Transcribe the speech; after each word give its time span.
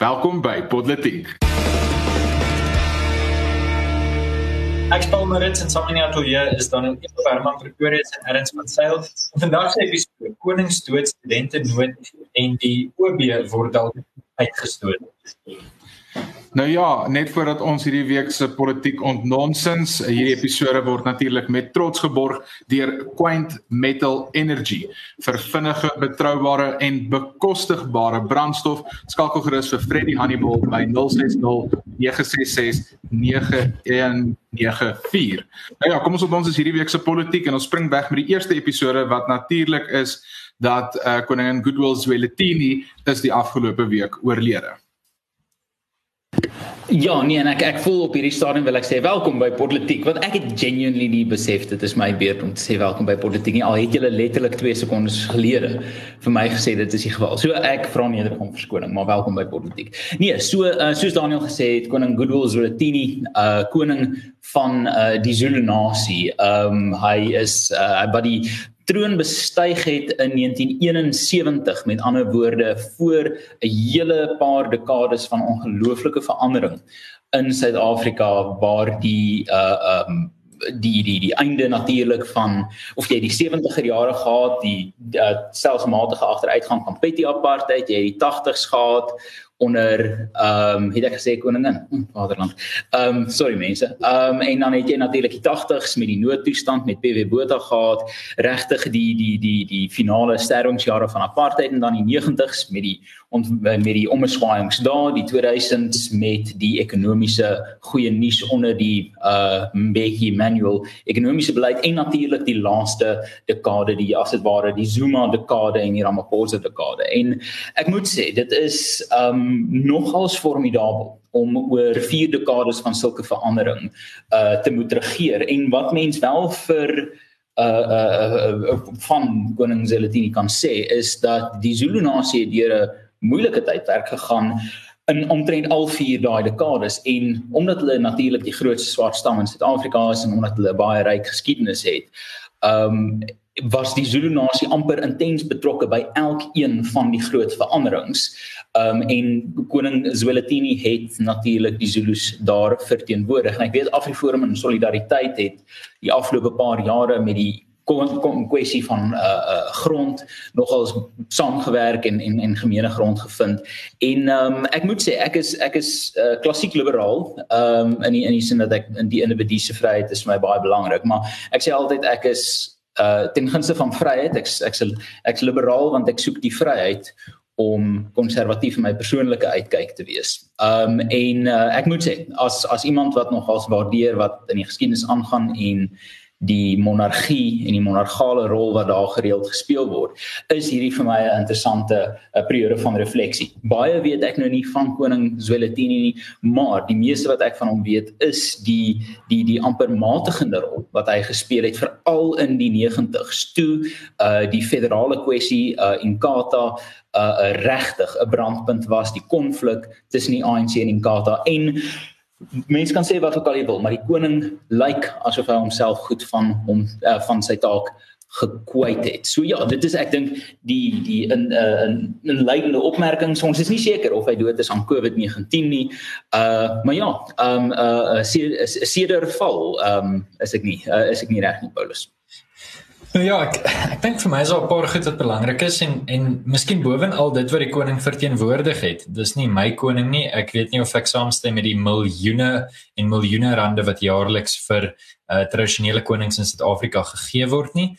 Welkom 0.00 0.38
by 0.40 0.62
Podletiek. 0.64 1.26
Ek 4.96 5.02
spel 5.04 5.26
Marits 5.28 5.60
en 5.60 5.68
saam 5.68 5.90
in 5.92 5.98
die 5.98 6.04
ateljee 6.06 6.54
is 6.54 6.70
dan 6.72 6.86
ook 6.88 7.04
Eva 7.04 7.34
Herman 7.34 7.58
Pretoria 7.60 8.00
en 8.22 8.30
Erns 8.32 8.54
van 8.56 8.70
Sail. 8.72 9.04
Vandag 9.42 9.74
se 9.74 9.84
episode 9.84 10.32
Koningsdood 10.40 11.12
studente 11.12 11.60
nood 11.68 12.12
en 12.32 12.56
die 12.64 12.88
OB 12.96 13.20
word 13.52 13.76
dalk 13.76 14.00
uitgestoot. 14.40 15.04
Nou 16.52 16.66
ja, 16.66 17.06
net 17.06 17.28
voordat 17.30 17.60
ons 17.62 17.84
hierdie 17.86 18.08
week 18.08 18.32
se 18.34 18.48
politiek 18.50 18.98
ontnonsens, 19.06 20.00
hierdie 20.02 20.34
episode 20.34 20.80
word 20.82 21.06
natuurlik 21.06 21.46
met 21.46 21.68
trots 21.76 22.02
geborg 22.02 22.40
deur 22.72 22.90
Quaint 23.14 23.54
Metal 23.70 24.26
Energy 24.34 24.80
vir 25.22 25.38
vinnige, 25.52 25.86
betroubare 26.02 26.72
en 26.82 27.06
bekostigbare 27.12 28.24
brandstof. 28.26 28.82
Skakel 29.14 29.46
gerus 29.46 29.70
vir 29.70 29.86
Freddy 29.86 30.18
Hannibal 30.18 30.58
by 30.66 30.90
060 30.90 31.38
966 32.02 32.98
9194. 33.14 35.46
Nou 35.78 35.94
ja, 35.94 36.02
kom 36.02 36.18
ons 36.18 36.26
op 36.26 36.34
ons 36.42 36.50
is 36.50 36.58
hierdie 36.58 36.74
week 36.80 36.90
se 36.90 36.98
politiek 37.06 37.46
en 37.46 37.54
ons 37.60 37.68
spring 37.70 37.86
weg 37.94 38.10
met 38.10 38.24
die 38.24 38.34
eerste 38.34 38.58
episode 38.58 39.06
wat 39.14 39.30
natuurlik 39.30 39.86
is 40.02 40.18
dat 40.58 40.98
uh, 41.06 41.22
koningin 41.30 41.62
Goodwill 41.62 41.94
Zwelithini 41.94 42.82
is 43.06 43.22
die 43.22 43.30
afgelope 43.30 43.86
week 43.94 44.18
oorlede. 44.26 44.74
Ja, 46.90 47.16
nee 47.22 47.38
en 47.38 47.48
ek 47.50 47.60
ek 47.66 47.78
voel 47.82 48.04
op 48.04 48.14
hierdie 48.14 48.32
stadium 48.34 48.64
wil 48.66 48.78
ek 48.78 48.86
sê 48.86 49.00
welkom 49.02 49.40
by 49.42 49.48
Politiek 49.54 50.04
want 50.06 50.20
ek 50.26 50.36
het 50.36 50.46
genuinely 50.58 51.08
nie 51.10 51.22
besef 51.26 51.64
dit 51.70 51.82
is 51.86 51.94
my 51.98 52.08
beurt 52.20 52.42
om 52.46 52.52
te 52.54 52.62
sê 52.62 52.76
welkom 52.78 53.06
by 53.06 53.16
Politiek 53.18 53.56
nie 53.56 53.64
al 53.66 53.78
het 53.78 53.94
julle 53.94 54.10
letterlik 54.14 54.54
2 54.60 54.76
sekondes 54.82 55.20
gelede 55.32 55.72
vir 56.22 56.34
my 56.34 56.44
gesê 56.50 56.76
dit 56.78 56.98
is 56.98 57.06
die 57.06 57.12
geval. 57.14 57.34
So 57.42 57.54
ek 57.66 57.86
vra 57.94 58.08
nederig 58.10 58.42
om 58.42 58.50
verskoning, 58.54 58.94
maar 58.94 59.10
welkom 59.10 59.38
by 59.38 59.46
Politiek. 59.50 59.90
Nee, 60.22 60.38
so 60.42 60.70
uh, 60.70 60.90
soos 60.98 61.14
Daniel 61.18 61.42
gesê 61.44 61.68
het, 61.76 61.90
koning 61.90 62.14
Goodwill 62.18 62.46
Zwelithini, 62.50 63.06
uh 63.34 63.62
koning 63.74 64.06
van 64.54 64.86
uh 64.90 65.14
die 65.22 65.34
Zulu 65.34 65.62
nasie. 65.66 66.28
Ehm 66.38 66.90
um, 66.90 66.98
hy 67.06 67.32
is 67.42 67.72
uh 67.74 68.06
wat 68.14 68.26
die 68.26 68.44
troon 68.90 69.16
bestyg 69.16 69.84
het 69.86 70.10
in 70.18 70.34
1971 70.34 71.84
met 71.86 72.02
ander 72.02 72.26
woorde 72.32 72.74
voor 72.96 73.24
'n 73.60 73.68
hele 73.68 74.36
paar 74.38 74.70
dekades 74.70 75.26
van 75.26 75.46
ongelooflike 75.46 76.22
verandering 76.22 76.82
in 77.30 77.52
Suid-Afrika 77.54 78.58
waar 78.58 79.00
die 79.00 79.46
uh 79.50 80.04
um 80.08 80.32
die 80.60 81.02
die 81.02 81.20
die 81.20 81.34
einde 81.34 81.68
natuurlik 81.68 82.26
van 82.26 82.66
of 82.94 83.08
jy 83.08 83.20
die 83.20 83.32
70er 83.32 83.84
jare 83.84 84.14
gehad 84.14 84.60
die 84.60 84.92
uh, 85.16 85.36
selfsmatige 85.56 86.24
agteruitgang 86.24 86.82
van 86.84 86.98
petty 87.00 87.24
apartheid 87.26 87.88
jy 87.88 88.02
die 88.10 88.18
80s 88.20 88.66
gehad 88.68 89.14
onder 89.60 90.28
ehm 90.32 90.84
um, 90.84 90.90
het 90.94 91.04
ek 91.04 91.18
gesê 91.18 91.36
koningin 91.38 91.76
hm, 91.90 92.06
vaderland. 92.16 92.54
Ehm 92.96 93.16
um, 93.16 93.28
sorry 93.28 93.58
mense. 93.60 93.84
Ehm 94.00 94.40
um, 94.40 94.40
en 94.40 94.64
dan 94.64 94.76
het 94.78 94.88
jy 94.88 94.96
natuurlik 94.96 95.36
die 95.36 95.44
80s 95.44 95.98
met 96.00 96.08
die 96.08 96.18
noodtoestand 96.18 96.88
met 96.88 97.00
PW 97.04 97.26
Botha 97.28 97.58
gehad, 97.68 98.06
regtig 98.36 98.88
die 98.94 99.12
die 99.16 99.36
die 99.38 99.66
die 99.68 99.86
finale 99.92 100.38
sterwingsjare 100.38 101.08
van 101.08 101.26
apartheid 101.28 101.72
en 101.72 101.84
dan 101.84 101.98
die 102.00 102.20
90s 102.20 102.70
met 102.72 102.88
die 102.88 102.96
met 103.30 103.84
die 103.84 104.10
omswaaiings 104.10 104.80
daar, 104.82 105.12
die 105.14 105.24
2000s 105.24 106.10
met 106.18 106.50
die 106.58 106.80
ekonomiese 106.82 107.52
goeie 107.86 108.10
nuus 108.10 108.42
onder 108.50 108.74
die 108.76 109.12
uh 109.22 109.68
Mbeki 109.72 110.32
manual 110.34 110.82
ekonomiese 111.04 111.54
beleid 111.54 111.78
en 111.86 111.94
natuurlik 111.94 112.42
die 112.44 112.58
laaste 112.58 113.20
dekade 113.46 113.94
die 113.96 114.16
as 114.18 114.34
dit 114.34 114.42
ware 114.42 114.72
die 114.74 114.86
Zuma 114.86 115.28
dekade 115.30 115.78
en 115.78 115.94
die 115.94 116.02
Ramaphosa 116.02 116.58
dekade. 116.58 117.06
En 117.14 117.38
ek 117.78 117.86
moet 117.86 118.08
sê 118.10 118.32
dit 118.34 118.52
is 118.58 118.98
ehm 119.10 119.38
um, 119.38 119.82
nogals 119.86 120.38
formidabel 120.38 121.14
om 121.30 121.54
oor 121.70 121.94
4 121.94 122.32
dekades 122.34 122.80
van 122.82 122.94
sulke 122.98 123.22
verandering 123.22 123.92
uh 124.34 124.58
te 124.64 124.72
moet 124.74 124.92
regeer 124.92 125.46
en 125.46 125.68
wat 125.70 125.92
mens 125.94 126.18
wel 126.18 126.50
vir 126.66 126.90
uh 127.60 127.84
uh, 127.98 128.58
uh 128.72 128.74
van 129.06 129.54
koning 129.56 129.86
Zelitini 129.88 130.32
kan 130.34 130.50
sê 130.50 130.82
is 130.98 131.14
dat 131.22 131.60
die 131.62 131.76
Zulu 131.78 132.02
nasie 132.02 132.48
deur 132.50 132.74
'n 132.74 132.90
moeilike 133.20 133.62
tydperk 133.64 134.08
gegaan 134.08 134.54
in 135.10 135.24
omtrent 135.30 135.68
al 135.74 135.88
4 135.88 136.22
daai 136.22 136.42
dekades 136.46 137.00
en 137.08 137.32
omdat 137.50 137.82
hulle 137.82 137.98
natuurlik 137.98 138.44
die 138.46 138.54
grootste 138.54 138.90
swart 138.90 139.18
stam 139.18 139.40
in 139.40 139.48
Suid-Afrika 139.50 140.10
is 140.14 140.24
en 140.24 140.36
omdat 140.38 140.58
hulle 140.60 140.74
baie 140.78 141.04
ryk 141.06 141.26
geskiedenis 141.28 141.84
het 141.88 142.08
um 142.66 143.20
was 143.68 143.94
die 143.94 144.06
Zulu 144.06 144.30
nasie 144.32 144.68
amper 144.72 145.02
intens 145.04 145.42
betrokke 145.44 145.88
by 145.90 146.04
elkeen 146.16 146.80
van 146.92 147.10
die 147.12 147.20
groot 147.20 147.52
veranderings. 147.58 148.30
Um 148.78 149.02
en 149.02 149.26
koning 149.68 150.06
Zwelithini 150.16 150.76
het 150.80 151.18
natuurlik 151.18 151.78
die 151.78 151.88
Zulus 151.90 152.36
daar 152.46 152.78
verteenwoordig. 152.86 153.58
En 153.58 153.66
ek 153.66 153.74
weet 153.74 153.90
Afriforum 153.96 154.46
en 154.46 154.56
Solidariteit 154.56 155.36
het 155.36 155.58
die 156.00 156.12
afgelope 156.12 156.54
paar 156.56 156.80
jare 156.86 157.18
met 157.20 157.36
die 157.36 157.66
kwessie 158.48 158.82
van 158.84 159.14
uh 159.14 159.40
uh 159.54 159.72
grond 159.82 160.24
nogals 160.52 160.94
saamgewerk 161.28 162.04
en 162.04 162.20
en 162.20 162.40
en 162.40 162.56
gemeene 162.56 162.90
grond 162.90 163.20
gevind. 163.20 163.60
En 163.98 164.28
um 164.28 164.64
ek 164.64 164.84
moet 164.84 165.02
sê 165.02 165.16
ek 165.18 165.36
is 165.36 165.56
ek 165.58 165.74
is 165.80 166.12
uh 166.16 166.36
klassiek 166.40 166.74
liberaal 166.74 167.24
um 167.48 167.96
in 168.02 168.12
die, 168.12 168.24
in 168.24 168.36
die 168.38 168.44
sin 168.44 168.58
dat 168.58 168.72
ek 168.72 168.86
in 168.96 169.08
die 169.08 169.22
individu 169.22 169.58
se 169.58 169.74
vryheid 169.74 170.10
is 170.10 170.26
my 170.26 170.38
baie 170.38 170.60
belangrik, 170.60 171.04
maar 171.04 171.26
ek 171.52 171.66
sê 171.66 171.74
altyd 171.74 172.04
ek 172.04 172.24
is 172.30 172.76
uh 173.00 173.26
ten 173.34 173.48
gunste 173.48 173.74
van 173.74 173.92
vryheid 173.92 174.36
ek 174.36 174.48
ek 174.66 174.74
sal 174.74 174.94
ek's 175.24 175.44
liberaal 175.46 175.92
want 175.96 176.08
ek 176.08 176.18
soek 176.22 176.40
die 176.42 176.54
vryheid 176.54 177.12
om 177.60 178.06
konservatief 178.16 178.78
in 178.78 178.86
my 178.86 178.94
persoonlike 178.96 179.44
uitkyk 179.44 179.92
te 179.96 180.06
wees. 180.08 180.38
Um 180.64 181.00
en 181.00 181.46
uh, 181.50 181.68
ek 181.76 181.90
moet 181.90 182.06
sê 182.06 182.14
as 182.40 182.64
as 182.72 182.86
iemand 182.88 183.14
wat 183.18 183.32
nogals 183.34 183.68
waardeer 183.68 184.16
wat 184.16 184.40
in 184.48 184.62
die 184.62 184.68
geskiedenis 184.68 185.04
aangaan 185.12 185.52
en 185.52 185.90
die 186.40 186.78
monargie 186.80 187.66
en 187.68 187.76
die 187.76 187.82
monargale 187.84 188.46
rol 188.48 188.72
wat 188.72 188.88
daar 188.88 189.08
gereeld 189.12 189.48
gespeel 189.48 189.88
word, 189.90 190.16
is 190.48 190.70
hierdie 190.72 190.92
vir 190.94 191.04
my 191.04 191.18
'n 191.20 191.40
interessante 191.42 192.16
'n 192.34 192.46
periode 192.48 192.78
van 192.78 192.96
refleksie. 192.96 193.52
Baie 193.62 194.00
weet 194.00 194.24
ek 194.24 194.38
nou 194.38 194.48
nie 194.48 194.64
van 194.72 194.96
koning 194.96 195.34
Zwelithini 195.36 196.00
nie, 196.00 196.14
maar 196.40 196.86
die 196.86 196.96
meeste 196.96 197.28
wat 197.28 197.42
ek 197.42 197.56
van 197.56 197.68
hom 197.68 197.82
weet 197.82 198.12
is 198.20 198.56
die 198.64 199.00
die 199.28 199.44
die 199.44 199.60
amper 199.60 199.90
matigende 199.90 200.60
rol 200.60 200.86
wat 200.92 201.08
hy 201.08 201.22
gespeel 201.22 201.64
het 201.64 201.76
veral 201.76 202.34
in 202.38 202.58
die 202.58 202.70
90's 202.70 203.52
toe 203.52 203.84
uh 204.18 204.50
die 204.50 204.62
federale 204.62 205.22
kwessie 205.24 205.76
uh 205.76 205.96
in 206.02 206.18
Kata 206.18 206.76
'n 207.12 207.18
uh, 207.18 207.52
regtig 207.66 208.16
'n 208.22 208.30
brandpunt 208.30 208.84
was 208.86 209.12
die 209.12 209.22
konflik 209.26 209.88
tussen 210.08 210.32
die 210.32 210.44
ANC 210.44 210.76
en 210.76 210.88
Inkatha 210.88 211.40
en 211.44 211.82
mense 212.66 212.94
kan 212.96 213.04
sê 213.04 213.20
wat 213.20 213.36
ook 213.36 213.46
al 213.46 213.58
jy 213.60 213.66
wil, 213.68 213.80
maar 213.80 213.96
die 213.96 214.06
koning 214.08 214.38
lyk 214.72 215.10
asof 215.28 215.50
hy 215.50 215.58
homself 215.60 216.06
goed 216.08 216.24
van 216.32 216.54
hom 216.68 216.86
uh, 217.04 217.18
van 217.26 217.42
sy 217.44 217.56
taak 217.60 217.92
gekwyt 218.38 219.04
het. 219.04 219.26
So 219.26 219.42
ja, 219.42 219.58
dit 219.66 219.82
is 219.84 219.96
ek 219.98 220.12
dink 220.14 220.36
die 220.70 221.00
die 221.02 221.24
in 221.26 221.50
'n 221.50 221.52
uh, 221.52 221.88
in 222.30 222.44
leidende 222.46 222.80
opmerkings. 222.80 223.42
Ons 223.42 223.58
is 223.58 223.70
nie 223.70 223.78
seker 223.78 224.14
of 224.14 224.26
hy 224.26 224.36
dood 224.38 224.58
is 224.58 224.70
aan 224.70 224.86
COVID-19 224.86 225.66
nie. 225.66 225.90
Uh 226.30 226.78
maar 226.84 226.94
ja, 226.94 227.10
ehm 227.36 227.64
um, 227.64 227.72
uh 227.72 228.22
sederval 228.22 229.80
ehm 229.82 230.04
um, 230.04 230.26
is 230.38 230.54
ek 230.54 230.62
nie 230.62 230.78
uh, 230.86 231.10
is 231.10 231.22
ek 231.22 231.30
nie 231.30 231.42
reg 231.42 231.60
nie 231.62 231.74
Paulus. 231.74 232.06
Nou 233.10 233.24
ja, 233.26 233.40
ek 233.42 233.56
ek 233.66 234.02
dink 234.04 234.20
vir 234.22 234.30
my 234.30 234.40
is 234.44 234.52
daar 234.52 234.62
'n 234.62 234.70
paar 234.70 234.86
goed 234.86 235.06
wat 235.08 235.18
belangrik 235.18 235.62
is 235.66 235.80
en 235.82 236.04
en 236.06 236.42
miskien 236.46 236.82
bovenal 236.82 237.32
dit 237.34 237.50
wat 237.50 237.62
die 237.64 237.72
koning 237.74 237.98
verteenwoordig 237.98 238.80
het. 238.86 239.02
Dis 239.10 239.34
nie 239.34 239.48
my 239.48 239.72
koning 239.74 240.10
nie. 240.10 240.28
Ek 240.30 240.52
weet 240.54 240.70
nie 240.70 240.80
of 240.80 240.94
ek 240.94 241.10
saamstem 241.10 241.54
met 241.54 241.64
die 241.64 241.74
miljoene 241.74 242.68
en 242.96 243.08
miljoene 243.08 243.50
rande 243.56 243.82
wat 243.82 244.00
jaarliks 244.00 244.54
vir 244.68 244.94
uh 245.26 245.42
tradisionele 245.50 246.02
konings 246.02 246.38
in 246.38 246.46
Suid-Afrika 246.46 247.02
gegee 247.02 247.50
word 247.50 247.74
nie. 247.74 247.96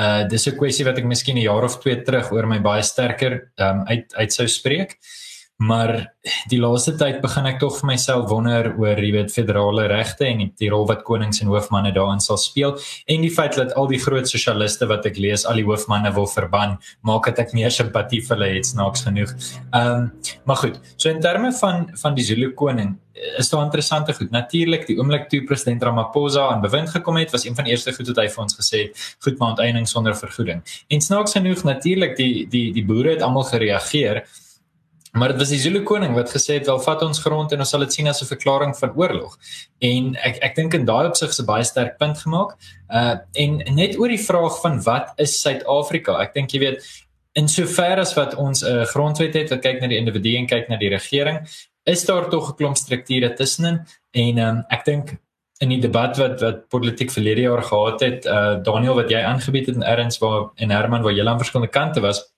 Uh 0.00 0.24
dis 0.24 0.48
'n 0.48 0.56
kwessie 0.56 0.86
wat 0.88 0.98
ek 0.98 1.04
miskien 1.04 1.36
'n 1.36 1.44
jaar 1.44 1.64
of 1.64 1.76
2 1.84 2.02
terug 2.02 2.32
oor 2.32 2.46
my 2.46 2.58
baie 2.58 2.82
sterker 2.82 3.52
um 3.58 3.84
uit 3.84 4.14
uit 4.16 4.32
sou 4.32 4.48
spreek. 4.48 4.96
Maar 5.62 5.92
die 6.50 6.58
laaste 6.58 6.96
tyd 6.98 7.20
begin 7.22 7.46
ek 7.46 7.60
tog 7.62 7.76
vir 7.78 7.86
myself 7.92 8.24
wonder 8.30 8.72
oor, 8.74 8.98
jy 8.98 9.12
weet, 9.14 9.30
federale 9.30 9.84
regte 9.92 10.26
en 10.26 10.48
die 10.58 10.70
rol 10.72 10.82
wat 10.88 11.04
konings 11.06 11.38
en 11.44 11.52
hoofmanne 11.52 11.92
daarin 11.94 12.22
sal 12.22 12.40
speel 12.42 12.74
en 13.06 13.22
die 13.22 13.30
feit 13.30 13.54
dat 13.60 13.76
al 13.78 13.86
die 13.92 14.00
groot 14.02 14.26
sosialiste 14.26 14.88
wat 14.90 15.06
ek 15.06 15.20
lees, 15.22 15.46
al 15.46 15.62
die 15.62 15.66
hoofmanne 15.68 16.10
wil 16.16 16.26
verban, 16.26 16.74
maak 17.06 17.30
dit 17.30 17.44
ek 17.44 17.54
meer 17.54 17.70
simpatie 17.70 18.24
vir 18.26 18.34
hulle 18.34 18.50
het 18.56 18.66
snaaks 18.72 19.06
genoeg. 19.06 19.30
Ehm, 19.70 19.94
um, 19.94 20.10
maar 20.44 20.58
goed. 20.58 20.82
So 20.96 21.08
in 21.08 21.22
terme 21.22 21.52
van 21.60 21.86
van 22.02 22.18
die 22.18 22.26
Zulu 22.26 22.50
koning 22.58 22.96
is 23.38 23.48
daar 23.48 23.62
interessante 23.62 24.12
goed. 24.12 24.30
Natuurlik 24.34 24.88
die 24.88 24.96
oomblik 24.98 25.28
toe 25.30 25.44
president 25.46 25.82
Ramaphosa 25.82 26.48
aan 26.50 26.64
bewind 26.64 26.90
gekom 26.90 27.16
het, 27.16 27.30
was 27.30 27.46
een 27.46 27.54
van 27.54 27.64
die 27.64 27.72
eerste 27.72 27.94
goed 27.94 28.10
wat 28.10 28.18
hy 28.24 28.26
vir 28.28 28.42
ons 28.42 28.56
gesê 28.58 28.80
het, 28.88 29.04
goed 29.22 29.38
maar 29.38 29.54
onteiening 29.54 29.86
sonder 29.88 30.16
vergoeding. 30.18 30.64
En 30.90 31.00
snaaks 31.00 31.38
genoeg 31.38 31.62
natuurlik 31.64 32.16
die 32.18 32.48
die 32.50 32.72
die 32.74 32.84
boere 32.84 33.14
het 33.14 33.22
almal 33.22 33.46
gereageer. 33.46 34.24
Maar 35.14 35.28
dit 35.28 35.38
was 35.38 35.48
die 35.48 35.60
Zulu 35.62 35.82
koning 35.86 36.14
wat 36.14 36.32
gesê 36.34 36.56
het 36.58 36.66
wel 36.66 36.80
vat 36.82 37.02
ons 37.06 37.20
grond 37.22 37.52
en 37.54 37.60
ons 37.62 37.70
sal 37.70 37.84
dit 37.84 37.92
sien 37.92 38.08
as 38.10 38.22
'n 38.22 38.26
verklaring 38.26 38.74
van 38.76 38.96
oorlog. 38.96 39.38
En 39.78 40.16
ek 40.16 40.38
ek 40.42 40.54
dink 40.54 40.74
in 40.74 40.84
daai 40.84 41.06
opsig 41.06 41.32
se 41.32 41.44
baie 41.44 41.64
sterk 41.64 41.98
punt 41.98 42.18
gemaak. 42.18 42.56
Uh 42.90 43.16
en 43.32 43.62
net 43.74 43.98
oor 43.98 44.08
die 44.08 44.24
vraag 44.26 44.60
van 44.60 44.82
wat 44.82 45.12
is 45.16 45.40
Suid-Afrika? 45.40 46.18
Ek 46.18 46.34
dink 46.34 46.50
jy 46.50 46.58
weet 46.58 46.82
in 47.34 47.48
sover 47.48 47.98
as 47.98 48.14
wat 48.14 48.34
ons 48.34 48.62
'n 48.62 48.66
uh, 48.66 48.84
grondwet 48.84 49.34
het 49.34 49.50
wat 49.50 49.62
kyk 49.62 49.80
na 49.80 49.86
die 49.86 49.98
individu 49.98 50.36
en 50.36 50.46
kyk 50.46 50.68
na 50.68 50.76
die 50.76 50.90
regering, 50.90 51.46
is 51.84 52.04
daar 52.04 52.28
tog 52.30 52.50
'n 52.50 52.56
klomp 52.56 52.76
strukture 52.76 53.34
tussenin 53.34 53.86
en 54.12 54.38
um, 54.38 54.64
ek 54.70 54.84
dink 54.84 55.18
in 55.60 55.68
die 55.68 55.80
debat 55.80 56.16
wat 56.18 56.40
wat 56.40 56.68
politiek 56.68 57.10
verlede 57.10 57.40
jaar 57.40 57.62
gehad 57.62 58.00
het, 58.00 58.26
uh, 58.26 58.62
Daniel 58.62 58.94
wat 58.94 59.10
jy 59.10 59.22
aangebied 59.22 59.66
het 59.66 59.76
en 59.76 59.82
Erns 59.82 60.18
waar 60.18 60.50
en 60.56 60.70
Herman 60.70 61.02
waar 61.02 61.12
julle 61.12 61.30
aan 61.30 61.38
verskillende 61.38 61.72
kante 61.72 62.00
was, 62.00 62.33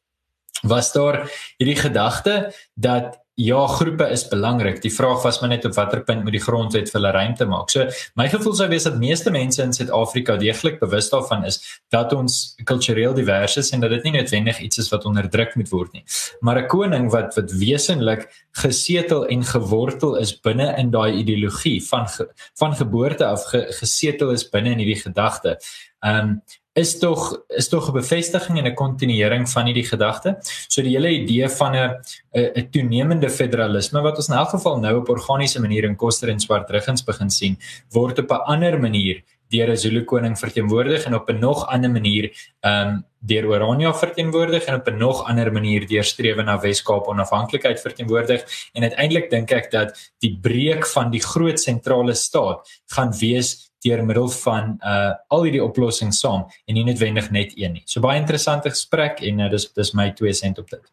was 0.68 0.92
daar 0.92 1.24
hierdie 1.58 1.78
gedagte 1.78 2.52
dat 2.74 3.16
ja, 3.36 3.66
groepe 3.68 4.06
is 4.08 4.24
belangrik. 4.28 4.78
Die 4.80 4.92
vraag 4.92 5.20
was 5.22 5.40
maar 5.40 5.50
net 5.52 5.64
op 5.68 5.74
watter 5.76 6.00
punt 6.04 6.22
moet 6.24 6.32
die 6.32 6.40
grondwet 6.40 6.88
vir 6.88 6.96
hulle 6.96 7.12
ruimte 7.12 7.44
maak. 7.48 7.68
So 7.70 7.84
my 8.16 8.30
gevoel 8.32 8.54
sou 8.56 8.68
wees 8.70 8.86
dat 8.88 8.96
meeste 8.96 9.30
mense 9.30 9.60
in 9.62 9.74
Suid-Afrika 9.76 10.38
deeglik 10.40 10.80
bewus 10.80 11.10
daarvan 11.12 11.44
is 11.44 11.60
dat 11.92 12.14
ons 12.16 12.56
kultureel 12.64 13.12
divers 13.14 13.58
is 13.60 13.70
en 13.76 13.84
dat 13.84 13.92
dit 13.92 14.08
nie 14.08 14.14
noodwendig 14.16 14.62
iets 14.64 14.80
is 14.80 14.88
wat 14.92 15.04
onderdruk 15.04 15.52
moet 15.60 15.68
word 15.68 15.92
nie. 15.92 16.04
Maar 16.40 16.62
'n 16.62 16.68
koning 16.72 17.10
wat 17.12 17.36
wat 17.36 17.52
wesenlik 17.52 18.24
gesetel 18.56 19.26
en 19.26 19.44
gewortel 19.44 20.16
is 20.16 20.32
binne 20.40 20.72
in 20.78 20.90
daai 20.90 21.20
ideologie 21.20 21.80
van 21.84 22.08
ge, 22.08 22.28
van 22.56 22.74
geboorte 22.74 23.26
af 23.26 23.44
ge, 23.52 23.66
gesetel 23.68 24.30
is 24.30 24.48
binne 24.48 24.70
in 24.70 24.78
hierdie 24.78 25.02
gedagte. 25.02 25.60
Ehm 26.00 26.16
um, 26.16 26.42
is 26.76 26.98
tog 27.00 27.44
is 27.48 27.68
tog 27.68 27.88
'n 27.88 27.92
bevestiging 27.92 28.58
en 28.58 28.66
'n 28.66 28.74
kontinuering 28.74 29.48
van 29.48 29.64
hierdie 29.66 29.88
gedagte. 29.88 30.36
So 30.68 30.82
die 30.82 30.96
hele 30.96 31.10
idee 31.10 31.48
van 31.48 31.72
'n 31.74 31.90
'n 32.34 32.70
toenemende 32.70 33.30
federalisme 33.30 34.00
wat 34.00 34.16
ons 34.16 34.28
in 34.28 34.34
elk 34.34 34.48
geval 34.48 34.78
nou 34.78 34.96
op 34.96 35.08
organiese 35.08 35.60
manier 35.60 35.84
in 35.84 35.96
Koster 35.96 36.28
en 36.28 36.40
Swartruggens 36.40 37.04
begin 37.04 37.30
sien, 37.30 37.58
word 37.90 38.18
op 38.18 38.30
'n 38.30 38.44
ander 38.52 38.80
manier 38.80 39.22
deur 39.48 39.70
'n 39.70 39.76
Zulu 39.76 40.04
koning 40.04 40.38
verteenwoordig 40.38 41.04
en 41.04 41.14
op 41.14 41.28
'n 41.28 41.38
nog 41.38 41.66
ander 41.66 41.90
manier 41.90 42.30
ehm 42.60 42.88
um, 42.88 43.04
deur 43.20 43.46
Orania 43.46 43.92
verteenwoordig 43.94 44.64
en 44.64 44.74
op 44.74 44.86
'n 44.86 44.96
nog 44.96 45.24
ander 45.24 45.52
manier 45.52 45.86
deur 45.86 46.04
strewe 46.04 46.42
na 46.42 46.60
Wes-Kaap 46.60 47.06
onafhanklikheid 47.06 47.80
verteenwoordig 47.80 48.70
en 48.72 48.82
uiteindelik 48.82 49.30
dink 49.30 49.50
ek 49.50 49.70
dat 49.70 50.12
die 50.18 50.38
breek 50.42 50.86
van 50.86 51.10
die 51.10 51.22
groot 51.22 51.60
sentrale 51.60 52.14
staat 52.14 52.80
gaan 52.86 53.12
wees 53.18 53.65
deur 53.86 54.04
middel 54.04 54.28
van 54.42 54.76
uh 54.82 55.14
al 55.32 55.46
hierdie 55.46 55.64
oplossings 55.64 56.20
saam 56.22 56.44
en 56.66 56.78
nie 56.78 56.84
noodwendig 56.86 57.30
net 57.34 57.56
een 57.56 57.78
nie. 57.78 57.84
So 57.86 58.04
baie 58.04 58.20
interessante 58.20 58.72
gesprek 58.74 59.22
en 59.26 59.46
uh, 59.46 59.50
dis 59.52 59.70
dis 59.78 59.94
my 59.94 60.10
2 60.18 60.34
sent 60.42 60.62
op 60.62 60.70
dit. 60.70 60.84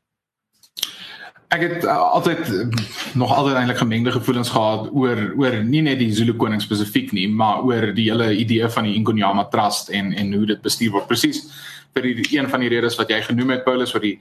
Ek 1.54 1.62
het 1.62 1.84
uh, 1.86 1.98
altyd 2.18 2.48
uh, 2.50 2.64
nog 3.14 3.34
altyd 3.36 3.60
eintlik 3.60 3.78
gemengde 3.78 4.12
gevoelens 4.12 4.50
gehad 4.50 4.88
oor 4.92 5.20
oor 5.38 5.60
nie 5.64 5.84
net 5.86 6.00
die 6.02 6.10
Zulu 6.14 6.34
koning 6.40 6.62
spesifiek 6.62 7.12
nie, 7.14 7.28
maar 7.30 7.62
oor 7.68 7.92
die 7.94 8.10
hele 8.10 8.32
idee 8.34 8.70
van 8.74 8.88
die 8.90 8.96
Ingonyama 8.98 9.46
Trust 9.54 9.94
en 9.94 10.14
en 10.18 10.34
hoe 10.34 10.48
dit 10.50 10.62
bestuur 10.62 10.96
word. 10.96 11.08
Presies 11.12 11.44
vir 11.94 12.08
die 12.10 12.26
een 12.38 12.50
van 12.50 12.64
die 12.66 12.72
redes 12.74 12.98
wat 12.98 13.14
jy 13.14 13.22
genoem 13.22 13.54
het 13.54 13.66
Paulus 13.68 13.94
vir 13.94 14.08
die 14.08 14.16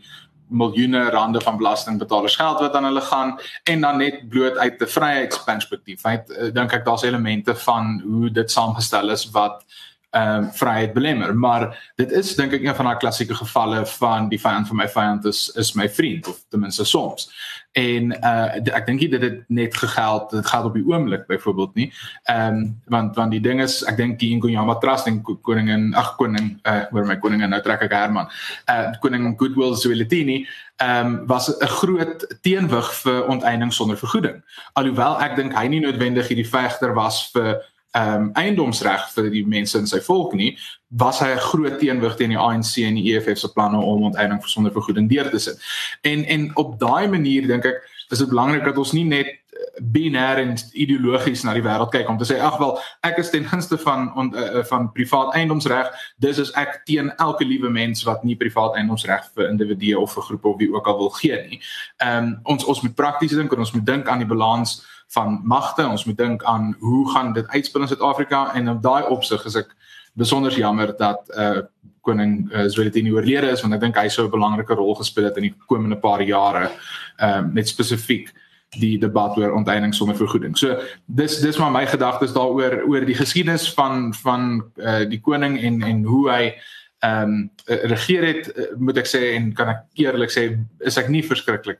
miljoene 0.52 1.06
rande 1.10 1.40
van 1.40 1.56
belastingbetalers 1.56 2.36
geld 2.36 2.60
wat 2.60 2.74
aan 2.76 2.84
hulle 2.84 3.00
gaan 3.00 3.38
en 3.64 3.80
dan 3.80 3.98
net 3.98 4.28
bloot 4.28 4.58
uit 4.58 4.82
'n 4.82 4.92
vryheidsperspektief. 4.96 6.02
Hy 6.02 6.16
eh, 6.16 6.52
dink 6.52 6.72
ek 6.72 6.84
daar's 6.84 7.02
elemente 7.02 7.54
van 7.54 8.02
hoe 8.04 8.30
dit 8.30 8.50
saamgestel 8.50 9.10
is 9.10 9.30
wat 9.30 9.64
ehm 10.12 10.44
um, 10.44 10.50
vryheid 10.52 10.92
belemmer, 10.92 11.36
maar 11.36 11.92
dit 11.96 12.10
is 12.12 12.34
dink 12.36 12.52
ek 12.52 12.66
een 12.66 12.74
van 12.76 12.84
daai 12.84 12.98
klassieke 13.00 13.34
gevalle 13.34 13.86
van 13.94 14.28
die 14.28 14.40
vyand 14.40 14.68
van 14.68 14.76
my 14.76 14.88
vyand 14.88 15.24
is 15.30 15.46
is 15.56 15.72
my 15.72 15.88
vriend 15.88 16.28
of 16.28 16.42
ten 16.52 16.60
minste 16.60 16.84
soms. 16.84 17.30
En 17.72 18.12
uh 18.12 18.74
ek 18.76 18.86
dink 18.86 19.00
dit 19.00 19.22
het 19.22 19.38
net 19.48 19.76
gegeld, 19.76 20.30
dit 20.30 20.46
gaan 20.46 20.68
op 20.68 20.76
die 20.76 20.84
oomblik 20.84 21.24
byvoorbeeld 21.26 21.74
nie. 21.74 21.88
Ehm 22.28 22.60
um, 22.60 22.80
want 22.92 23.16
want 23.16 23.32
die 23.32 23.40
ding 23.40 23.62
is 23.64 23.80
ek 23.88 23.96
dink 23.96 24.18
die 24.20 24.34
Ngonyama 24.36 24.76
Trust 24.84 25.08
en 25.08 25.22
koningin 25.22 25.94
ag 25.94 26.12
koning 26.20 26.58
uh 26.68 26.84
oor 26.92 27.08
my 27.08 27.16
koningin 27.16 27.48
nou 27.48 27.62
trek 27.64 27.88
ek 27.88 27.96
Herman. 27.96 28.28
Uh 28.68 28.92
koning 29.00 29.32
Goodwill 29.40 29.76
Zwelithini 29.76 30.42
ehm 30.76 31.06
um, 31.06 31.26
was 31.26 31.48
'n 31.48 31.66
groot 31.80 32.26
teenwig 32.40 32.94
vir 33.00 33.26
onteiening 33.32 33.72
sonder 33.72 33.96
vergoeding. 33.96 34.44
Alhoewel 34.72 35.20
ek 35.20 35.36
dink 35.36 35.56
hy 35.56 35.66
nie 35.68 35.80
noodwendig 35.80 36.28
hierdie 36.28 36.48
vegter 36.48 36.92
was 36.92 37.30
vir 37.32 37.71
ehm 37.92 38.22
um, 38.22 38.30
eiendomsreg 38.32 39.10
vir 39.14 39.30
die 39.30 39.44
mense 39.46 39.78
in 39.78 39.86
sy 39.86 40.00
volk 40.00 40.32
nie, 40.32 40.54
was 40.96 41.20
hy 41.20 41.28
'n 41.32 41.44
groot 41.48 41.78
teenwig 41.78 42.16
teen 42.16 42.32
die 42.32 42.38
ANC 42.38 42.76
en 42.76 42.94
die 42.94 43.12
EFF 43.12 43.38
se 43.38 43.52
planne 43.52 43.76
om 43.76 44.02
onteiening 44.08 44.40
vir 44.40 44.48
sonder 44.48 44.72
vergoeding 44.72 45.08
deur 45.08 45.30
te 45.30 45.38
sit. 45.38 45.60
En 46.02 46.24
en 46.24 46.56
op 46.56 46.78
daai 46.80 47.08
manier 47.08 47.46
dink 47.46 47.64
ek 47.64 47.82
is 48.08 48.18
dit 48.18 48.28
belangrik 48.28 48.64
dat 48.64 48.78
ons 48.78 48.92
nie 48.92 49.04
net 49.04 49.26
eh, 49.26 49.80
binêr 49.80 50.40
en 50.42 50.54
ideologies 50.72 51.42
na 51.44 51.54
die 51.56 51.64
wêreld 51.64 51.90
kyk 51.92 52.08
om 52.08 52.18
te 52.18 52.28
sê 52.28 52.38
ag 52.40 52.58
wel 52.60 52.78
ek 53.08 53.18
is 53.18 53.30
ten 53.30 53.44
gunste 53.44 53.78
van 53.78 54.08
on, 54.16 54.32
uh, 54.36 54.64
van 54.68 54.92
privaat 54.92 55.34
eiendomsreg 55.34 55.88
dis 56.16 56.38
is 56.38 56.52
ek 56.60 56.82
teen 56.84 57.12
elke 57.16 57.44
liewe 57.44 57.70
mens 57.70 58.04
wat 58.08 58.24
nie 58.24 58.36
privaat 58.36 58.76
eiendomsreg 58.76 59.28
vir 59.34 59.48
individue 59.48 59.98
of 59.98 60.12
vir 60.12 60.22
groepe 60.22 60.48
of 60.48 60.58
wie 60.58 60.72
ook 60.72 60.86
al 60.86 60.98
wil 60.98 61.12
gee 61.20 61.36
nie. 61.48 61.60
Ehm 61.98 62.24
um, 62.24 62.40
ons 62.44 62.64
ons 62.64 62.80
moet 62.80 62.94
prakties 62.94 63.36
dink 63.36 63.52
en 63.52 63.58
ons 63.58 63.72
moet 63.72 63.86
dink 63.86 64.08
aan 64.08 64.24
die 64.24 64.28
balans 64.28 64.80
van 65.12 65.40
magte. 65.44 65.86
Ons 65.86 66.04
moet 66.04 66.16
dink 66.16 66.44
aan 66.44 66.76
hoe 66.80 67.10
gaan 67.10 67.32
dit 67.32 67.48
uitspeel 67.48 67.84
in 67.84 67.88
Suid-Afrika 67.88 68.54
en 68.54 68.68
op 68.68 68.82
daai 68.82 69.04
opsig 69.12 69.44
is 69.44 69.58
ek 69.60 69.74
besonder 70.12 70.52
jammer 70.56 70.96
dat 70.96 71.32
uh 71.36 71.62
koning 72.02 72.48
uh, 72.50 72.64
Zwelithini 72.66 73.12
oorlede 73.14 73.52
is 73.54 73.60
want 73.62 73.76
ek 73.76 73.80
dink 73.84 73.96
hy 73.96 74.08
sou 74.10 74.24
'n 74.26 74.32
belangrike 74.32 74.74
rol 74.74 74.96
gespeel 74.98 75.28
het 75.28 75.36
in 75.38 75.46
die 75.46 75.54
komende 75.70 75.96
paar 75.96 76.22
jare 76.22 76.64
ehm 77.18 77.46
uh, 77.46 77.54
net 77.54 77.68
spesifiek 77.68 78.32
die 78.80 78.98
debat 78.98 79.36
oor 79.36 79.52
onteiening 79.52 79.94
sonder 79.94 80.16
vergoeding. 80.16 80.56
So 80.58 80.80
dis 81.06 81.40
dis 81.40 81.58
maar 81.58 81.70
my 81.70 81.86
gedagtes 81.86 82.32
daaroor 82.32 82.82
oor 82.88 83.06
die 83.06 83.14
geskiedenis 83.14 83.68
van 83.74 84.14
van 84.14 84.64
uh 84.76 85.04
die 85.08 85.20
koning 85.20 85.60
en 85.60 85.82
en 85.82 86.04
hoe 86.04 86.30
hy 86.30 86.44
ehm 87.02 87.22
um, 87.22 87.50
regeer 87.66 88.24
het 88.24 88.50
moet 88.78 88.98
ek 88.98 89.06
sê 89.06 89.34
en 89.36 89.52
kan 89.52 89.68
ek 89.68 89.80
eerlik 89.94 90.30
sê 90.30 90.58
is 90.80 90.98
ek 90.98 91.08
nie 91.08 91.22
verskriklik 91.22 91.78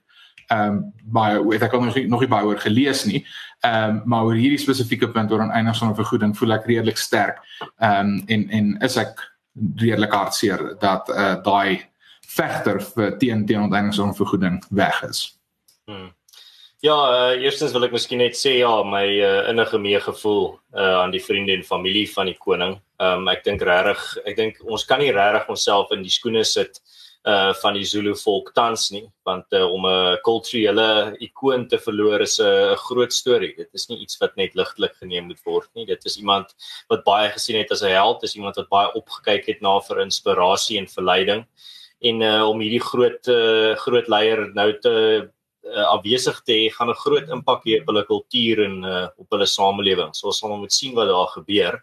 ehm 0.49 0.69
um, 0.69 0.81
baie 1.13 1.43
weet 1.45 1.63
ek 1.63 1.73
al 1.73 1.85
nog 1.85 1.99
nog 2.09 2.21
nie 2.21 2.31
baie 2.31 2.47
oor 2.47 2.61
gelees 2.61 3.05
nie. 3.05 3.25
Ehm 3.61 3.91
um, 3.91 4.03
maar 4.05 4.25
oor 4.25 4.39
hierdie 4.39 4.61
spesifieke 4.61 5.11
punt 5.11 5.33
oor 5.33 5.45
aaneindig 5.45 5.77
sonder 5.77 5.97
vergoeding 5.97 6.37
voel 6.37 6.57
ek 6.59 6.67
redelik 6.67 6.99
sterk. 6.99 7.43
Ehm 7.79 8.17
um, 8.17 8.23
en 8.27 8.49
en 8.51 8.73
is 8.89 8.97
ek 8.97 9.23
redelik 9.77 10.13
hartseer 10.13 10.75
dat 10.81 11.09
uh, 11.09 11.37
daai 11.45 11.83
vegter 12.33 12.81
vir 12.95 13.17
teen 13.19 13.47
teen 13.47 13.61
aaneindig 13.61 13.95
sonder 13.95 14.17
vergoeding 14.17 14.59
weg 14.71 15.03
is. 15.09 15.39
Hmm. 15.87 16.11
Ja, 16.83 16.97
uh, 16.97 17.43
eerstens 17.45 17.71
wil 17.77 17.87
ek 17.87 17.93
miskien 17.95 18.19
net 18.19 18.35
sê 18.35 18.57
ja, 18.59 18.73
my 18.83 19.05
uh, 19.07 19.45
innige 19.53 19.79
meegevoel 19.79 20.49
uh, 20.75 20.97
aan 21.05 21.13
die 21.15 21.23
vriende 21.23 21.55
en 21.55 21.63
familie 21.63 22.09
van 22.11 22.27
die 22.27 22.39
koning. 22.39 22.81
Ehm 22.99 23.23
um, 23.23 23.29
ek 23.31 23.45
dink 23.47 23.63
regtig, 23.63 24.03
ek 24.27 24.37
dink 24.41 24.59
ons 24.67 24.85
kan 24.89 24.99
nie 24.99 25.13
regtig 25.15 25.53
onsself 25.55 25.95
in 25.95 26.03
die 26.03 26.11
skoene 26.11 26.43
sit 26.43 26.83
uh 27.25 27.53
van 27.55 27.77
die 27.79 27.85
Zulu 27.87 28.17
volk 28.19 28.51
tans 28.55 28.89
nie 28.91 29.05
want 29.23 29.47
uh, 29.55 29.63
om 29.71 29.87
'n 29.87 30.19
kulturele 30.27 31.17
ikoon 31.21 31.69
te 31.69 31.79
verloor 31.79 32.21
is 32.21 32.41
'n 32.41 32.75
groot 32.77 33.13
storie. 33.13 33.55
Dit 33.57 33.69
is 33.73 33.89
nie 33.89 33.99
iets 33.99 34.19
wat 34.19 34.37
net 34.37 34.55
ligtelik 34.55 34.95
geneem 34.97 35.27
moet 35.27 35.43
word 35.45 35.69
nie. 35.75 35.87
Dit 35.87 36.05
is 36.05 36.19
iemand 36.19 36.55
wat 36.89 37.05
baie 37.05 37.31
gesien 37.31 37.57
het 37.57 37.71
as 37.71 37.83
'n 37.83 37.95
held, 37.95 38.21
dis 38.21 38.35
iemand 38.35 38.57
wat 38.57 38.69
baie 38.69 38.93
opgekyk 38.95 39.47
het 39.47 39.61
na 39.63 39.79
vir 39.81 40.01
inspirasie 40.01 40.79
en 40.79 40.87
verleiding. 40.87 41.47
En 42.01 42.21
uh 42.23 42.49
om 42.49 42.61
hierdie 42.61 42.83
groot 42.83 43.29
uh, 43.29 43.77
groot 43.77 44.09
leier 44.09 44.51
nou 44.55 44.73
te 44.81 45.31
uh, 45.65 45.87
afwesig 45.95 46.43
te 46.43 46.53
hê 46.53 46.71
gaan 46.71 46.91
'n 46.91 47.03
groot 47.05 47.29
impak 47.29 47.63
hê 47.67 47.81
op 47.81 47.87
hulle 47.87 48.05
kultuur 48.05 48.65
en 48.65 48.85
uh, 48.85 49.09
op 49.17 49.31
hulle 49.31 49.47
samelewing. 49.47 50.15
So 50.15 50.27
ons 50.27 50.39
sal 50.39 50.57
moet 50.57 50.73
sien 50.73 50.95
wat 50.95 51.09
daar 51.09 51.31
gebeur. 51.39 51.83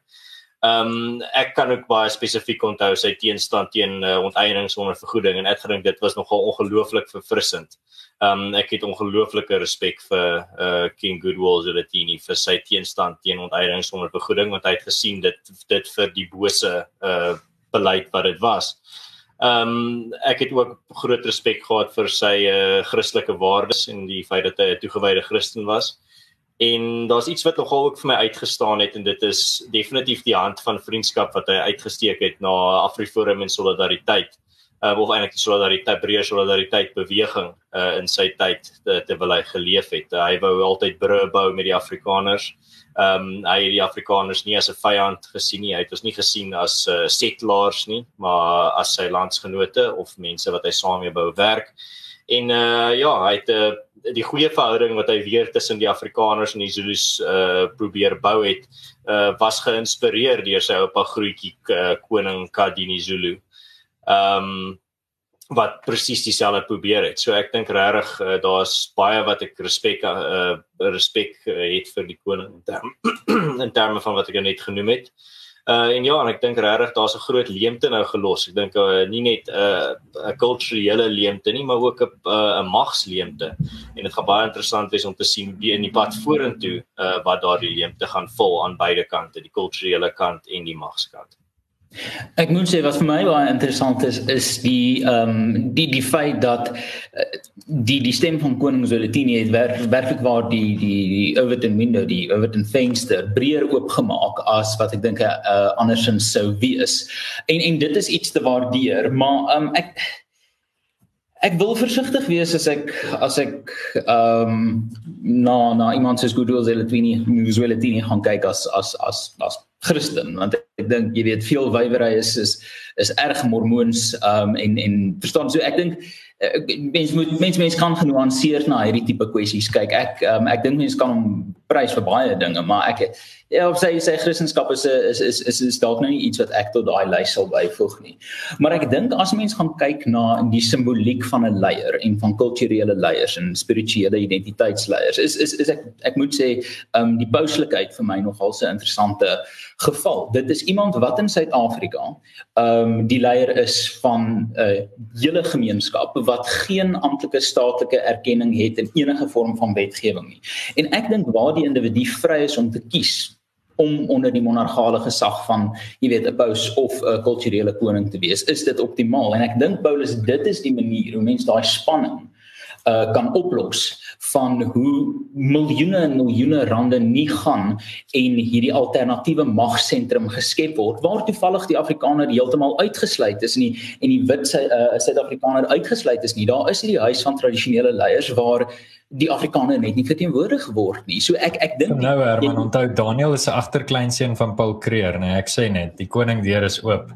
Ehm 0.60 0.90
um, 0.92 1.22
ek 1.40 1.54
kan 1.56 1.70
ook 1.72 1.86
baie 1.88 2.10
spesifiek 2.12 2.64
onthou 2.68 2.92
sy 3.00 3.14
teenstand 3.16 3.70
teen 3.72 4.02
uh, 4.04 4.18
onteiening 4.20 4.66
sonder 4.68 4.98
vergoeding 5.00 5.38
en 5.40 5.48
ek 5.48 5.62
dink 5.72 5.86
dit 5.86 6.02
was 6.04 6.18
nogal 6.18 6.50
ongelooflik 6.52 7.08
verfrissend. 7.14 7.78
Ehm 8.20 8.42
um, 8.50 8.56
ek 8.60 8.74
het 8.76 8.84
ongelooflike 8.84 9.56
respek 9.62 10.04
vir 10.10 10.42
uh, 10.60 10.90
King 11.00 11.22
Goodwill 11.24 11.64
Zwelithini 11.64 12.18
vir 12.20 12.36
sy 12.36 12.58
teenstand 12.68 13.22
teen 13.24 13.40
onteiening 13.40 13.86
sonder 13.88 14.12
vergoeding 14.12 14.52
want 14.52 14.68
hy 14.68 14.76
het 14.76 14.84
gesien 14.84 15.22
dit 15.24 15.54
dit 15.72 15.94
vir 15.96 16.12
die 16.18 16.28
bose 16.34 16.74
uh, 16.84 17.38
beleid 17.72 18.12
wat 18.12 18.28
dit 18.28 18.44
was. 18.44 18.74
Ehm 19.40 19.72
um, 19.72 20.14
ek 20.28 20.44
het 20.44 20.52
ook 20.52 20.76
groot 21.06 21.24
respek 21.24 21.64
gehad 21.64 21.96
vir 21.96 22.12
sy 22.12 22.36
uh, 22.52 22.84
Christelike 22.92 23.40
waardes 23.40 23.88
en 23.88 24.04
die 24.12 24.26
feit 24.28 24.44
dat 24.44 24.60
hy 24.60 24.74
'n 24.76 24.84
toegewyde 24.84 25.24
Christen 25.24 25.64
was. 25.64 25.96
En 26.60 27.08
daar's 27.08 27.28
iets 27.32 27.46
wat 27.48 27.58
nogal 27.58 27.86
ook 27.88 28.00
vir 28.02 28.10
my 28.12 28.16
uitgestaan 28.28 28.82
het 28.84 28.96
en 29.00 29.04
dit 29.04 29.22
is 29.24 29.42
definitief 29.72 30.26
die 30.26 30.36
hand 30.36 30.60
van 30.62 30.82
vriendskap 30.84 31.32
wat 31.38 31.48
hy 31.48 31.56
uitgesteek 31.72 32.20
het 32.20 32.42
na 32.44 32.52
Afriforum 32.82 33.46
en 33.46 33.52
solidariteit. 33.52 34.36
Uh, 34.84 34.96
of 35.00 35.10
eintlik 35.12 35.34
die 35.36 35.42
solidariteit 35.44 36.02
breë 36.04 36.24
solidariteit 36.24 36.92
beweging 36.96 37.50
uh, 37.76 37.98
in 38.00 38.08
sy 38.08 38.30
tyd 38.40 38.68
terwyl 39.08 39.34
hy 39.38 39.42
geleef 39.48 39.90
het. 39.92 40.12
Uh, 40.12 40.26
hy 40.26 40.38
wou 40.44 40.54
altyd 40.64 41.00
brûe 41.00 41.26
bou 41.32 41.50
met 41.56 41.68
die 41.68 41.76
Afrikaners. 41.76 42.50
Ehm 43.00 43.24
um, 43.24 43.48
hy 43.48 43.58
het 43.64 43.74
die 43.78 43.84
Afrikaners 43.84 44.44
nie 44.48 44.58
as 44.60 44.70
'n 44.70 44.76
vyand 44.84 45.32
gesien 45.32 45.62
nie. 45.62 45.74
Hy 45.76 45.84
het 45.86 45.96
ons 45.96 46.04
nie 46.04 46.16
gesien 46.16 46.54
as 46.54 46.88
uh, 46.88 47.08
settlers 47.08 47.88
nie, 47.88 48.06
maar 48.18 48.72
as 48.80 48.96
sy 48.96 49.08
landsgenote 49.08 49.94
of 49.96 50.18
mense 50.18 50.52
wat 50.52 50.66
hy 50.66 50.72
saam 50.72 51.00
mee 51.02 51.16
wou 51.16 51.32
werk. 51.36 51.72
En 52.30 52.50
uh 52.50 52.92
ja, 52.94 53.14
hy 53.26 53.34
het 53.36 53.50
'n 53.50 53.72
uh, 53.72 53.76
die 54.16 54.26
goeie 54.26 54.50
verhouding 54.52 54.96
wat 54.98 55.10
hy 55.12 55.20
weer 55.26 55.50
tussen 55.54 55.80
die 55.82 55.90
Afrikaners 55.90 56.56
en 56.56 56.64
die 56.64 56.72
Zulus 56.74 57.06
uh 57.24 57.68
probeer 57.80 58.18
bou 58.22 58.42
het 58.46 58.68
uh 59.10 59.34
was 59.40 59.62
geïnspireer 59.66 60.44
deur 60.46 60.64
sy 60.64 60.78
oupa 60.84 61.06
grootjie 61.14 61.56
uh, 61.74 61.96
koning 62.06 62.48
Kadini 62.56 63.00
Zulu. 63.04 63.38
Um 64.08 64.78
wat 65.50 65.80
presies 65.82 66.22
dieselfde 66.22 66.62
probeer 66.68 67.08
het. 67.08 67.18
So 67.18 67.34
ek 67.34 67.50
dink 67.56 67.72
regtig 67.74 68.12
uh, 68.22 68.36
daar's 68.44 68.92
baie 68.98 69.24
wat 69.26 69.42
ek 69.48 69.58
respek 69.66 70.06
uh 70.06 70.60
respek 70.94 71.36
uh, 71.50 71.64
het 71.74 71.90
vir 71.96 72.10
die 72.12 72.20
koning 72.22 72.60
in 72.60 72.64
terme 72.68 72.94
in 73.66 73.74
terme 73.74 74.04
van 74.04 74.18
wat 74.20 74.30
ek 74.30 74.42
net 74.46 74.62
genoem 74.62 74.98
het. 74.98 75.10
Uh 75.10 75.38
en 75.66 76.04
ja, 76.04 76.16
en 76.22 76.30
ek 76.32 76.42
dink 76.42 76.58
regtig 76.58 76.94
daar's 76.96 77.16
'n 77.16 77.26
groot 77.26 77.50
leemte 77.50 77.90
nou 77.90 78.04
gelos. 78.06 78.48
Ek 78.48 78.56
dink 78.56 78.76
uh, 78.76 79.06
nie 79.10 79.22
net 79.22 79.48
'n 79.48 79.54
uh, 79.54 80.30
'n 80.30 80.38
kulturele 80.38 81.10
leemte 81.10 81.52
nie, 81.52 81.64
maar 81.64 81.78
ook 81.78 82.02
'n 82.02 82.12
'n 82.26 82.66
uh, 82.66 82.72
magsleemte. 82.72 83.56
En 83.96 84.04
dit 84.04 84.14
gaan 84.14 84.26
baie 84.26 84.48
interessant 84.48 84.92
wees 84.92 85.06
om 85.06 85.16
te 85.16 85.24
sien 85.24 85.56
wie 85.60 85.74
in 85.74 85.82
die 85.82 85.92
pad 85.92 86.16
vorentoe 86.24 86.84
uh 86.98 87.24
wat 87.24 87.42
daardie 87.42 87.76
leemte 87.76 88.08
gaan 88.08 88.28
vul 88.38 88.64
aan 88.64 88.78
beide 88.78 89.06
kante, 89.06 89.42
die 89.42 89.52
kulturele 89.54 90.12
kant 90.14 90.48
en 90.48 90.64
die 90.64 90.76
magskant. 90.76 91.38
Ek 92.38 92.52
moet 92.54 92.70
sê 92.70 92.84
wat 92.86 93.00
vir 93.00 93.08
my 93.08 93.22
baie 93.26 93.50
interessant 93.50 94.04
is 94.06 94.20
is 94.30 94.50
die 94.62 95.02
ehm 95.02 95.32
um, 95.32 95.40
die 95.74 95.88
die 95.90 96.04
feit 96.06 96.38
dat 96.44 96.70
uh, 96.70 97.26
die 97.90 97.98
die 98.06 98.14
stem 98.14 98.38
van 98.44 98.60
koning 98.62 98.86
Zwelithini 98.86 99.40
het 99.40 99.50
werk, 99.56 99.82
werklik 99.90 100.22
waar 100.26 100.46
die 100.52 100.78
die 100.78 101.02
die 101.16 101.32
Overton 101.42 101.82
window 101.82 102.06
die 102.06 102.30
Overton 102.30 102.68
venster 102.76 103.26
breër 103.34 103.66
oopgemaak 103.74 104.44
as 104.54 104.76
wat 104.78 104.94
ek 104.94 105.02
dink 105.08 105.24
'n 105.26 105.50
uh, 105.50 105.74
andersins 105.82 106.30
sou 106.32 106.54
wees. 106.62 107.02
En 107.50 107.58
en 107.58 107.82
dit 107.82 107.98
is 107.98 108.14
iets 108.20 108.32
te 108.38 108.44
waardeer, 108.46 109.10
maar 109.12 109.50
ehm 109.50 109.70
um, 109.70 109.74
ek 109.74 109.98
Ek 111.40 111.56
wil 111.56 111.72
versigtig 111.80 112.26
wees 112.28 112.52
as 112.56 112.68
ek 112.68 112.90
as 113.24 113.38
ek 113.40 113.72
ehm 114.02 114.52
um, 114.52 114.64
na 115.24 115.74
na 115.74 115.94
iemand 115.96 116.20
soos 116.20 116.36
Goodwill 116.36 116.66
Zwelithini 116.68 117.24
Zwelithini 117.48 118.04
gaan 118.04 118.24
kyk 118.26 118.48
as 118.50 118.66
as 118.76 118.92
as 119.08 119.30
as 119.48 119.56
Christen. 119.88 120.36
Want 120.36 120.58
ek, 120.60 120.88
dink 120.92 121.16
jy 121.16 121.24
weet 121.30 121.46
veel 121.48 121.72
wywery 121.72 122.18
is 122.20 122.36
is 122.36 122.58
is 123.00 123.14
erg 123.24 123.40
mormoons 123.48 124.12
um 124.20 124.58
en 124.60 124.76
en 124.84 124.98
verstaan? 125.24 125.48
So 125.48 125.64
ek 125.64 125.80
dink 125.80 126.04
mens 126.92 127.16
moet 127.16 127.32
mens 127.40 127.58
mens 127.62 127.80
kan 127.80 127.96
genuanceerd 127.96 128.68
na 128.68 128.84
hierdie 128.84 129.06
tipe 129.08 129.32
kwessies 129.32 129.72
kyk. 129.72 129.96
Ek 129.96 130.24
um, 130.28 130.52
ek 130.52 130.68
dink 130.68 130.80
mense 130.84 131.00
kan 131.00 131.16
hom 131.16 131.56
prys 131.72 131.96
vir 131.96 132.04
baie 132.04 132.36
dinge 132.40 132.68
maar 132.68 132.92
ek 132.92 133.16
ja 133.50 133.70
sy 133.82 133.98
sy 134.00 134.16
Christendom 134.22 134.72
is 134.72 134.86
is 134.86 135.22
is 135.22 135.42
is, 135.42 135.62
is 135.62 135.80
dalk 135.82 136.02
nou 136.04 136.10
nie 136.12 136.22
iets 136.28 136.42
wat 136.42 136.52
ek 136.58 136.70
tot 136.76 136.86
daai 136.86 137.10
lys 137.10 137.34
sal 137.34 137.48
byvoeg 137.50 137.96
nie 138.06 138.16
maar 138.60 138.76
ek 138.78 138.90
dink 138.92 139.16
as 139.18 139.34
mense 139.34 139.58
gaan 139.58 139.72
kyk 139.82 140.06
na 140.06 140.42
die 140.52 140.62
simboliek 140.62 141.26
van 141.32 141.46
'n 141.46 141.58
leier 141.64 141.98
en 142.06 142.20
van 142.20 142.38
kulturele 142.38 142.94
leiers 142.94 143.38
en 143.42 143.56
spirituele 143.56 144.22
identiteitsleiers 144.28 145.18
is 145.18 145.36
is 145.36 145.54
is 145.54 145.70
ek 145.70 145.82
ek 146.06 146.18
moet 146.22 146.36
sê 146.36 146.62
um 146.94 147.18
die 147.18 147.30
pauslikheid 147.30 147.96
vir 147.98 148.06
my 148.06 148.20
nogal 148.22 148.54
'n 148.54 148.78
interessante 148.78 149.30
geval. 149.80 150.30
Dit 150.32 150.50
is 150.50 150.64
iemand 150.64 150.96
wat 150.96 151.20
in 151.20 151.30
Suid-Afrika 151.30 152.18
ehm 152.54 153.00
um, 153.00 153.08
die 153.08 153.20
leier 153.20 153.58
is 153.58 154.00
van 154.02 154.22
'n 154.22 154.60
uh, 154.60 154.82
hele 155.22 155.44
gemeenskap 155.44 156.18
wat 156.26 156.48
geen 156.48 156.96
amptelike 156.96 157.40
staatlike 157.40 158.00
erkenning 158.00 158.58
het 158.58 158.78
in 158.78 158.90
enige 158.94 159.28
vorm 159.28 159.58
van 159.58 159.74
wetgewing 159.74 160.28
nie. 160.28 160.42
En 160.76 160.90
ek 160.92 161.10
dink 161.10 161.28
waar 161.32 161.54
die 161.54 161.66
individu 161.66 162.06
vry 162.06 162.44
is 162.44 162.58
om 162.58 162.72
te 162.72 162.82
kies 162.90 163.39
om 163.80 164.10
onder 164.12 164.34
die 164.36 164.44
monargale 164.44 165.00
gesag 165.00 165.46
van, 165.48 165.70
jy 166.04 166.10
weet, 166.10 166.28
'n 166.28 166.36
paus 166.36 166.74
of 166.76 166.92
'n 167.02 167.24
kulturele 167.24 167.74
koning 167.80 168.12
te 168.12 168.20
wees, 168.20 168.44
is 168.44 168.64
dit 168.64 168.80
optimaal. 168.80 169.36
En 169.36 169.42
ek 169.42 169.60
dink 169.60 169.82
Paulus 169.82 170.16
dit 170.16 170.48
is 170.48 170.62
die 170.62 170.74
manier 170.74 171.14
hoe 171.14 171.24
mense 171.24 171.46
daai 171.46 171.64
spanning 171.64 172.30
uh 172.88 173.12
kan 173.14 173.34
oplos 173.34 174.00
van 174.32 174.62
hoe 174.74 175.14
miljoene 175.34 175.98
en 175.98 176.16
miljoene 176.16 176.66
rande 176.66 177.00
nie 177.00 177.28
gaan 177.30 177.80
en 178.12 178.38
hierdie 178.38 178.74
alternatiewe 178.74 179.44
magsentrum 179.44 180.30
geskep 180.30 180.78
word 180.78 181.02
waar 181.04 181.26
toevallig 181.26 181.68
die 181.72 181.78
Afrikaner 181.78 182.32
heeltemal 182.32 182.78
uitgesluit 182.80 183.44
is 183.44 183.56
nie 183.56 183.72
en 184.00 184.10
die 184.10 184.22
wit 184.32 184.54
uh, 184.56 184.96
Suid-Afrikaner 185.00 185.68
uitgesluit 185.68 186.24
is 186.24 186.36
nie. 186.36 186.46
Daar 186.46 186.70
is 186.70 186.82
hierdie 186.82 187.00
huis 187.00 187.24
van 187.26 187.38
tradisionele 187.38 187.92
leiers 187.92 188.32
waar 188.40 188.68
die 189.10 189.30
Afrikaner 189.34 189.80
net 189.82 189.96
nie 189.98 190.06
verteenwoordig 190.06 190.68
word 190.76 191.08
nie. 191.10 191.18
So 191.24 191.38
ek 191.42 191.58
ek 191.66 191.80
dink 191.80 191.98
Nou 191.98 192.20
Herman, 192.22 192.60
onthou 192.68 192.86
Daniel 192.94 193.34
is 193.34 193.48
'n 193.48 193.58
agterkleinseun 193.58 194.36
van 194.38 194.56
Paul 194.56 194.78
Creer, 194.78 195.18
nee, 195.20 195.34
ek 195.38 195.50
sê 195.50 195.72
net, 195.72 195.98
die 195.98 196.08
koning 196.08 196.44
deur 196.44 196.64
is 196.64 196.84
oop. 196.84 197.10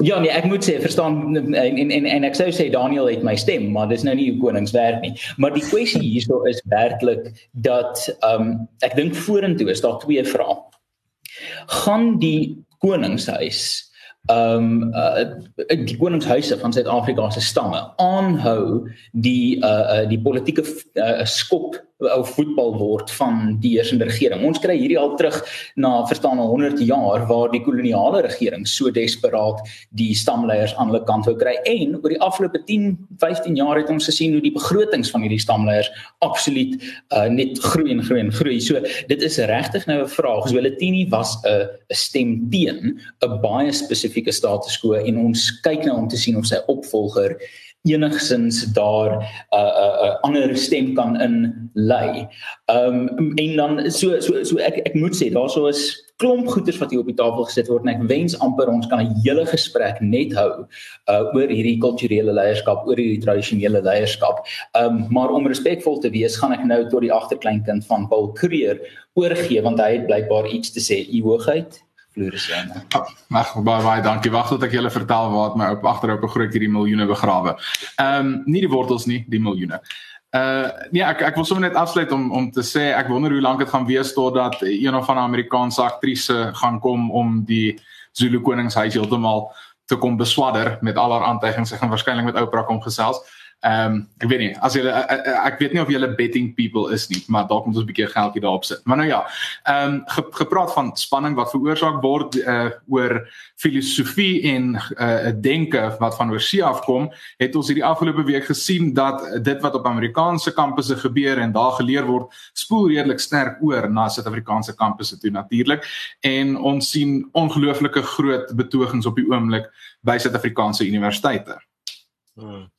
Ja 0.00 0.18
nee, 0.20 0.30
ek 0.30 0.46
moet 0.48 0.64
sê 0.64 0.78
verstaan 0.80 1.36
en 1.36 1.54
en 1.54 1.90
en, 1.90 2.06
en 2.06 2.24
ek 2.24 2.34
sou 2.38 2.48
sê 2.48 2.70
Daniel 2.72 3.10
het 3.10 3.22
my 3.26 3.34
stem, 3.36 3.68
maar 3.72 3.88
dis 3.88 4.04
nou 4.06 4.14
nie 4.14 4.30
hoe 4.30 4.40
konings 4.40 4.72
werk 4.72 5.00
nie. 5.02 5.12
Maar 5.36 5.52
die 5.52 5.64
kwessie 5.66 6.00
hierso 6.00 6.44
is 6.48 6.62
werklik 6.72 7.34
dat 7.52 8.06
ehm 8.22 8.40
um, 8.40 8.68
ek 8.86 8.96
dink 8.96 9.14
vorentoe 9.14 9.70
is 9.70 9.80
daar 9.80 9.98
twee 9.98 10.24
vrae. 10.24 10.56
Gaan 11.84 12.18
die 12.18 12.56
koningshuis 12.78 13.89
ehm 14.30 14.66
um, 14.66 14.94
uh, 14.94 15.76
die 15.86 15.96
koningshuise 15.98 16.58
van 16.58 16.72
Suid-Afrika 16.72 17.30
se 17.30 17.40
stamme 17.40 17.82
aanhou 17.96 18.88
die 19.12 19.58
uh, 19.58 19.68
uh 19.68 20.08
die 20.08 20.20
politieke 20.20 20.64
uh, 20.94 21.24
skop 21.24 21.78
of 22.00 22.34
voetbal 22.34 22.74
word 22.78 23.10
van 23.18 23.56
die 23.60 23.74
heersende 23.76 24.08
regering. 24.08 24.44
Ons 24.46 24.60
kry 24.62 24.76
hierdie 24.78 24.98
al 24.98 25.14
terug 25.20 25.36
na 25.76 26.06
verstaan 26.08 26.40
al 26.40 26.52
100 26.54 26.80
jaar 26.86 27.26
waar 27.28 27.50
die 27.52 27.62
koloniale 27.64 28.22
regering 28.26 28.66
so 28.68 28.90
desperaat 28.90 29.60
die 29.96 30.14
stamleiers 30.16 30.74
aan 30.76 30.90
hulle 30.92 31.04
kant 31.08 31.28
wou 31.28 31.36
kry 31.38 31.56
en 31.68 31.98
oor 32.00 32.14
die 32.14 32.20
afgelope 32.24 32.62
10, 32.68 32.96
15 33.20 33.58
jaar 33.60 33.80
het 33.80 33.90
ons 33.92 34.08
gesien 34.08 34.32
hoe 34.36 34.44
die 34.44 34.54
begrotings 34.54 35.12
van 35.12 35.24
hierdie 35.26 35.42
stamleiers 35.42 35.90
absoluut 36.24 36.76
uh, 37.12 37.26
net 37.28 37.58
groei 37.72 37.92
en 37.94 38.02
groei 38.04 38.24
en 38.24 38.32
groei. 38.32 38.58
So 38.60 38.80
dit 39.10 39.22
is 39.26 39.38
regtig 39.50 39.86
nou 39.86 40.02
'n 40.02 40.08
vraag. 40.08 40.48
Zwelithini 40.48 41.08
was 41.08 41.36
'n 41.44 41.68
'n 41.90 41.94
stem 41.94 42.48
teen 42.50 43.00
'n 43.22 43.40
baie 43.42 43.72
spesifieke 43.72 44.32
status 44.32 44.78
quo 44.78 44.94
en 44.94 45.18
ons 45.18 45.60
kyk 45.62 45.84
nou 45.84 45.96
om 45.96 46.08
te 46.08 46.16
sien 46.16 46.36
of 46.36 46.46
sy 46.46 46.58
opvolger 46.66 47.36
enigsins 47.88 48.72
daar 48.72 49.10
'n 49.16 49.22
uh, 49.54 49.58
'n 49.58 49.82
uh, 49.84 50.06
uh, 50.06 50.20
ander 50.20 50.56
stem 50.56 50.94
kan 50.94 51.20
in 51.20 51.70
lei. 51.74 52.28
Ehm 52.66 53.08
um, 53.18 53.32
en 53.34 53.56
dan 53.56 53.90
so 53.90 54.20
so 54.20 54.44
so 54.44 54.56
ek 54.56 54.76
ek 54.84 54.94
moet 54.94 55.16
sê 55.16 55.32
daar 55.32 55.50
sou 55.50 55.68
is 55.68 56.10
klomp 56.16 56.46
goeders 56.48 56.78
wat 56.78 56.90
hier 56.90 57.00
op 57.00 57.06
die 57.06 57.16
tafel 57.16 57.44
gesit 57.44 57.68
word 57.68 57.82
en 57.82 57.94
ek 57.94 58.08
wens 58.08 58.38
amper 58.38 58.68
ons 58.68 58.86
kan 58.86 59.00
'n 59.00 59.14
hele 59.24 59.46
gesprek 59.46 60.00
net 60.00 60.34
hou 60.36 60.66
uh 61.08 61.24
oor 61.34 61.48
hierdie 61.48 61.78
kulturele 61.80 62.32
leierskap, 62.32 62.86
oor 62.86 62.96
hierdie 62.96 63.24
tradisionele 63.24 63.82
leierskap. 63.82 64.44
Ehm 64.76 64.86
um, 64.86 65.06
maar 65.10 65.30
om 65.30 65.46
respekvol 65.46 65.98
te 65.98 66.10
wees, 66.10 66.36
gaan 66.36 66.52
ek 66.52 66.64
nou 66.64 66.88
tot 66.88 67.00
die 67.00 67.12
agterkleinkind 67.12 67.86
van 67.86 68.08
Paul 68.08 68.32
Creer 68.32 68.80
oorgee 69.14 69.62
want 69.62 69.80
hy 69.80 69.92
het 69.92 70.06
blykbaar 70.06 70.46
iets 70.46 70.70
te 70.70 70.80
sê. 70.80 71.08
U 71.16 71.22
hoogheid 71.22 71.80
Florisiana. 72.14 72.84
Wag, 73.30 73.54
baie 73.62 73.82
baie 73.82 74.02
dankie. 74.02 74.32
Wag 74.34 74.48
tot 74.50 74.62
ek 74.66 74.74
julle 74.74 74.90
vertel 74.90 75.30
waar 75.30 75.56
my 75.56 75.70
op 75.76 75.84
agterop 75.86 76.24
'n 76.24 76.34
groot 76.34 76.52
hierdie 76.52 76.70
miljoene 76.70 77.06
begrawe. 77.06 77.56
Ehm 77.96 78.26
um, 78.26 78.42
nie 78.46 78.60
die 78.60 78.72
wortels 78.72 79.06
nie, 79.06 79.24
die 79.28 79.40
miljoene. 79.40 79.80
Uh 80.30 80.70
nee, 80.90 81.02
ek 81.02 81.22
ek 81.26 81.34
wil 81.34 81.44
sommer 81.44 81.68
net 81.68 81.78
afsluit 81.78 82.12
om 82.12 82.30
om 82.32 82.50
te 82.50 82.62
sê 82.62 82.92
ek 82.94 83.08
wonder 83.08 83.32
hoe 83.34 83.40
lank 83.40 83.58
dit 83.58 83.68
gaan 83.68 83.86
wees 83.86 84.12
totdat 84.14 84.62
een 84.62 84.94
of 84.94 85.08
ander 85.08 85.24
Amerikaanse 85.24 85.82
aktrise 85.82 86.50
gaan 86.54 86.78
kom 86.80 87.10
om 87.10 87.44
die 87.44 87.78
Zulu 88.12 88.40
koningshuis 88.40 88.94
heeltemal 88.94 89.52
te 89.86 89.96
kom 89.96 90.16
beswadder 90.16 90.78
met 90.80 90.96
al 90.96 91.12
haar 91.12 91.26
aantuigings. 91.26 91.70
Sy 91.70 91.76
gaan 91.76 91.90
waarskynlik 91.90 92.24
met 92.24 92.38
Oprah 92.38 92.66
kom 92.66 92.80
gesels. 92.82 93.18
Ehm 93.60 93.92
um, 93.92 93.96
ek 94.24 94.28
weet 94.30 94.40
nie 94.40 94.52
as 94.64 94.72
jy 94.72 94.86
ek, 94.88 95.26
ek 95.28 95.58
weet 95.60 95.74
nie 95.76 95.80
of 95.82 95.90
jy 95.92 95.98
'n 96.00 96.14
betting 96.16 96.46
people 96.56 96.94
is 96.96 97.10
nie, 97.10 97.20
maar 97.28 97.44
dalk 97.44 97.66
moet 97.66 97.76
ons 97.76 97.84
'n 97.84 97.90
bietjie 97.90 98.06
geldjie 98.08 98.40
daarop 98.40 98.64
sit. 98.64 98.80
Maar 98.86 98.96
nou 98.96 99.08
ja, 99.08 99.20
ehm 99.68 99.84
um, 99.84 100.02
ge, 100.06 100.24
gepraat 100.32 100.72
van 100.72 100.96
spanning 100.96 101.36
wat 101.36 101.50
veroorsaak 101.52 102.00
word 102.00 102.36
uh 102.36 102.70
oor 102.88 103.28
filosofie 103.60 104.48
en 104.54 104.80
uh 104.96 105.32
denke 105.36 105.96
wat 106.00 106.16
van 106.16 106.30
oorsee 106.30 106.64
afkom, 106.64 107.10
het 107.36 107.56
ons 107.56 107.68
hierdie 107.68 107.84
afgelope 107.84 108.24
week 108.24 108.44
gesien 108.44 108.94
dat 108.94 109.44
dit 109.44 109.60
wat 109.60 109.74
op 109.74 109.86
Amerikaanse 109.86 110.54
kampusse 110.54 110.96
gebeur 110.96 111.38
en 111.38 111.52
daar 111.52 111.72
geleer 111.72 112.06
word, 112.06 112.32
spoel 112.54 112.88
redelik 112.88 113.20
sterk 113.20 113.60
oor 113.60 113.90
na 113.90 114.08
Suid-Afrikaanse 114.08 114.74
kampusse 114.74 115.20
toe 115.20 115.30
natuurlik 115.30 115.84
en 116.20 116.56
ons 116.56 116.90
sien 116.90 117.28
ongelooflike 117.32 118.02
groot 118.02 118.56
betogings 118.56 119.06
op 119.06 119.16
die 119.16 119.28
oomblik 119.28 119.68
by 120.00 120.16
Suid-Afrikaanse 120.16 120.86
universiteite. 120.86 121.60
Hmm. 122.40 122.70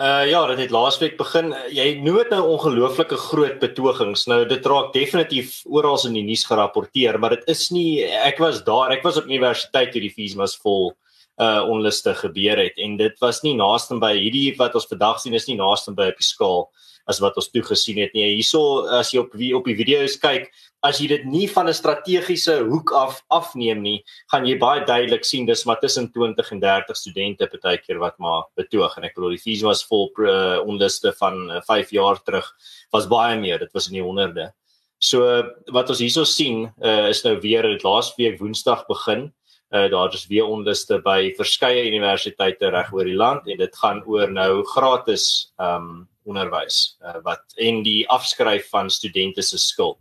Uh 0.00 0.24
ja, 0.30 0.46
dit 0.48 0.62
het 0.62 0.70
laasweek 0.72 1.18
begin. 1.18 1.50
Jy 1.76 1.98
noem 2.00 2.22
dit 2.22 2.30
nou 2.32 2.40
ongelooflike 2.54 3.18
groot 3.20 3.58
betogings. 3.60 4.22
Nou 4.32 4.46
dit 4.48 4.68
raak 4.72 4.94
definitief 4.94 5.58
oral 5.68 6.00
in 6.08 6.16
die 6.16 6.22
nuus 6.24 6.46
gerapporteer, 6.48 7.18
maar 7.20 7.34
dit 7.36 7.50
is 7.52 7.66
nie 7.68 8.06
ek 8.08 8.40
was 8.40 8.62
daar, 8.64 8.94
ek 8.96 9.04
was 9.04 9.18
op 9.20 9.28
universiteit 9.28 9.92
toe 9.92 10.00
die 10.00 10.12
fees 10.14 10.38
was 10.40 10.56
vol 10.62 10.94
uh 11.40 11.68
onluste 11.68 12.14
gebeur 12.16 12.56
het 12.60 12.80
en 12.80 12.96
dit 13.00 13.20
was 13.20 13.42
nie 13.44 13.52
naaste 13.56 13.96
by 14.00 14.10
hierdie 14.16 14.56
wat 14.58 14.74
ons 14.76 14.88
vandag 14.88 15.20
sien 15.20 15.36
is 15.36 15.46
nie 15.48 15.56
naaste 15.60 15.92
by 15.96 16.08
op 16.12 16.18
die 16.20 16.26
skaal 16.26 16.66
as 17.08 17.20
wat 17.20 17.36
ons 17.36 17.52
toe 17.52 17.62
gesien 17.68 18.00
het 18.00 18.16
nie. 18.16 18.24
Hierso 18.38 18.86
as 18.96 19.12
jy 19.12 19.20
op 19.20 19.36
wie 19.36 19.52
op 19.56 19.68
die 19.68 19.76
video's 19.76 20.16
kyk, 20.20 20.48
as 20.82 21.00
jy 21.00 21.08
dit 21.08 21.24
nie 21.28 21.46
van 21.48 21.68
'n 21.68 21.74
strategiese 21.76 22.54
hoek 22.64 22.92
af 22.92 23.22
afneem 23.30 23.82
nie, 23.82 24.04
gaan 24.32 24.46
jy 24.46 24.56
baie 24.58 24.84
duidelik 24.84 25.24
sien 25.24 25.46
dis 25.46 25.64
maar 25.66 25.80
tussen 25.80 26.10
20 26.12 26.52
en 26.52 26.60
30 26.60 26.96
studente 26.96 27.46
partykeer 27.46 27.98
wat 27.98 28.18
maar 28.18 28.44
betoog 28.56 28.96
en 28.96 29.04
ek 29.04 29.14
bedoel 29.14 29.36
die 29.36 29.44
fees 29.44 29.62
was 29.62 29.84
vol 29.84 30.10
uh, 30.18 30.60
onluste 30.64 31.12
van 31.18 31.50
uh, 31.50 31.60
5 31.60 31.90
jaar 31.90 32.22
terug 32.24 32.48
was 32.92 33.06
baie 33.06 33.38
meer, 33.38 33.58
dit 33.58 33.72
was 33.72 33.88
in 33.88 33.94
die 33.94 34.02
honderde. 34.02 34.52
So 34.98 35.20
wat 35.72 35.88
ons 35.88 36.00
hierso 36.00 36.24
sien 36.24 36.72
uh, 36.82 37.08
is 37.08 37.24
nou 37.24 37.38
weer 37.40 37.62
dit 37.62 37.84
laas 37.84 38.16
week 38.16 38.40
Woensdag 38.40 38.86
begin 38.88 39.32
Uh 39.70 39.86
daar 39.86 40.12
is 40.12 40.26
weer 40.26 40.48
onluste 40.50 40.96
by 40.98 41.30
verskeie 41.38 41.84
universiteite 41.86 42.72
reg 42.74 42.88
oor 42.92 43.06
die 43.06 43.14
land 43.14 43.46
en 43.46 43.58
dit 43.60 43.76
gaan 43.78 44.00
oor 44.02 44.26
nou 44.26 44.64
gratis 44.66 45.52
um 45.62 46.08
onderwys 46.26 46.96
uh, 47.06 47.20
wat 47.22 47.54
en 47.54 47.78
die 47.86 48.02
afskryf 48.10 48.66
van 48.74 48.90
studente 48.90 49.42
se 49.46 49.58
skuld. 49.62 49.98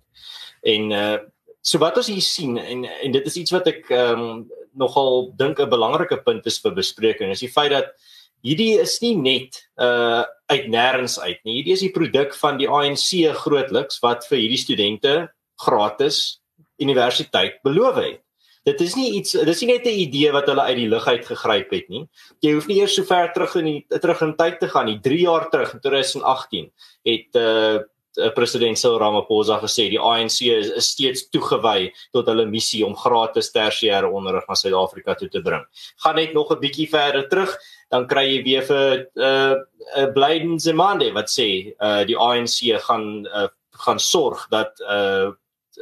En 0.63 0.91
uh 0.91 1.17
so 1.61 1.77
wat 1.77 1.97
ons 1.99 2.07
hier 2.07 2.23
sien 2.23 2.57
en 2.57 2.85
en 2.85 3.11
dit 3.11 3.25
is 3.27 3.35
iets 3.35 3.51
wat 3.51 3.67
ek 3.67 3.89
um 3.91 4.47
nogal 4.79 5.33
dink 5.35 5.59
'n 5.59 5.69
belangrike 5.69 6.23
punt 6.23 6.45
is 6.45 6.59
vir 6.63 6.71
bespreking 6.71 7.31
is 7.31 7.43
die 7.43 7.51
feit 7.51 7.71
dat 7.71 7.91
hierdie 8.43 8.79
is 8.79 9.01
nie 9.01 9.15
net 9.15 9.59
uh 9.77 10.23
uit 10.49 10.65
nêrens 10.71 11.19
uit 11.19 11.37
nie. 11.43 11.59
Hierdie 11.59 11.75
is 11.75 11.83
die 11.85 11.93
produk 11.93 12.33
van 12.33 12.57
die 12.57 12.67
ANC 12.67 13.27
grootliks 13.43 13.99
wat 14.01 14.25
vir 14.29 14.39
hierdie 14.39 14.63
studente 14.63 15.29
gratis 15.61 16.39
universiteit 16.81 17.61
beloof 17.63 17.95
het. 18.01 18.23
Dit 18.65 18.81
is 18.81 18.95
nie 18.95 19.11
iets 19.19 19.31
dis 19.33 19.61
nie 19.61 19.73
net 19.73 19.85
'n 19.85 19.99
idee 20.07 20.31
wat 20.31 20.47
hulle 20.47 20.61
uit 20.61 20.77
die 20.77 20.89
lug 20.89 21.07
uit 21.07 21.25
gegryp 21.25 21.71
het 21.71 21.89
nie. 21.89 22.07
Jy 22.41 22.53
hoef 22.53 22.67
nie 22.67 22.79
eers 22.79 22.95
so 22.95 23.03
ver 23.03 23.31
terug 23.33 23.55
in 23.55 23.65
die 23.65 23.99
terug 23.99 24.21
in 24.21 24.35
tyd 24.35 24.59
te 24.59 24.67
gaan 24.67 24.85
nie. 24.85 24.99
3 24.99 25.21
jaar 25.21 25.49
terug 25.49 25.73
in 25.73 25.79
2018 25.79 26.71
het 27.05 27.35
uh 27.35 27.79
president 28.35 28.77
Cyril 28.77 28.99
Ramaphosa 28.99 29.59
gesê 29.63 29.89
die 29.89 29.99
ANC 29.99 30.41
is, 30.47 30.69
is 30.69 30.91
steeds 30.93 31.25
toegewy 31.33 31.89
tot 32.15 32.27
hulle 32.31 32.45
missie 32.49 32.83
om 32.85 32.95
gratis 32.95 33.51
tersiêre 33.55 34.09
onderrig 34.11 34.47
na 34.49 34.57
Suid-Afrika 34.59 35.15
toe 35.19 35.29
te 35.29 35.41
bring. 35.45 35.65
Gaan 36.03 36.15
net 36.15 36.33
nog 36.33 36.51
'n 36.51 36.59
bietjie 36.59 36.89
verder 36.89 37.27
terug, 37.29 37.55
dan 37.91 38.07
kry 38.07 38.25
jy 38.27 38.43
weer 38.43 38.63
vir 38.63 39.07
'n 39.15 39.21
uh, 39.21 39.55
uh, 39.97 40.07
Blyden 40.13 40.59
Zemande 40.59 41.11
wat 41.13 41.29
sê 41.29 41.73
uh, 41.79 42.03
die 42.05 42.17
ANC 42.17 42.59
gaan 42.87 43.25
uh, 43.25 43.47
gaan 43.85 43.99
sorg 43.99 44.47
dat 44.51 44.79
uh, 44.81 45.31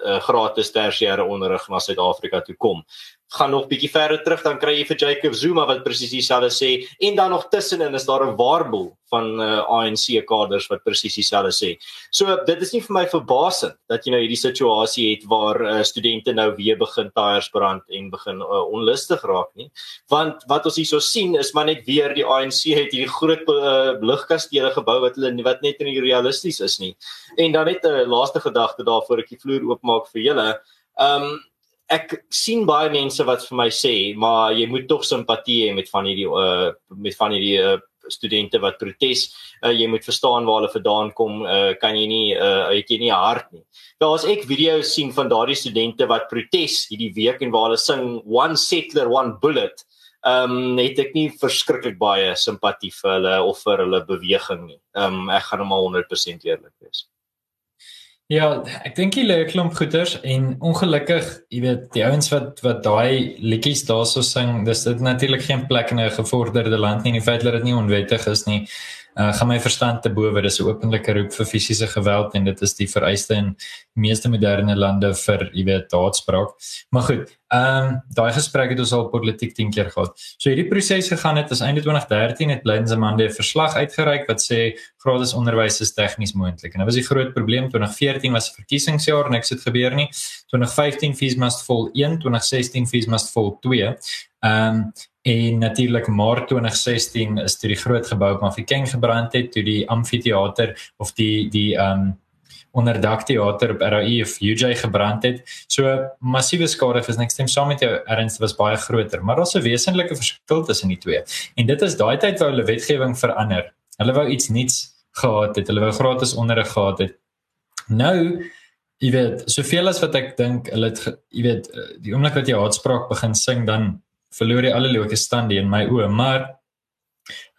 uh, 0.06 0.20
gratis 0.20 0.72
tersiêre 0.72 1.25
onderrig 1.25 1.70
na 1.70 1.79
Suid-Afrika 1.79 2.41
toe 2.41 2.56
kom. 2.56 2.84
Gaan 3.36 3.51
nog 3.51 3.67
bietjie 3.67 3.89
verder 3.91 4.22
terug 4.24 4.43
dan 4.46 4.60
kry 4.60 4.77
jy 4.77 4.86
vir 4.88 4.98
Jacob 5.01 5.34
Zuma 5.36 5.65
wat 5.67 5.84
presies 5.84 6.13
dieselfde 6.15 6.48
sê 6.53 6.69
en 7.03 7.15
dan 7.15 7.34
nog 7.36 7.50
tussenin 7.51 7.96
is 7.96 8.05
daar 8.07 8.24
'n 8.24 8.38
waarboel 8.38 8.96
van 9.12 9.41
uh, 9.41 9.63
ANC 9.67 10.25
kaders 10.27 10.67
wat 10.72 10.84
presies 10.84 11.15
dieselfde 11.15 11.51
sê. 11.51 11.69
So 12.12 12.38
dit 12.48 12.62
is 12.62 12.74
nie 12.74 12.81
vir 12.81 12.93
my 12.93 13.05
verbasend 13.12 13.75
dat 13.89 14.05
jy 14.05 14.13
nou 14.13 14.22
hierdie 14.22 14.39
situasie 14.39 15.10
het 15.12 15.25
waar 15.27 15.60
uh, 15.62 15.84
studente 15.84 16.34
nou 16.34 16.53
weer 16.55 16.77
begin 16.79 17.12
tyres 17.15 17.50
brand 17.50 17.84
en 17.89 18.10
begin 18.10 18.41
uh, 18.41 18.63
onlustig 18.72 19.24
raak 19.24 19.51
nie. 19.55 19.69
Want 20.10 20.43
wat 20.48 20.65
ons 20.65 20.79
hierso 20.79 21.00
sien 21.00 21.36
is 21.36 21.53
maar 21.53 21.65
net 21.65 21.86
weer 21.88 22.15
die 22.15 22.25
ANC 22.25 22.63
het 22.75 22.96
hierdie 22.96 23.12
groot 23.12 23.43
uh, 23.51 24.00
ligkastele 24.00 24.72
gebou 24.72 25.00
wat 25.03 25.15
hulle 25.19 25.43
wat 25.43 25.62
net 25.62 25.79
nie 25.79 26.00
realisties 26.00 26.60
is 26.60 26.79
nie. 26.79 26.96
En 27.38 27.51
dan 27.51 27.65
net 27.65 27.84
'n 27.84 28.03
uh, 28.03 28.07
laaste 28.07 28.39
gedagte 28.39 28.84
daarvoor 28.84 29.19
ek 29.19 29.29
die 29.29 29.39
vloer 29.43 29.63
oopmaak 29.67 30.07
vir 30.12 30.22
julle. 30.22 30.50
Ehm 31.00 31.24
um, 31.24 31.39
ek 31.88 32.17
sien 32.34 32.65
baie 32.67 32.89
mense 32.91 33.24
wat 33.27 33.46
vir 33.48 33.58
my 33.62 33.67
sê, 33.72 33.94
maar 34.20 34.56
jy 34.56 34.67
moet 34.72 34.88
tog 34.89 35.06
simpatie 35.08 35.62
hê 35.65 35.75
met 35.75 35.89
van 35.91 36.08
hierdie 36.10 36.27
uh 36.27 36.72
met 36.96 37.15
van 37.15 37.36
hierdie 37.36 37.60
uh, 37.63 37.77
studente 38.12 38.60
wat 38.63 38.79
protes. 38.79 39.27
Uh, 39.62 39.72
jy 39.72 39.88
moet 39.91 40.06
verstaan 40.06 40.48
waar 40.48 40.62
hulle 40.62 40.74
vandaan 40.74 41.12
kom. 41.15 41.41
Uh, 41.46 41.74
kan 41.82 41.96
jy 41.96 42.06
nie 42.08 42.27
uh, 42.36 42.70
het 42.72 42.91
jy 42.91 43.00
nie 43.06 43.12
hart 43.13 43.51
nie. 43.56 43.63
Daar's 44.03 44.27
ek 44.27 44.48
video's 44.50 44.94
sien 44.96 45.12
van 45.15 45.32
daardie 45.32 45.58
studente 45.58 46.08
wat 46.10 46.29
protes 46.32 46.86
hierdie 46.91 47.13
week 47.15 47.44
en 47.44 47.53
waar 47.56 47.70
hulle 47.72 47.82
sing 47.82 48.22
one 48.25 48.60
settler 48.60 49.12
one 49.12 49.38
bullet. 49.41 49.86
Ehm 50.27 50.51
um, 50.51 50.79
het 50.82 50.98
ek 51.00 51.13
nie 51.15 51.29
verskriklik 51.39 52.00
baie 52.00 52.34
simpatie 52.36 52.91
vir 52.91 53.13
hulle 53.13 53.36
of 53.48 53.62
vir 53.63 53.86
hulle 53.86 54.01
beweging 54.08 54.65
nie. 54.65 54.82
Ehm 54.98 55.22
um, 55.24 55.29
ek 55.32 55.51
gaan 55.51 55.63
hom 55.63 55.75
al 55.75 55.88
100% 55.94 56.48
eerlik 56.50 56.74
wees. 56.84 57.06
Ja, 58.27 58.48
ek 58.84 58.98
dink 58.98 59.15
jy 59.15 59.22
lê 59.24 59.36
'n 59.39 59.48
klomp 59.48 59.75
goeters 59.79 60.17
en 60.19 60.57
ongelukkig, 60.60 61.27
jy 61.48 61.62
weet, 61.63 61.84
die 61.96 62.03
ouens 62.03 62.27
wat 62.34 62.60
wat 62.65 62.81
daai 62.84 63.39
liedjies 63.39 63.86
daarso 63.88 64.19
sing, 64.22 64.65
dis 64.67 64.84
dit 64.84 65.00
natuurlik 65.00 65.46
geen 65.46 65.63
plek 65.69 65.91
in 65.91 66.01
'n 66.03 66.12
gevorderde 66.12 66.77
land 66.77 67.03
nie. 67.03 67.13
Die 67.13 67.22
feit 67.22 67.41
dat 67.41 67.53
dit 67.53 67.63
nie 67.63 67.75
onwettig 67.75 68.27
is 68.27 68.43
nie, 68.46 68.67
uh, 69.17 69.33
gaan 69.33 69.47
my 69.47 69.59
verstand 69.59 70.01
te 70.01 70.09
bowe. 70.13 70.41
Dis 70.41 70.59
'n 70.59 70.67
openlike 70.67 71.13
roep 71.13 71.33
vir 71.33 71.45
fisiese 71.45 71.88
geweld 71.88 72.36
en 72.36 72.45
dit 72.45 72.62
is 72.62 72.74
die 72.75 72.88
vereiste 72.88 73.33
in 73.33 73.55
meeste 73.93 74.29
moderne 74.29 74.75
lande 74.75 75.13
vir, 75.13 75.50
jy 75.53 75.63
weet, 75.65 75.89
daadspraak. 75.89 76.53
Maar 76.91 77.01
goed, 77.01 77.38
ehm 77.47 77.88
um, 77.88 78.01
daai 78.12 78.34
gesprek 78.34 78.69
het 78.69 78.80
ons 78.80 78.93
al 78.93 79.08
politiek 79.10 79.53
10 79.56 79.71
keer 79.71 79.89
gehad. 79.89 80.12
So 80.38 80.49
hierdie 80.49 80.67
proses 80.67 81.08
gegaan 81.08 81.38
het 81.38 81.51
is 81.51 81.62
einde 81.62 81.82
2013 81.82 82.49
het 82.49 82.62
Blindsmande 82.62 83.27
'n 83.27 83.34
verslag 83.34 83.75
uitgereik 83.75 84.27
wat 84.27 84.41
sê 84.41 84.77
gratis 84.97 85.34
onderwys 85.34 85.82
is 85.82 85.93
tegnies 85.93 86.34
moontlik. 86.34 86.73
En 86.73 86.80
dit 86.80 86.88
was 86.88 86.99
die 86.99 87.08
groot 87.08 87.34
probleem 87.34 87.69
2014 87.69 88.32
was 88.32 88.49
'n 88.49 88.56
verkiesingsjaar 88.56 89.30
niks 89.30 89.49
het 89.49 89.62
gebeur 89.62 89.95
nie. 89.95 90.10
2015 90.51 91.15
fees 91.15 91.36
must 91.36 91.63
fall 91.63 91.89
1, 91.93 92.19
2016 92.19 92.88
fees 92.88 93.06
must 93.06 93.32
fall 93.32 93.58
2. 93.62 93.97
Ehm 94.39 94.76
um, 94.76 94.91
En 95.28 95.58
natuurlik 95.58 96.08
Maart 96.08 96.47
2016 96.47 97.38
is 97.38 97.58
toe 97.60 97.67
die 97.73 97.80
groot 97.80 98.08
gebou 98.08 98.30
op 98.36 98.45
Mafeking 98.45 98.86
gebrand 98.89 99.34
het, 99.36 99.52
toe 99.52 99.63
die 99.63 99.82
amfitheater 99.91 100.71
of 101.04 101.12
die 101.17 101.50
die 101.52 101.73
um 101.76 102.13
onderdak 102.78 103.23
teater 103.26 103.73
op 103.73 103.82
RAI 103.82 104.21
of 104.21 104.36
UJ 104.39 104.76
gebrand 104.84 105.23
het. 105.26 105.41
So 105.67 105.97
massiewe 106.19 106.67
skade 106.69 107.02
is 107.08 107.17
niks 107.17 107.34
stem 107.34 107.50
saam 107.52 107.71
met 107.73 107.82
jou 107.84 107.91
erns 108.06 108.38
was 108.39 108.56
baie 108.56 108.78
groter, 108.78 109.23
maar 109.23 109.36
daar's 109.36 109.56
'n 109.56 109.65
wesenlike 109.65 110.15
verskil 110.15 110.63
tussen 110.63 110.89
die 110.89 110.97
twee. 110.97 111.21
En 111.56 111.65
dit 111.65 111.82
is 111.82 111.97
daai 111.97 112.17
tyd 112.17 112.39
wou 112.39 112.50
hulle 112.50 112.63
wetgewing 112.63 113.17
verander. 113.17 113.73
Hulle 113.97 114.13
wou 114.13 114.28
iets 114.30 114.50
nuuts 114.50 114.93
gehad 115.12 115.56
het. 115.56 115.67
Hulle 115.67 115.80
wou 115.80 115.91
gratis 115.91 116.36
onderrig 116.36 116.71
gehad 116.71 117.00
het. 117.00 117.17
Nou 117.88 118.45
Jy 119.00 119.12
weet, 119.12 119.43
soveel 119.45 119.88
as 119.88 120.00
wat 120.02 120.15
ek 120.15 120.38
dink, 120.38 120.71
hulle 120.73 120.86
het 120.86 121.04
jy 121.30 121.43
weet, 121.43 121.67
die 122.02 122.13
oomblik 122.13 122.34
wat 122.34 122.47
jy 122.47 122.56
haatspraak 122.58 123.10
begin 123.10 123.36
sing 123.36 123.65
dan 123.67 124.02
verloor 124.33 124.63
jy 124.63 124.73
alle 124.73 124.91
logiese 124.91 125.23
stande 125.23 125.55
in 125.55 125.69
my 125.69 125.85
oë, 125.85 126.07
maar 126.09 126.57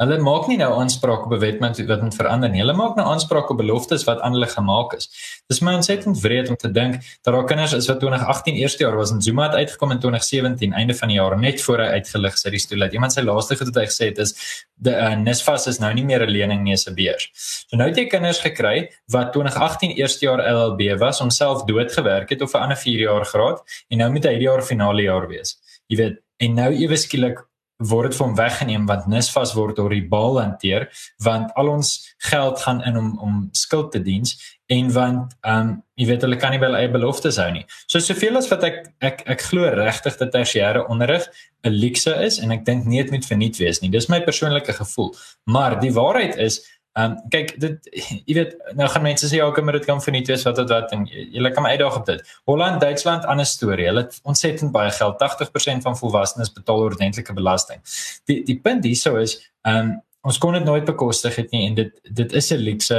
hulle 0.00 0.18
maak 0.22 0.46
nie 0.48 0.56
nou 0.60 0.68
aanspraak 0.78 1.26
op 1.26 1.32
'n 1.32 1.40
wet 1.40 1.58
wat 1.88 2.02
moet 2.02 2.14
verander 2.14 2.48
nie. 2.50 2.60
Hulle 2.60 2.72
maak 2.72 2.96
nou 2.96 3.06
aanspraak 3.06 3.50
op 3.50 3.56
beloftes 3.56 4.04
wat 4.04 4.20
aan 4.20 4.32
hulle 4.32 4.46
gemaak 4.46 4.94
is. 4.94 5.08
Dis 5.48 5.60
my 5.60 5.74
ontsettend 5.74 6.20
wreed 6.20 6.48
om 6.48 6.56
te 6.56 6.70
dink 6.70 7.02
dat 7.22 7.34
daar 7.34 7.44
kinders 7.44 7.72
is 7.72 7.88
wat 7.88 8.00
2018 8.00 8.54
eerste 8.54 8.84
jaar 8.84 8.96
was 8.96 9.10
en 9.10 9.22
Zuma 9.22 9.42
het 9.46 9.54
uitgekom 9.54 9.90
in 9.90 9.98
2017 9.98 10.72
einde 10.72 10.94
van 10.94 11.08
die 11.08 11.16
jaar 11.16 11.38
net 11.38 11.62
voor 11.62 11.78
hy 11.78 11.88
uitgelig 11.98 12.38
sy 12.38 12.50
die 12.50 12.58
stoel 12.58 12.80
het. 12.80 12.92
Iemand 12.92 13.12
sy 13.12 13.20
laaste 13.20 13.56
goed 13.56 13.66
wat 13.66 13.82
hy 13.82 13.86
gesê 13.86 14.04
het 14.04 14.18
is 14.18 14.34
die 14.74 14.94
uh, 14.94 15.16
Nisfas 15.16 15.66
is 15.66 15.78
nou 15.78 15.92
nie 15.94 16.04
meer 16.04 16.26
'n 16.26 16.30
lening 16.30 16.62
nie, 16.62 16.74
'n 16.74 16.94
beurs. 16.94 17.30
So 17.68 17.76
nou 17.76 17.88
het 17.88 17.96
jy 17.96 18.06
kinders 18.06 18.40
gekry 18.40 18.90
wat 19.08 19.32
2018 19.32 19.96
eerste 19.96 20.26
jaar 20.26 20.38
LLB 20.38 20.98
was, 20.98 21.18
homself 21.18 21.64
dood 21.64 21.92
gewerk 21.92 22.30
het 22.30 22.42
of 22.42 22.54
'n 22.54 22.58
ander 22.58 22.76
4 22.76 22.98
jaar 22.98 23.24
graad 23.24 23.62
en 23.90 23.98
nou 23.98 24.10
moet 24.10 24.24
hy 24.24 24.30
hierdie 24.30 24.48
jaar 24.48 24.62
finale 24.62 25.02
jaar 25.02 25.28
wees. 25.28 25.58
Jy 25.88 25.96
weet 25.96 26.27
en 26.38 26.54
nou 26.54 26.72
ewe 26.74 26.96
skielik 26.96 27.44
word 27.78 28.10
dit 28.10 28.18
van 28.18 28.34
weggeneem 28.34 28.86
want 28.86 29.06
Nisvas 29.06 29.52
word 29.54 29.76
deur 29.78 29.92
die 29.94 30.06
bal 30.10 30.40
hanteer 30.40 30.88
want 31.22 31.52
al 31.54 31.70
ons 31.70 31.92
geld 32.30 32.58
gaan 32.64 32.80
in 32.82 32.96
om 32.98 33.12
om 33.22 33.36
skuld 33.52 33.92
te 33.94 34.02
diens 34.02 34.34
en 34.66 34.90
want 34.92 35.36
ehm 35.46 35.60
um, 35.60 35.76
jy 35.98 36.06
weet 36.06 36.22
hulle 36.26 36.36
kan 36.38 36.52
nie 36.54 36.60
wel 36.62 36.76
eie 36.78 36.90
beloftes 36.90 37.38
hou 37.40 37.48
nie. 37.50 37.64
So 37.90 37.98
soveel 37.98 38.36
as 38.38 38.50
wat 38.50 38.64
ek 38.66 38.76
ek 39.02 39.22
ek 39.34 39.46
glo 39.50 39.70
regtig 39.74 40.18
dat 40.18 40.34
tersiêre 40.34 40.84
onderrig 40.90 41.26
'n 41.64 41.74
luukse 41.74 42.14
is 42.26 42.38
en 42.38 42.50
ek 42.50 42.64
dink 42.66 42.84
nie 42.86 43.02
dit 43.02 43.10
moet 43.10 43.26
verniet 43.26 43.58
wees 43.58 43.80
nie. 43.80 43.90
Dis 43.90 44.08
my 44.08 44.20
persoonlike 44.20 44.72
gevoel. 44.72 45.14
Maar 45.46 45.80
die 45.80 45.92
waarheid 45.94 46.36
is 46.36 46.60
Ehm 46.98 47.12
um, 47.12 47.28
kyk 47.30 47.52
dit 47.62 47.84
jy 48.26 48.34
weet 48.34 48.56
nou 48.78 48.88
gaan 48.90 49.04
mense 49.04 49.28
sê 49.30 49.38
ja, 49.38 49.46
kom 49.54 49.68
maar 49.68 49.76
dit 49.78 49.86
kan 49.86 50.00
verniet 50.02 50.30
wees 50.32 50.42
wat 50.48 50.58
wat 50.58 50.72
wat 50.72 50.94
en 50.96 51.04
jy 51.06 51.50
kan 51.54 51.62
my 51.62 51.70
uitdaag 51.76 52.00
op 52.00 52.08
dit. 52.08 52.32
Holland, 52.50 52.80
Duitsland, 52.82 53.28
ander 53.30 53.46
storie. 53.46 53.86
Hulle 53.86 54.02
het 54.06 54.18
ontsettend 54.22 54.72
baie 54.74 54.90
geld. 54.90 55.22
80% 55.22 55.86
van 55.86 55.98
volwassenes 56.00 56.50
betaal 56.52 56.82
ordentlike 56.88 57.36
belasting. 57.38 57.84
Die 58.26 58.42
die 58.48 58.58
punt 58.64 58.84
hierso 58.84 59.16
is 59.22 59.38
ehm 59.62 59.94
um, 59.94 59.96
ons 60.26 60.38
kon 60.42 60.52
dit 60.58 60.64
nooit 60.64 60.84
bekostig 60.84 61.36
het 61.38 61.54
nie 61.54 61.68
en 61.68 61.76
dit 61.78 61.94
dit 62.20 62.32
is 62.40 62.50
'n 62.52 62.58
luukse 62.66 62.98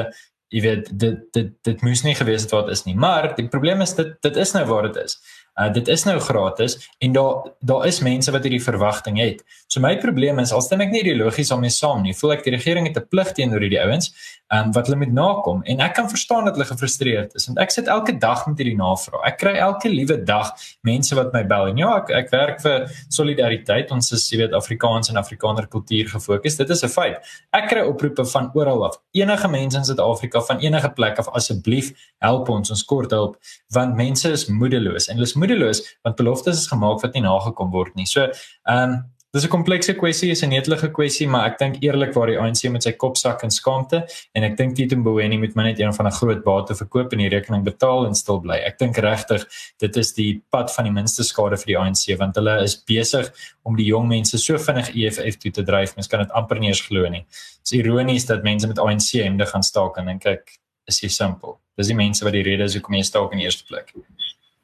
jy 0.50 0.62
weet 0.62 0.88
dit 1.00 1.20
dit 1.36 1.52
dit 1.68 1.82
moes 1.86 2.02
nie 2.06 2.16
gewees 2.18 2.48
het 2.48 2.54
wat 2.56 2.70
is 2.74 2.86
nie. 2.88 2.96
Maar 2.96 3.34
die 3.36 3.48
probleem 3.48 3.82
is 3.86 3.94
dit 3.98 4.16
dit 4.26 4.40
is 4.46 4.54
nou 4.56 4.66
waar 4.70 4.88
dit 4.88 5.04
is. 5.04 5.20
Uh 5.58 5.70
dit 5.74 5.88
is 5.88 6.04
nou 6.04 6.20
gratis 6.20 6.78
en 7.00 7.12
daar 7.12 7.50
daar 7.60 7.88
is 7.88 8.00
mense 8.00 8.32
wat 8.32 8.44
hierdie 8.44 8.64
verwagting 8.64 9.20
het. 9.20 9.44
So 9.68 9.80
my 9.80 9.98
probleem 9.98 10.40
is 10.40 10.52
al 10.52 10.62
stem 10.62 10.82
ek 10.82 10.92
nie 10.92 11.02
ideologies 11.02 11.50
daarmee 11.50 11.74
saam 11.74 12.04
nie. 12.04 12.14
Voel 12.14 12.38
ek 12.38 12.44
die 12.44 12.56
regering 12.56 12.88
het 12.88 12.98
'n 12.98 13.08
plig 13.10 13.32
teenoor 13.32 13.60
hierdie 13.66 13.82
ouens 13.82 14.14
um 14.50 14.72
wat 14.74 14.88
hulle 14.90 14.98
moet 14.98 15.12
nakom 15.14 15.62
en 15.70 15.82
ek 15.86 15.94
kan 15.94 16.08
verstaan 16.10 16.48
dat 16.48 16.56
hulle 16.58 16.66
gefrustreerd 16.66 17.36
is 17.38 17.46
want 17.50 17.60
ek 17.62 17.74
sit 17.74 17.90
elke 17.92 18.16
dag 18.18 18.46
met 18.48 18.58
hierdie 18.58 18.78
navraag. 18.78 19.22
Ek 19.30 19.38
kry 19.42 19.54
elke 19.62 19.92
liewe 19.92 20.18
dag 20.26 20.50
mense 20.88 21.16
wat 21.18 21.30
my 21.36 21.44
bel 21.52 21.70
en 21.70 21.82
ja, 21.82 21.92
ek 22.00 22.10
ek 22.20 22.32
werk 22.34 22.64
vir 22.64 22.88
solidariteit. 23.14 23.94
Ons 23.94 24.10
is, 24.18 24.26
jy 24.32 24.42
weet, 24.42 24.56
Afrikaans 24.58 25.12
en 25.14 25.22
Afrikaner 25.22 25.68
kultuur 25.70 26.10
gefokus. 26.16 26.58
Dit 26.58 26.74
is 26.74 26.84
'n 26.84 26.90
feit. 26.90 27.30
Ek 27.54 27.70
kry 27.70 27.86
oproepe 27.86 28.26
van 28.26 28.50
oral 28.54 28.86
af. 28.86 28.98
Enige 29.14 29.48
mense 29.48 29.78
in 29.78 29.86
Suid-Afrika 29.86 30.42
van 30.42 30.60
enige 30.60 30.90
plek 30.90 31.20
af 31.20 31.30
asseblief 31.30 31.94
help 32.18 32.50
ons, 32.50 32.70
ons 32.70 32.84
kort 32.84 33.12
hulp 33.12 33.38
want 33.70 33.96
mense 33.96 34.26
is 34.30 34.48
moedeloos 34.48 35.08
en 35.08 35.16
hulle 35.16 35.28
is 35.28 35.36
moedeloos 35.36 35.98
want 36.04 36.16
beloftes 36.16 36.58
is 36.58 36.68
gemaak 36.68 37.02
wat 37.02 37.14
nie 37.14 37.22
nagekom 37.22 37.72
word 37.72 37.96
nie. 37.96 38.06
So, 38.06 38.26
ehm 38.66 38.90
um, 38.90 39.00
dis 39.32 39.46
'n 39.46 39.50
komplekse 39.50 39.94
kwessie, 39.94 40.32
is 40.32 40.42
'n 40.42 40.50
netelige 40.50 40.89
kwessie, 40.92 41.28
maar 41.28 41.52
ek 41.52 41.58
dink 41.60 41.76
eerlikwaar 41.84 42.28
die 42.28 42.39
ANC 42.39 42.70
met 42.72 42.84
sy 42.84 42.92
kop 42.92 43.15
sak 43.18 43.44
in 43.44 43.52
skaamte 43.52 44.08
en 44.34 44.44
ek 44.44 44.58
dink 44.58 44.76
Tito 44.76 44.96
Mboweni 44.96 45.38
moet 45.38 45.54
maar 45.56 45.65
net 45.65 45.80
een 45.80 45.94
van 45.94 46.08
'n 46.08 46.12
groot 46.12 46.44
bate 46.44 46.76
verkoop 46.76 47.13
en 47.13 47.20
die 47.20 47.30
rekening 47.30 47.63
betaal 47.63 48.06
en 48.08 48.15
stil 48.15 48.39
bly. 48.39 48.56
Ek 48.56 48.80
dink 48.80 48.98
regtig 48.98 49.46
dit 49.78 49.98
is 49.98 50.13
die 50.13 50.42
pad 50.50 50.74
van 50.74 50.86
die 50.86 50.92
minste 50.92 51.24
skade 51.24 51.58
vir 51.58 51.65
die 51.65 51.78
ANC 51.78 52.18
want 52.18 52.36
hulle 52.36 52.63
is 52.63 52.76
besig 52.76 53.32
om 53.63 53.76
die 53.76 53.86
jong 53.86 54.08
mense 54.08 54.38
so 54.38 54.58
vinnig 54.58 54.89
EFF 54.96 55.38
toe 55.38 55.52
te 55.52 55.63
dryf. 55.63 55.96
Mens 55.96 56.08
kan 56.08 56.20
dit 56.20 56.32
amper 56.32 56.60
nie 56.60 56.70
eens 56.70 56.82
glo 56.82 57.08
nie. 57.10 57.26
Dit 57.63 57.65
is 57.65 57.72
ironies 57.72 58.26
dat 58.26 58.44
mense 58.44 58.68
met 58.68 58.80
ANC 58.80 59.12
hemde 59.12 59.46
gaan 59.46 59.63
staak 59.63 59.98
en 59.98 60.06
dink 60.06 60.26
ek 60.26 60.58
is 60.88 61.02
jy 61.02 61.10
simpel. 61.10 61.60
Dis 61.78 61.88
die 61.88 61.96
mense 61.96 62.24
wat 62.26 62.34
die 62.34 62.44
rede 62.44 62.63
is 62.63 62.74
hoekom 62.74 62.96
jy 62.96 63.04
staak 63.04 63.32
in 63.32 63.38
die 63.38 63.46
eerste 63.46 63.65
plek. 63.65 63.94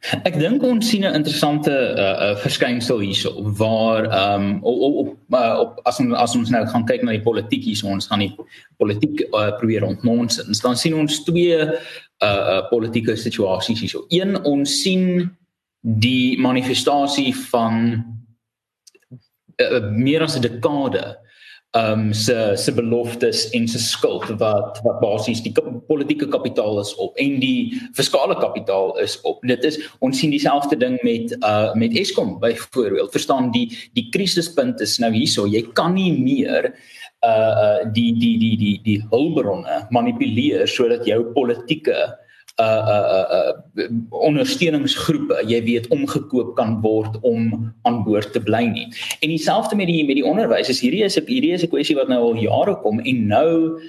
Ek 0.03 0.35
dink 0.37 0.61
ons 0.63 0.85
sien 0.89 1.01
'n 1.01 1.15
interessante 1.17 1.71
uh, 1.71 2.03
uh 2.25 2.35
verskynsel 2.37 2.99
hierso 3.01 3.31
waar 3.57 4.05
ehm 4.05 4.41
um, 4.41 4.63
op 4.63 4.95
op, 5.01 5.09
uh, 5.33 5.57
op 5.59 5.79
as 5.83 5.99
ons 5.99 6.13
as 6.13 6.35
ons 6.35 6.49
nou 6.49 6.65
gaan 6.67 6.85
kyk 6.85 7.03
na 7.03 7.11
die 7.11 7.25
politiek 7.25 7.63
hier 7.63 7.75
so 7.75 7.87
ons 7.87 8.07
gaan 8.07 8.21
die 8.21 8.35
politiek 8.77 9.25
uh, 9.31 9.57
probeer 9.57 9.83
ontnonsens 9.83 10.61
dan 10.61 10.77
sien 10.77 10.93
ons 10.93 11.23
twee 11.23 11.57
uh, 11.57 11.73
uh 12.21 12.69
politieke 12.69 13.15
situasies 13.15 13.79
hierso. 13.79 14.05
Een 14.09 14.37
ons 14.43 14.81
sien 14.81 15.31
die 15.81 16.37
manifestasie 16.37 17.33
van 17.49 18.05
uh, 19.57 19.89
meer 19.89 20.21
as 20.21 20.37
'n 20.37 20.41
dekade 20.41 21.17
um 21.75 22.13
se 22.13 22.51
se 22.55 22.71
beloftes 22.71 23.49
en 23.49 23.67
se 23.67 23.79
skuld 23.79 24.29
wat 24.39 24.79
wat 24.83 24.99
basies 25.01 25.41
die 25.43 25.51
politieke 25.87 26.27
kapitaal 26.31 26.79
is 26.79 26.93
op 26.95 27.17
en 27.19 27.39
die 27.39 27.75
fiskale 27.97 28.37
kapitaal 28.39 28.93
is 29.03 29.17
op. 29.27 29.41
Dit 29.43 29.63
is 29.67 29.79
ons 29.99 30.19
sien 30.19 30.31
dieselfde 30.31 30.77
ding 30.79 30.95
met 31.03 31.35
uh 31.43 31.73
met 31.75 31.97
Eskom 31.99 32.37
byvoorbeeld. 32.39 33.11
Verstaan 33.11 33.51
die 33.51 33.67
die 33.93 34.07
krisispunt 34.09 34.81
is 34.81 34.97
nou 35.03 35.11
hierso. 35.11 35.47
Jy 35.47 35.65
kan 35.73 35.93
nie 35.93 36.13
meer 36.15 36.71
uh 37.25 37.29
uh 37.29 37.79
die 37.91 38.13
die 38.19 38.37
die 38.39 38.55
die 38.57 38.75
die 38.83 38.99
hulpbronne 39.11 39.81
manipuleer 39.89 40.67
sodat 40.67 41.03
jou 41.05 41.23
politieke 41.35 42.15
uh 42.61 42.83
uh 42.95 43.25
uh 43.37 43.87
ondersteuningsgroepe 44.09 45.41
jy 45.43 45.59
weet 45.65 45.89
omgekoop 45.91 46.53
kan 46.55 46.77
word 46.81 47.17
om 47.21 47.73
aan 47.83 48.03
boord 48.03 48.31
te 48.31 48.39
bly 48.39 48.63
nie. 48.71 48.87
En 49.19 49.29
dieselfde 49.29 49.75
met 49.75 49.87
die 49.91 50.05
met 50.07 50.15
die 50.15 50.25
onderwys. 50.25 50.69
Is 50.69 50.79
hierdie 50.79 51.03
is 51.03 51.19
'n 51.19 51.27
hierdie 51.27 51.51
is 51.51 51.63
'n 51.63 51.73
kwessie 51.73 51.95
wat 51.95 52.07
nou 52.07 52.21
al 52.21 52.39
jare 52.39 52.75
kom 52.79 52.99
en 52.99 53.27
nou 53.27 53.81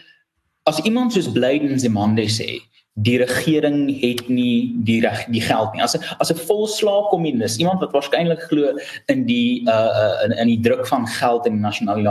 as 0.67 0.81
iemand 0.83 1.13
soos 1.13 1.31
Blyden 1.33 1.79
Zimande 1.79 2.27
sê, 2.27 2.59
die 2.97 3.19
regering 3.21 3.91
het 4.01 4.29
nie 4.33 4.73
die 4.89 5.03
reg 5.05 5.27
die 5.29 5.43
geld 5.45 5.75
nie. 5.75 5.83
As 5.83 5.95
'n 5.95 6.03
as 6.19 6.31
'n 6.33 6.39
volslaag 6.49 7.11
kommunis, 7.11 7.59
iemand 7.59 7.81
wat 7.81 7.93
waarskynlik 7.93 8.41
glo 8.49 8.73
in 9.09 9.27
die 9.27 9.63
uh, 9.69 9.91
uh 10.03 10.25
in 10.25 10.33
in 10.33 10.49
die 10.49 10.61
druk 10.61 10.87
van 10.87 11.07
geld 11.07 11.47
en 11.47 11.61
nasionale 11.61 12.03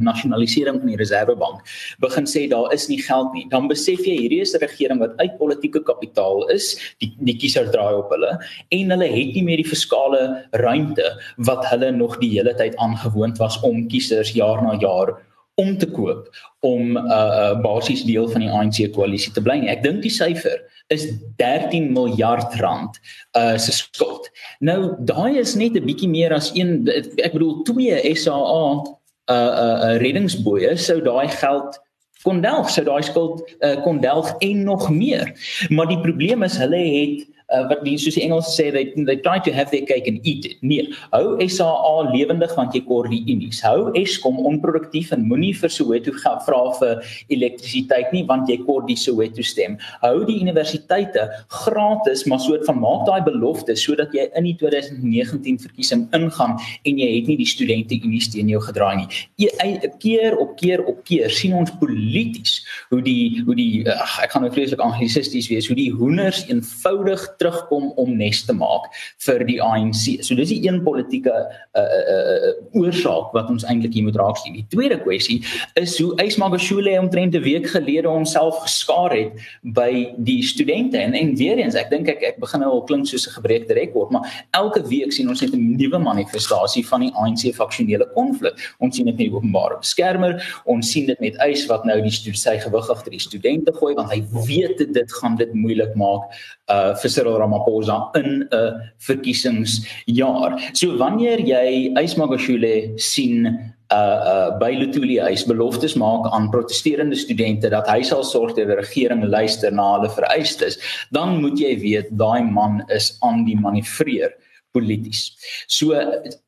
nasionalisering 0.00 0.78
van 0.78 0.86
die 0.88 0.96
reservebank, 0.96 1.60
begin 1.98 2.26
sê 2.26 2.48
daar 2.48 2.72
is 2.72 2.88
nie 2.88 3.02
geld 3.02 3.32
nie. 3.32 3.46
Dan 3.48 3.68
besef 3.68 4.04
jy 4.04 4.16
hierdie 4.20 4.40
is 4.40 4.54
'n 4.54 4.60
regering 4.60 4.98
wat 4.98 5.16
uit 5.16 5.38
politieke 5.38 5.82
kapitaal 5.82 6.48
is, 6.48 6.76
die 6.98 7.16
die 7.18 7.36
kiezer 7.36 7.70
draai 7.70 7.94
op 7.94 8.10
hulle 8.10 8.38
en 8.68 8.90
hulle 8.90 9.08
het 9.08 9.34
nie 9.34 9.42
meer 9.42 9.56
die 9.56 9.70
fiskale 9.70 10.44
ruimte 10.52 11.16
wat 11.36 11.64
hulle 11.66 11.90
nog 11.92 12.18
die 12.18 12.30
hele 12.30 12.54
tyd 12.54 12.76
aangewoond 12.76 13.38
was 13.38 13.60
om 13.62 13.88
kiesers 13.88 14.32
jaar 14.32 14.62
na 14.62 14.76
jaar 14.80 15.16
om 15.56 15.76
te 15.78 15.88
koop 15.88 16.28
om 16.60 16.92
'n 16.92 16.96
uh, 16.96 17.12
uh, 17.12 17.60
basies 17.60 18.04
deel 18.04 18.28
van 18.28 18.40
die 18.44 18.50
ANC 18.50 18.92
koalisie 18.92 19.32
te 19.32 19.42
bly. 19.42 19.62
Ek 19.72 19.82
dink 19.82 20.02
die 20.02 20.12
syfer 20.12 20.60
is 20.92 21.08
13 21.36 21.92
miljard 21.92 22.54
rand 22.60 23.00
uh 23.38 23.56
se 23.56 23.72
skuld. 23.72 24.30
Nou 24.60 24.94
daai 24.98 25.38
is 25.38 25.54
net 25.54 25.76
'n 25.76 25.86
bietjie 25.88 26.08
meer 26.08 26.32
as 26.32 26.50
een 26.54 26.88
ek 27.24 27.32
bedoel 27.32 27.62
twee 27.62 28.14
SAA 28.14 28.84
uh 29.32 29.52
uh 29.64 29.96
reddingsboeye 30.02 30.76
sou 30.76 31.00
daai 31.00 31.28
geld 31.28 31.80
kon 32.22 32.40
delf, 32.42 32.70
sou 32.70 32.84
daai 32.84 33.02
skuld 33.02 33.42
uh, 33.60 33.76
kon 33.82 34.00
delf 34.00 34.34
en 34.38 34.62
nog 34.62 34.90
meer. 34.90 35.32
Maar 35.68 35.86
die 35.86 36.00
probleem 36.00 36.42
is 36.42 36.56
hulle 36.58 36.82
het 36.82 37.35
uh, 37.52 37.64
wat 37.70 37.82
die 37.86 37.96
soos 38.00 38.16
die 38.16 38.24
Engels 38.26 38.50
sê 38.56 38.68
they 38.74 38.90
they 39.06 39.16
try 39.22 39.38
to 39.38 39.52
have 39.54 39.70
their 39.70 39.84
cake 39.86 40.08
and 40.10 40.24
eat 40.26 40.46
it. 40.48 40.56
Nee, 40.62 40.88
hou 41.12 41.36
SAA 41.42 42.10
lewendig 42.10 42.54
want 42.58 42.74
jy 42.74 42.82
kor 42.88 43.08
die 43.10 43.22
unies. 43.30 43.60
Hou 43.64 43.92
Eskom 43.98 44.40
onproduktief 44.48 45.12
en 45.14 45.26
moenie 45.28 45.52
vir 45.56 45.72
Soweto 45.72 46.14
vra 46.22 46.60
vir 46.80 47.04
elektrisiteit 47.32 48.12
nie 48.14 48.24
want 48.28 48.50
jy 48.50 48.58
kor 48.64 48.84
die 48.88 48.98
Soweto 48.98 49.44
stem. 49.46 49.78
Hou 50.02 50.24
die 50.28 50.38
universiteite 50.42 51.28
gratis, 51.62 52.26
maar 52.26 52.42
soort 52.42 52.66
van 52.68 52.80
maak 52.82 53.06
daai 53.08 53.22
belofte 53.26 53.76
sodat 53.78 54.14
jy 54.16 54.26
in 54.38 54.48
die 54.48 54.56
2019 54.60 55.60
verkiesing 55.62 56.06
ingaan 56.16 56.56
en 56.58 57.00
jy 57.02 57.10
het 57.12 57.30
nie 57.30 57.38
die 57.40 57.48
studente 57.48 57.98
unies 58.02 58.30
teen 58.32 58.50
jou 58.50 58.62
gedraai 58.64 59.04
nie. 59.04 59.08
E 59.46 59.90
keer 60.02 60.36
op 60.40 60.56
keer 60.58 60.82
op 60.86 61.02
keer 61.06 61.30
sien 61.32 61.54
ons 61.56 61.70
polities 61.80 62.58
hoe 62.90 63.00
die 63.04 63.42
hoe 63.46 63.54
die 63.58 63.84
ach, 63.90 64.18
ek 64.24 64.34
gaan 64.34 64.44
nou 64.46 64.52
vreeslik 64.52 64.82
anglisisties 64.82 65.48
wees, 65.52 65.68
hoe 65.70 65.76
die 65.78 65.90
hoenders 65.94 66.42
eenvoudig 66.50 67.22
terugkom 67.38 67.90
om 67.96 68.16
nes 68.16 68.44
te 68.44 68.52
maak 68.52 68.90
vir 69.26 69.44
die 69.48 69.58
ANC. 69.62 70.22
So 70.24 70.34
dis 70.38 70.52
die 70.52 70.62
een 70.66 70.82
politieke 70.84 71.32
uh 71.32 71.80
uh 71.80 72.16
uh 72.16 72.52
oorsaak 72.76 73.32
wat 73.36 73.50
ons 73.52 73.64
eintlik 73.64 73.94
hier 73.94 74.06
moet 74.06 74.18
raak 74.20 74.36
sien. 74.40 74.54
Die 74.56 74.66
tweede 74.70 74.98
kwessie 75.02 75.42
is 75.74 75.98
hoe 76.00 76.14
Ysmagashule 76.22 76.96
omtrent 77.00 77.34
'n 77.34 77.42
week 77.42 77.66
gelede 77.66 78.08
homself 78.08 78.62
geskaar 78.62 79.14
het 79.16 79.32
by 79.62 80.12
die 80.16 80.42
studente 80.42 80.98
en 80.98 81.14
en 81.14 81.34
weer 81.36 81.58
eens 81.58 81.74
ek 81.74 81.90
dink 81.90 82.08
ek 82.08 82.22
ek 82.22 82.40
begin 82.40 82.60
nou 82.60 82.70
al 82.70 82.84
klink 82.84 83.06
soos 83.06 83.26
'n 83.26 83.36
gebreekte 83.40 83.74
rekord, 83.74 84.10
maar 84.10 84.46
elke 84.50 84.82
week 84.88 85.12
sien 85.12 85.28
ons 85.28 85.40
net 85.40 85.52
'n 85.52 85.76
nuwe 85.76 85.98
manifestasie 85.98 86.86
van 86.86 87.00
die 87.00 87.12
ANC 87.14 87.54
faksionele 87.54 88.06
konflik. 88.14 88.54
Ons 88.78 88.96
sien 88.96 89.06
dit 89.06 89.16
met 89.16 89.26
die 89.26 89.34
openbare 89.34 89.78
beskermer, 89.78 90.62
ons 90.64 90.90
sien 90.90 91.06
dit 91.06 91.20
met 91.20 91.36
Ys 91.46 91.66
wat 91.66 91.84
nou 91.84 92.00
die 92.00 92.10
sy 92.36 92.56
gewig 92.58 92.90
agter 92.90 93.10
die 93.10 93.22
studente 93.22 93.72
gooi 93.72 93.94
want 93.94 94.12
hy 94.12 94.22
weet 94.46 94.82
dit 94.94 95.12
gaan 95.20 95.36
dit 95.36 95.52
moeilik 95.54 95.94
maak 95.98 96.32
uh 96.68 96.94
vir 97.00 97.10
Cyril 97.10 97.38
Ramaphosa 97.38 98.10
in 98.16 98.48
'n 98.50 98.90
verkiesingsjaar. 98.98 100.58
So 100.74 100.96
wanneer 100.98 101.38
jy 101.38 101.94
Ysmagashule 101.94 102.98
sien 102.98 103.46
uh 103.90 103.94
uh 103.94 104.58
by 104.58 104.72
Lutuli 104.74 105.18
huis 105.20 105.44
beloftes 105.46 105.94
maak 105.94 106.26
aan 106.32 106.50
protesterende 106.50 107.16
studente 107.16 107.70
dat 107.70 107.86
hy 107.88 108.02
sal 108.02 108.24
sorg 108.24 108.56
dat 108.56 108.66
die 108.66 108.80
regering 108.80 109.24
luister 109.24 109.70
na 109.70 109.94
hulle 109.94 110.10
vereistes, 110.10 110.78
dan 111.12 111.40
moet 111.40 111.58
jy 111.58 111.76
weet 111.78 112.10
daai 112.10 112.42
man 112.42 112.82
is 112.88 113.16
aan 113.22 113.44
die 113.44 113.56
manivreer 113.56 114.34
polities. 114.72 115.32
So 115.68 115.94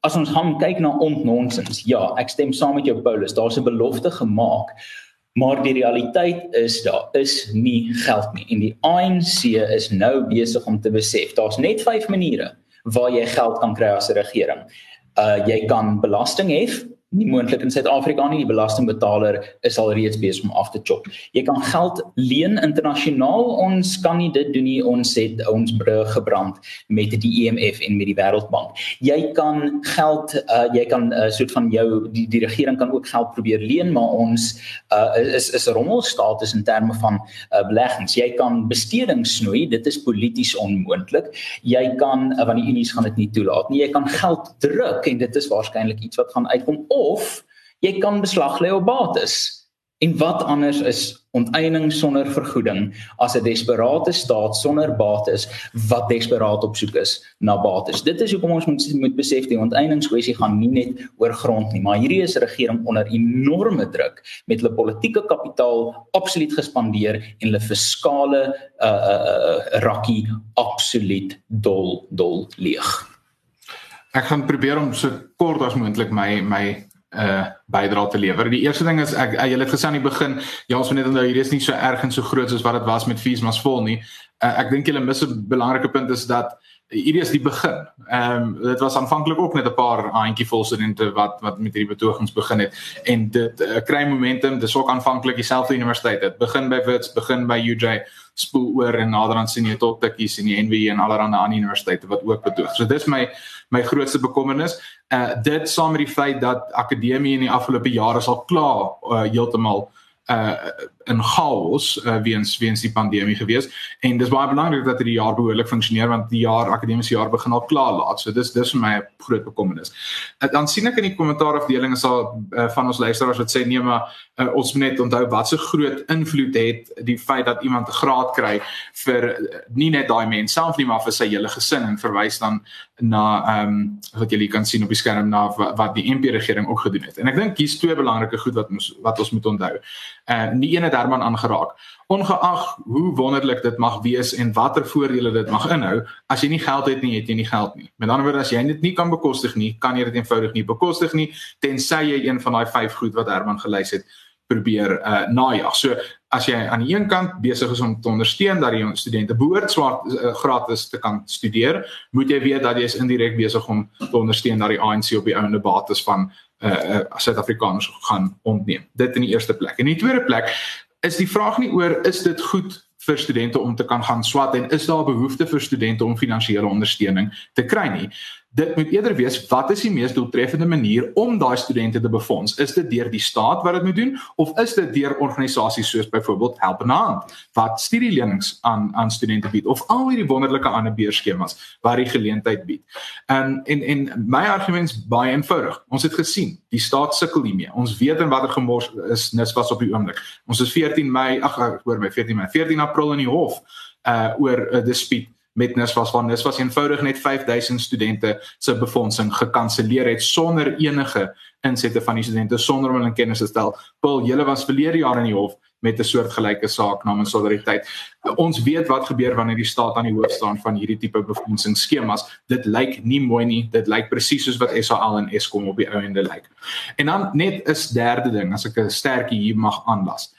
as 0.02 0.16
ons 0.16 0.30
gaan 0.34 0.58
kyk 0.58 0.80
na 0.80 0.92
ontnonsens, 0.98 1.84
ja, 1.86 2.12
ek 2.20 2.28
stem 2.34 2.52
saam 2.52 2.74
met 2.76 2.88
jou 2.90 2.98
Paulus, 3.02 3.34
daar's 3.34 3.56
'n 3.58 3.64
belofte 3.64 4.10
gemaak 4.10 4.74
maar 5.38 5.62
die 5.62 5.74
realiteit 5.76 6.54
is 6.58 6.80
daar 6.82 7.08
is 7.18 7.34
nie 7.54 7.94
geld 8.04 8.32
nie 8.34 8.46
en 8.54 8.62
die 8.64 8.74
ANC 8.86 9.44
is 9.78 9.90
nou 9.94 10.24
besig 10.30 10.66
om 10.66 10.80
te 10.80 10.90
besef 10.94 11.34
daar's 11.38 11.58
net 11.62 11.82
5 11.86 12.08
maniere 12.12 12.52
waar 12.94 13.10
jy 13.12 13.26
geld 13.26 13.58
kan 13.62 13.74
kry 13.76 13.90
as 13.96 14.08
'n 14.10 14.16
regering. 14.18 14.62
Uh 15.18 15.38
jy 15.46 15.66
kan 15.66 16.00
belasting 16.00 16.50
hef 16.50 16.84
nie 17.16 17.26
moontlik 17.30 17.62
in 17.64 17.70
Suid-Afrika 17.72 18.26
nie. 18.28 18.42
Die 18.42 18.48
belastingbetaler 18.50 19.40
is 19.66 19.78
al 19.80 19.94
reeds 19.96 20.18
besig 20.20 20.44
om 20.44 20.52
af 20.60 20.70
te 20.74 20.80
chop. 20.84 21.06
Jy 21.36 21.42
kan 21.46 21.60
geld 21.70 22.02
leen 22.20 22.58
internasionaal. 22.60 23.46
Ons 23.64 23.94
kan 24.04 24.18
nie 24.20 24.28
dit 24.34 24.50
doen 24.52 24.66
nie. 24.68 24.80
Ons 24.84 25.14
het 25.16 25.40
ons 25.48 25.72
brûe 25.80 26.04
gebrand 26.12 26.58
met 26.92 27.14
die 27.22 27.32
IMF 27.44 27.80
en 27.86 27.96
met 27.96 28.10
die 28.10 28.16
Wêreldbank. 28.18 28.76
Jy 29.04 29.18
kan 29.38 29.80
geld 29.94 30.36
uh 30.44 30.66
jy 30.74 30.84
kan 30.90 31.08
'n 31.08 31.12
uh, 31.16 31.30
soort 31.32 31.52
van 31.52 31.70
jou 31.72 32.08
die 32.12 32.26
die 32.28 32.42
regering 32.44 32.76
kan 32.78 32.92
ook 32.92 33.08
geld 33.08 33.32
probeer 33.32 33.60
leen, 33.60 33.92
maar 33.92 34.12
ons 34.12 34.60
uh 34.92 35.16
is 35.16 35.50
is 35.50 35.68
'n 35.68 35.72
rommelstatus 35.72 36.54
in 36.54 36.64
terme 36.64 36.94
van 37.00 37.20
uh 37.52 37.64
beleggings. 37.68 38.14
Jy 38.14 38.34
kan 38.36 38.68
besteding 38.68 39.26
snoei. 39.26 39.68
Dit 39.68 39.86
is 39.86 40.02
polities 40.02 40.56
onmoontlik. 40.56 41.32
Jy 41.62 41.96
kan 41.96 42.32
uh, 42.36 42.44
want 42.44 42.60
die 42.60 42.68
unies 42.68 42.92
gaan 42.92 43.04
dit 43.04 43.16
nie 43.16 43.30
toelaat 43.30 43.70
nie. 43.70 43.80
Jy 43.80 43.90
kan 43.96 44.08
geld 44.08 44.54
druk 44.60 45.06
en 45.06 45.18
dit 45.18 45.36
is 45.36 45.48
waarskynlik 45.48 46.00
iets 46.00 46.16
wat 46.16 46.32
gaan 46.32 46.48
uitkom 46.48 46.84
of 46.98 47.44
jy 47.84 47.98
kan 48.02 48.20
beslag 48.20 48.58
lê 48.60 48.72
op 48.74 48.86
bates. 48.86 49.58
En 49.98 50.12
wat 50.18 50.42
anders 50.46 50.80
is 50.80 51.26
onteiening 51.34 51.90
sonder 51.92 52.26
vergoeding 52.30 52.94
as 53.18 53.34
'n 53.34 53.42
desperate 53.42 54.12
staat 54.12 54.56
sonder 54.56 54.96
bates 54.96 55.48
wat 55.88 56.08
desperaat 56.08 56.64
op 56.64 56.76
soek 56.76 56.94
is 56.94 57.34
na 57.38 57.60
bates. 57.60 58.02
Dit 58.02 58.20
is 58.20 58.32
hoekom 58.32 58.50
ons 58.50 58.66
moet 58.66 58.92
moet 58.94 59.16
besef 59.16 59.48
die 59.48 59.58
onteieningskwessie 59.58 60.36
gaan 60.36 60.58
nie 60.58 60.68
net 60.68 61.10
oor 61.16 61.32
grond 61.32 61.72
nie, 61.72 61.82
maar 61.82 61.98
hierdie 61.98 62.22
is 62.22 62.36
'n 62.36 62.40
regering 62.40 62.86
onder 62.86 63.06
enorme 63.06 63.90
druk 63.90 64.42
met 64.46 64.60
hulle 64.60 64.74
politieke 64.74 65.26
kapitaal 65.26 66.08
absoluut 66.12 66.52
gespandeer 66.52 67.14
en 67.14 67.48
hulle 67.48 67.60
fiskale 67.60 68.54
uh 68.80 68.86
uh, 68.86 69.20
uh 69.50 69.80
rakkie 69.82 70.26
absoluut 70.54 71.40
dol 71.48 72.06
dol 72.10 72.48
leeg. 72.56 73.18
Ek 74.14 74.24
gaan 74.24 74.46
probeer 74.46 74.78
om 74.78 74.94
so 74.94 75.10
kort 75.36 75.62
as 75.62 75.74
moontlik 75.74 76.10
my 76.10 76.40
my 76.40 76.87
uh 77.16 77.46
bydra 77.72 78.06
te 78.08 78.18
lewer. 78.18 78.50
Die 78.50 78.62
eerste 78.64 78.84
ding 78.84 79.00
is 79.00 79.14
ek 79.16 79.36
jy 79.38 79.58
het 79.58 79.70
gesê 79.72 79.88
aan 79.88 79.96
die 79.96 80.04
begin, 80.04 80.38
ja, 80.68 80.78
ons 80.78 80.88
moet 80.90 81.00
net 81.00 81.10
onthou 81.10 81.24
hier 81.26 81.40
is 81.40 81.52
nie 81.52 81.60
so 81.60 81.72
erg 81.72 82.02
en 82.04 82.12
so 82.12 82.22
groot 82.22 82.50
soos 82.50 82.64
wat 82.64 82.78
dit 82.78 82.88
was 82.88 83.06
met 83.06 83.20
fees 83.20 83.40
mas 83.44 83.60
vol 83.60 83.82
nie. 83.84 83.98
Uh, 84.44 84.54
ek 84.60 84.70
dink 84.70 84.86
julle 84.86 85.00
mis 85.00 85.22
'n 85.24 85.44
belangrike 85.48 85.90
punt 85.90 86.10
is 86.10 86.26
dat 86.26 86.56
hierdie 86.88 87.20
is 87.20 87.32
die 87.32 87.42
begin. 87.42 87.82
Ehm 88.08 88.42
um, 88.42 88.62
dit 88.62 88.80
was 88.80 88.96
aanvanklik 88.96 89.38
ook 89.38 89.54
net 89.54 89.66
'n 89.66 89.74
paar 89.74 90.08
handjievol 90.10 90.64
studente 90.64 91.12
wat 91.12 91.40
wat 91.40 91.58
met 91.58 91.74
hierdie 91.74 91.96
betogings 91.96 92.32
begin 92.32 92.58
het 92.58 93.00
en 93.04 93.30
dit 93.30 93.60
uh, 93.60 93.80
kry 93.84 94.04
momentum. 94.08 94.58
Dis 94.58 94.76
ook 94.76 94.88
aanvanklik 94.88 95.36
dieselfde 95.36 95.74
universiteit. 95.74 96.20
Dit 96.20 96.38
begin 96.38 96.68
by 96.68 96.80
Wits, 96.84 97.12
begin 97.12 97.46
by 97.46 97.58
UJ, 97.58 98.02
spoel 98.34 98.72
oor 98.74 98.94
en 98.94 99.10
naderhand 99.10 99.50
sien 99.50 99.64
jy 99.64 99.76
tot 99.76 100.00
tikkies 100.00 100.38
in 100.38 100.44
die 100.44 100.62
NWU 100.62 100.88
en 100.90 100.98
allerlei 100.98 101.36
ander 101.36 101.58
universiteite 101.58 102.06
wat 102.06 102.24
ook 102.24 102.42
betoog. 102.42 102.74
So 102.74 102.86
dis 102.86 103.04
my 103.04 103.28
my 103.68 103.82
grootste 103.82 104.18
bekommernis. 104.18 104.80
Uh 105.08 105.42
dit 105.42 105.68
saam 105.68 105.92
met 105.92 106.06
die 106.06 106.14
feit 106.14 106.40
dat 106.40 106.72
akademie 106.72 107.34
in 107.34 107.40
die 107.40 107.50
afgelope 107.50 107.90
jare 107.90 108.20
sal 108.20 108.44
klaar 108.44 108.96
uh, 109.02 109.30
heeltemal 109.30 109.90
uh 110.30 110.56
in 111.08 111.22
chaos 111.22 111.96
uh, 112.04 112.16
weens 112.22 112.56
weens 112.58 112.80
die 112.84 112.92
pandemie 112.92 113.36
gewees 113.36 113.68
en 114.00 114.18
dis 114.18 114.32
baie 114.32 114.48
belangrik 114.48 114.84
dat 114.84 115.00
hierdie 115.02 115.18
jaar 115.18 115.34
behoorlik 115.34 115.68
funksioneer 115.68 116.08
want 116.08 116.30
die 116.30 116.44
jaar 116.44 116.70
akademiese 116.74 117.14
jaar 117.14 117.30
begin 117.30 117.52
al 117.52 117.64
klaar 117.70 117.92
laat. 117.98 118.20
So 118.20 118.32
dis 118.32 118.52
dis 118.52 118.72
vir 118.74 118.80
my 118.80 118.94
'n 118.98 119.06
groot 119.18 119.44
bekommernis. 119.44 119.92
Uh, 120.42 120.50
dan 120.52 120.68
sien 120.68 120.86
ek 120.86 120.98
in 120.98 121.10
die 121.10 121.16
kommentaarafdeling 121.16 121.92
is 121.92 122.04
al 122.04 122.44
uh, 122.52 122.68
van 122.68 122.86
ons 122.86 122.98
luisteraars 122.98 123.38
wat 123.38 123.50
sê 123.50 123.66
nee 123.66 123.80
maar 123.80 124.08
uh, 124.38 124.54
ons 124.54 124.72
moet 124.74 124.90
net 124.90 125.00
onthou 125.00 125.24
wat 125.28 125.48
so 125.48 125.56
groot 125.56 126.04
invloed 126.08 126.54
het 126.54 126.92
die 127.04 127.18
feit 127.18 127.46
dat 127.46 127.62
iemand 127.62 127.88
'n 127.88 127.98
graad 128.00 128.34
kry 128.34 128.60
vir 129.04 129.22
uh, 129.24 129.58
nie 129.74 129.90
net 129.90 130.08
daai 130.08 130.26
mens 130.26 130.52
self 130.52 130.76
nie 130.76 130.86
maar 130.86 131.02
vir 131.02 131.12
sy 131.12 131.28
hele 131.28 131.48
gesin 131.48 131.82
en 131.82 131.98
verwys 131.98 132.38
dan 132.38 132.60
na 133.00 133.24
ehm 133.46 133.68
um, 133.68 133.98
wat 134.18 134.30
julle 134.30 134.48
kan 134.48 134.66
sien 134.66 134.82
op 134.82 134.88
die 134.88 134.98
skerm 134.98 135.28
na 135.28 135.46
wat, 135.56 135.76
wat 135.78 135.94
die 135.94 136.14
MP 136.14 136.32
regering 136.34 136.66
ook 136.68 136.80
gedoen 136.80 137.06
het. 137.06 137.18
En 137.18 137.30
ek 137.30 137.36
dink 137.38 137.58
hier's 137.58 137.78
twee 137.78 137.94
belangrike 137.94 138.38
goed 138.38 138.56
wat 138.58 138.70
ons 138.74 138.90
wat 139.04 139.18
ons 139.18 139.30
moet 139.30 139.46
onthou. 139.46 139.74
Uh 140.26 140.50
nie 140.58 140.74
een 140.76 140.82
het 140.82 140.94
Herman 140.98 141.22
aangeraak. 141.22 141.74
Ongeag 142.12 142.66
hoe 142.84 143.14
wonderlik 143.16 143.62
dit 143.62 143.78
mag 143.78 144.00
wees 144.02 144.34
en 144.34 144.52
watter 144.52 144.86
voordele 144.86 145.32
dit 145.32 145.50
mag 145.50 145.66
inhou, 145.70 146.02
as 146.26 146.42
jy 146.42 146.52
nie 146.52 146.62
geld 146.62 146.86
het 146.90 147.02
nie, 147.02 147.16
het 147.20 147.28
jy 147.30 147.38
nie 147.38 147.48
geld 147.48 147.74
nie. 147.78 147.90
Met 147.96 148.10
ander 148.10 148.26
woorde, 148.26 148.44
as 148.44 148.52
jy 148.52 148.62
dit 148.74 148.82
nie 148.82 148.94
kan 148.98 149.10
bekostig 149.10 149.56
nie, 149.56 149.74
kan 149.80 149.96
jy 149.96 150.08
dit 150.10 150.22
eenvoudig 150.22 150.56
nie 150.56 150.64
bekostig 150.66 151.14
nie 151.14 151.28
tensy 151.64 152.02
jy 152.12 152.24
een 152.26 152.40
van 152.42 152.58
daai 152.58 152.66
vyf 152.72 152.98
goed 153.00 153.14
wat 153.18 153.30
Herman 153.30 153.60
gelys 153.62 153.94
het 153.96 154.08
probeer 154.48 154.96
uh 155.04 155.26
najag. 155.28 155.76
So 155.76 155.96
as 156.32 156.48
jy 156.48 156.56
aan 156.56 156.82
die 156.84 156.94
een 156.94 157.06
kant 157.08 157.38
besig 157.44 157.70
is 157.72 157.80
om 157.84 157.94
te 158.00 158.08
ondersteun 158.08 158.60
dat 158.60 158.74
die 158.76 158.84
studente 159.00 159.36
behoort 159.36 159.72
swart 159.72 160.04
uh, 160.12 160.32
gratis 160.40 160.88
te 160.88 161.00
kan 161.00 161.22
studeer, 161.28 161.82
moet 162.16 162.32
jy 162.32 162.40
weet 162.44 162.64
dat 162.64 162.80
jy 162.80 162.88
is 162.88 162.98
indirek 163.00 163.36
besig 163.36 163.68
om 163.68 163.86
te 163.98 164.16
ondersteun 164.16 164.60
dat 164.64 164.72
die 164.74 164.80
ANC 164.80 165.12
op 165.18 165.28
die 165.28 165.36
ouende 165.36 165.60
bates 165.60 166.04
van 166.04 166.30
uh 166.58 167.04
Suid-Afrikaners 167.22 167.86
gaan 168.08 168.32
ontneem. 168.42 168.88
Dit 168.98 169.14
in 169.14 169.22
die 169.22 169.30
eerste 169.30 169.54
plek. 169.54 169.76
En 169.78 169.86
in 169.86 169.92
die 169.92 170.00
tweede 170.00 170.24
plek 170.26 170.50
is 171.00 171.16
die 171.16 171.28
vraag 171.30 171.58
nie 171.58 171.70
oor 171.70 171.98
is 172.06 172.22
dit 172.22 172.42
goed 172.50 172.78
vir 173.06 173.18
studente 173.18 173.58
om 173.58 173.76
te 173.76 173.84
kan 173.84 174.02
gaan 174.04 174.24
swat 174.24 174.54
en 174.54 174.68
is 174.74 174.86
daar 174.86 175.04
behoefte 175.04 175.46
vir 175.46 175.60
studente 175.60 176.04
om 176.04 176.18
finansiële 176.18 176.66
ondersteuning 176.66 177.30
te 177.54 177.64
kry 177.64 177.86
nie 177.94 178.08
dit 178.58 178.76
moet 178.76 178.90
eerder 178.90 179.14
wees 179.14 179.38
wat 179.50 179.70
is 179.70 179.84
die 179.86 179.92
mees 179.94 180.12
doeltreffende 180.14 180.66
manier 180.66 181.10
om 181.14 181.36
daai 181.38 181.56
studente 181.56 182.00
te 182.02 182.10
befonds? 182.10 182.56
Is 182.58 182.74
dit 182.74 182.88
deur 182.90 183.10
die 183.10 183.22
staat 183.22 183.62
wat 183.62 183.78
dit 183.78 183.86
moet 183.86 183.96
doen 183.96 184.16
of 184.42 184.50
is 184.58 184.74
dit 184.74 184.90
deur 184.96 185.14
organisasies 185.22 185.90
soos 185.92 186.08
byvoorbeeld 186.10 186.58
Helpende 186.62 186.94
Hand 186.98 187.36
wat 187.58 187.80
studielenings 187.80 188.58
aan 188.66 188.90
aan 188.98 189.10
studente 189.14 189.50
bied 189.52 189.66
of 189.66 189.84
al 189.86 190.08
hierdie 190.10 190.26
wonderlike 190.26 190.68
ander 190.68 190.94
beurskemas 190.94 191.56
wat 191.86 192.02
die 192.02 192.08
geleentheid 192.10 192.66
bied? 192.66 192.82
En 193.26 193.60
en 193.64 193.82
en 193.94 194.04
my 194.26 194.44
argument 194.50 194.90
is 194.90 194.98
baie 195.06 195.32
eenvoudig. 195.32 195.78
Ons 195.88 196.02
het 196.02 196.14
gesien, 196.18 196.56
die 196.74 196.82
staat 196.82 197.14
sukkel 197.14 197.46
hiermee. 197.46 197.70
Ons 197.74 197.96
weet 197.98 198.20
in 198.20 198.32
watter 198.32 198.50
gemors 198.56 198.90
is 199.12 199.30
nis 199.32 199.54
was 199.54 199.70
op 199.72 199.84
die 199.84 199.92
oomblik. 199.94 200.18
Ons 200.46 200.60
is 200.64 200.72
14 200.74 201.12
Mei, 201.12 201.38
ag 201.40 201.56
hoor 201.84 201.98
my 201.98 202.10
14 202.10 202.36
Mei, 202.36 202.48
14 202.52 202.80
April 202.80 203.14
in 203.14 203.26
die 203.26 203.30
hof 203.30 203.62
uh 204.08 204.34
oor 204.38 204.66
'n 204.66 204.76
uh, 204.76 204.84
dispuut 204.84 205.28
met 205.58 205.76
NSFAS 205.76 206.10
van 206.14 206.30
NSFAS 206.30 206.58
eenvoudig 206.58 207.00
net 207.02 207.18
5000 207.18 207.80
studente 207.80 208.36
se 208.58 208.78
befondsing 208.78 209.34
gekanselleer 209.34 210.06
het 210.06 210.22
sonder 210.22 210.76
enige 210.76 211.36
insette 211.66 212.02
van 212.02 212.14
die 212.14 212.22
studente 212.22 212.58
sonder 212.58 212.90
om 212.90 212.96
hulle 212.96 213.08
in 213.10 213.14
kennis 213.14 213.42
te 213.42 213.46
stel. 213.46 213.74
Paul, 214.00 214.22
julle 214.26 214.44
was 214.46 214.64
verlede 214.64 215.00
jaar 215.02 215.18
in 215.18 215.32
die 215.32 215.34
hof 215.34 215.56
met 215.82 215.98
'n 215.98 216.04
soortgelyke 216.04 216.68
saak 216.68 217.04
namens 217.04 217.30
Solidariteit. 217.30 217.88
Ons 218.36 218.62
weet 218.62 218.86
wat 218.88 219.06
gebeur 219.06 219.34
wanneer 219.34 219.56
die 219.56 219.64
staat 219.64 219.96
aan 219.96 220.04
die 220.04 220.14
hoof 220.14 220.30
staan 220.30 220.58
van 220.58 220.74
hierdie 220.74 220.98
tipe 220.98 221.22
befondsingsskemas. 221.22 222.40
Dit 222.46 222.64
lyk 222.64 223.04
nie 223.04 223.20
mooi 223.20 223.44
nie. 223.44 223.68
Dit 223.70 223.86
lyk 223.86 224.08
presies 224.08 224.44
soos 224.44 224.56
wat 224.56 224.84
SAL 224.84 225.18
en 225.18 225.28
Eskom 225.28 225.68
op 225.68 225.76
die 225.76 225.90
ou 225.90 226.02
ende 226.02 226.22
lyk. 226.22 226.48
En 226.96 227.06
dan 227.06 227.30
net 227.32 227.68
'n 227.68 227.94
derde 227.94 228.30
ding 228.30 228.52
as 228.52 228.66
ek 228.66 228.78
'n 228.78 228.90
sterkie 228.90 229.38
hier 229.38 229.56
mag 229.56 229.82
aanlas. 229.86 230.34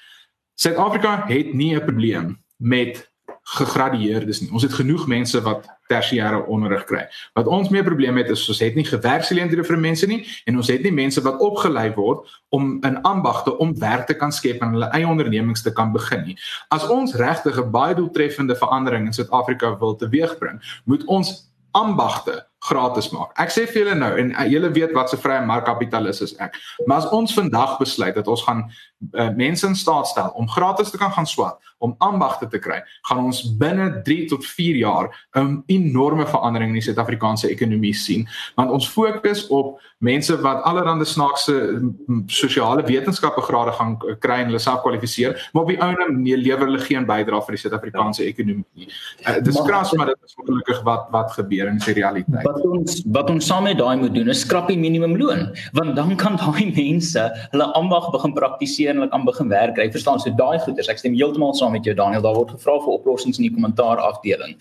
Suid-Afrika 0.55 1.25
het 1.27 1.53
nie 1.53 1.75
'n 1.75 1.85
probleem 1.85 2.39
met 2.57 3.09
gegradueerdes 3.57 4.41
nie. 4.41 4.51
Ons 4.53 4.63
het 4.67 4.73
genoeg 4.77 5.07
mense 5.09 5.41
wat 5.41 5.65
tersiêre 5.89 6.43
onderrig 6.51 6.83
kry. 6.89 7.05
Wat 7.37 7.47
ons 7.49 7.71
meer 7.73 7.83
probleme 7.87 8.21
het 8.21 8.29
is 8.33 8.45
ons 8.51 8.61
het 8.61 8.75
nie 8.77 8.85
gewerksgeleenthede 8.85 9.65
vir 9.65 9.79
mense 9.81 10.09
nie 10.09 10.19
en 10.45 10.59
ons 10.61 10.69
het 10.69 10.85
nie 10.85 10.93
mense 10.93 11.21
wat 11.25 11.41
opgelei 11.41 11.87
word 11.95 12.29
om 12.53 12.75
in 12.85 12.99
ambagte 13.09 13.55
om 13.57 13.73
werk 13.81 14.05
te 14.07 14.17
kan 14.17 14.33
skep 14.35 14.61
en 14.61 14.77
hulle 14.77 14.91
eie 14.93 15.07
ondernemings 15.09 15.65
te 15.65 15.73
kan 15.73 15.93
begin 15.95 16.27
nie. 16.27 16.37
As 16.69 16.85
ons 16.87 17.15
regtig 17.17 17.57
'n 17.57 17.71
baie 17.71 17.95
doeltreffende 17.95 18.55
verandering 18.55 19.05
in 19.05 19.13
Suid-Afrika 19.13 19.77
wil 19.79 19.95
teweegbring, 19.95 20.61
moet 20.85 21.05
ons 21.05 21.49
ambagte 21.71 22.45
gratis 22.59 23.09
maak. 23.09 23.31
Ek 23.39 23.51
sê 23.53 23.65
vir 23.69 23.83
julle 23.83 23.95
nou 23.95 24.11
en 24.19 24.33
julle 24.51 24.71
weet 24.75 24.93
wat 24.95 25.09
se 25.09 25.17
vrye 25.17 25.45
markkapitalis 25.45 26.21
is 26.25 26.35
ek. 26.43 26.57
Maar 26.85 26.97
as 27.03 27.11
ons 27.15 27.33
vandag 27.33 27.77
besluit 27.79 28.15
dat 28.15 28.27
ons 28.27 28.43
gaan 28.43 28.65
uh, 29.11 29.29
mense 29.35 29.67
in 29.67 29.75
staat 29.75 30.07
stel 30.07 30.31
om 30.35 30.49
gratis 30.49 30.89
te 30.89 30.97
kan 30.97 31.11
gaan 31.11 31.27
swat, 31.27 31.57
om 31.77 31.95
ambagte 31.97 32.47
te 32.47 32.59
kry, 32.59 32.81
gaan 33.07 33.23
ons 33.23 33.41
binne 33.57 34.01
3 34.03 34.25
tot 34.31 34.45
4 34.45 34.75
jaar 34.75 35.09
'n 35.37 35.63
enorme 35.67 36.27
verandering 36.27 36.69
in 36.69 36.79
die 36.81 36.87
Suid-Afrikaanse 36.87 37.49
ekonomie 37.49 37.93
sien, 37.93 38.27
want 38.55 38.71
ons 38.71 38.89
fokus 38.89 39.47
op 39.47 39.79
mense 39.97 40.41
wat 40.41 40.63
allerlei 40.63 41.05
snaakse 41.05 41.81
sosiale 42.27 42.83
wetenskappe 42.83 43.41
grade 43.41 43.71
gaan 43.71 43.97
kry 44.19 44.39
en 44.41 44.51
hulle 44.51 44.59
self 44.59 44.81
kwalifiseer, 44.81 45.49
maar 45.53 45.63
op 45.63 45.69
die 45.69 45.79
ou 45.81 45.89
end 45.89 46.19
nee 46.19 46.37
lewer 46.37 46.67
hulle 46.67 46.79
geen 46.79 47.05
bydrae 47.05 47.41
vir 47.45 47.55
die 47.55 47.61
Suid-Afrikaanse 47.63 48.23
ja. 48.23 48.29
ekonomie 48.29 48.65
nie. 48.73 48.89
Uh, 49.27 49.37
dis 49.43 49.59
kras 49.65 49.91
maar 49.93 50.11
dit 50.11 50.17
is 50.25 50.35
ongelukkig 50.39 50.81
wat 50.87 51.07
wat 51.13 51.33
gebeur 51.37 51.69
in 51.71 51.79
die 51.83 51.95
realiteit 51.97 52.45
wat 52.47 52.61
ons 52.65 52.99
wat 53.15 53.31
ons 53.33 53.49
saam 53.51 53.65
met 53.67 53.79
daai 53.79 53.97
moet 54.01 54.13
doen 54.15 54.31
is 54.33 54.43
skrap 54.45 54.69
die 54.71 54.77
minimumloon 54.79 55.47
want 55.77 55.95
dan 55.99 56.15
kan 56.19 56.37
daai 56.39 56.71
mense 56.79 57.25
hulle 57.53 57.67
ambag 57.79 58.09
begin 58.15 58.35
praktiseer 58.37 58.88
en 58.89 59.01
hulle 59.01 59.09
kan 59.09 59.25
begin 59.25 59.49
werk 59.49 59.75
kry. 59.75 59.89
Verstaan 59.91 60.19
so 60.19 60.29
daai 60.29 60.59
goeders 60.59 60.89
ek 60.89 61.01
stem 61.01 61.17
heeltemal 61.17 61.53
saam 61.53 61.71
met 61.77 61.85
jou 61.85 61.95
Daniel. 61.95 62.21
Daar 62.21 62.37
word 62.37 62.55
gevra 62.57 62.79
vir 62.83 62.95
oplossings 62.95 63.39
in 63.39 63.49
die 63.49 63.53
kommentaar 63.53 64.01
afdeling 64.01 64.57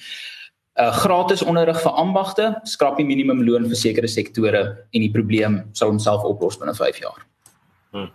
uh, 0.79 0.93
gratis 1.03 1.43
onderrig 1.43 1.81
vir 1.83 1.97
ambagte 2.01 2.51
skrap 2.69 2.99
die 3.01 3.07
minimumloon 3.07 3.69
vir 3.71 3.81
sekere 3.81 4.11
sektore 4.11 4.63
en 4.93 5.05
die 5.05 5.13
probleem 5.15 5.63
sal 5.79 5.93
homself 5.93 6.27
oplos 6.29 6.59
binne 6.61 6.77
5 6.77 7.03
jaar. 7.03 7.25
Hmm. 7.97 8.11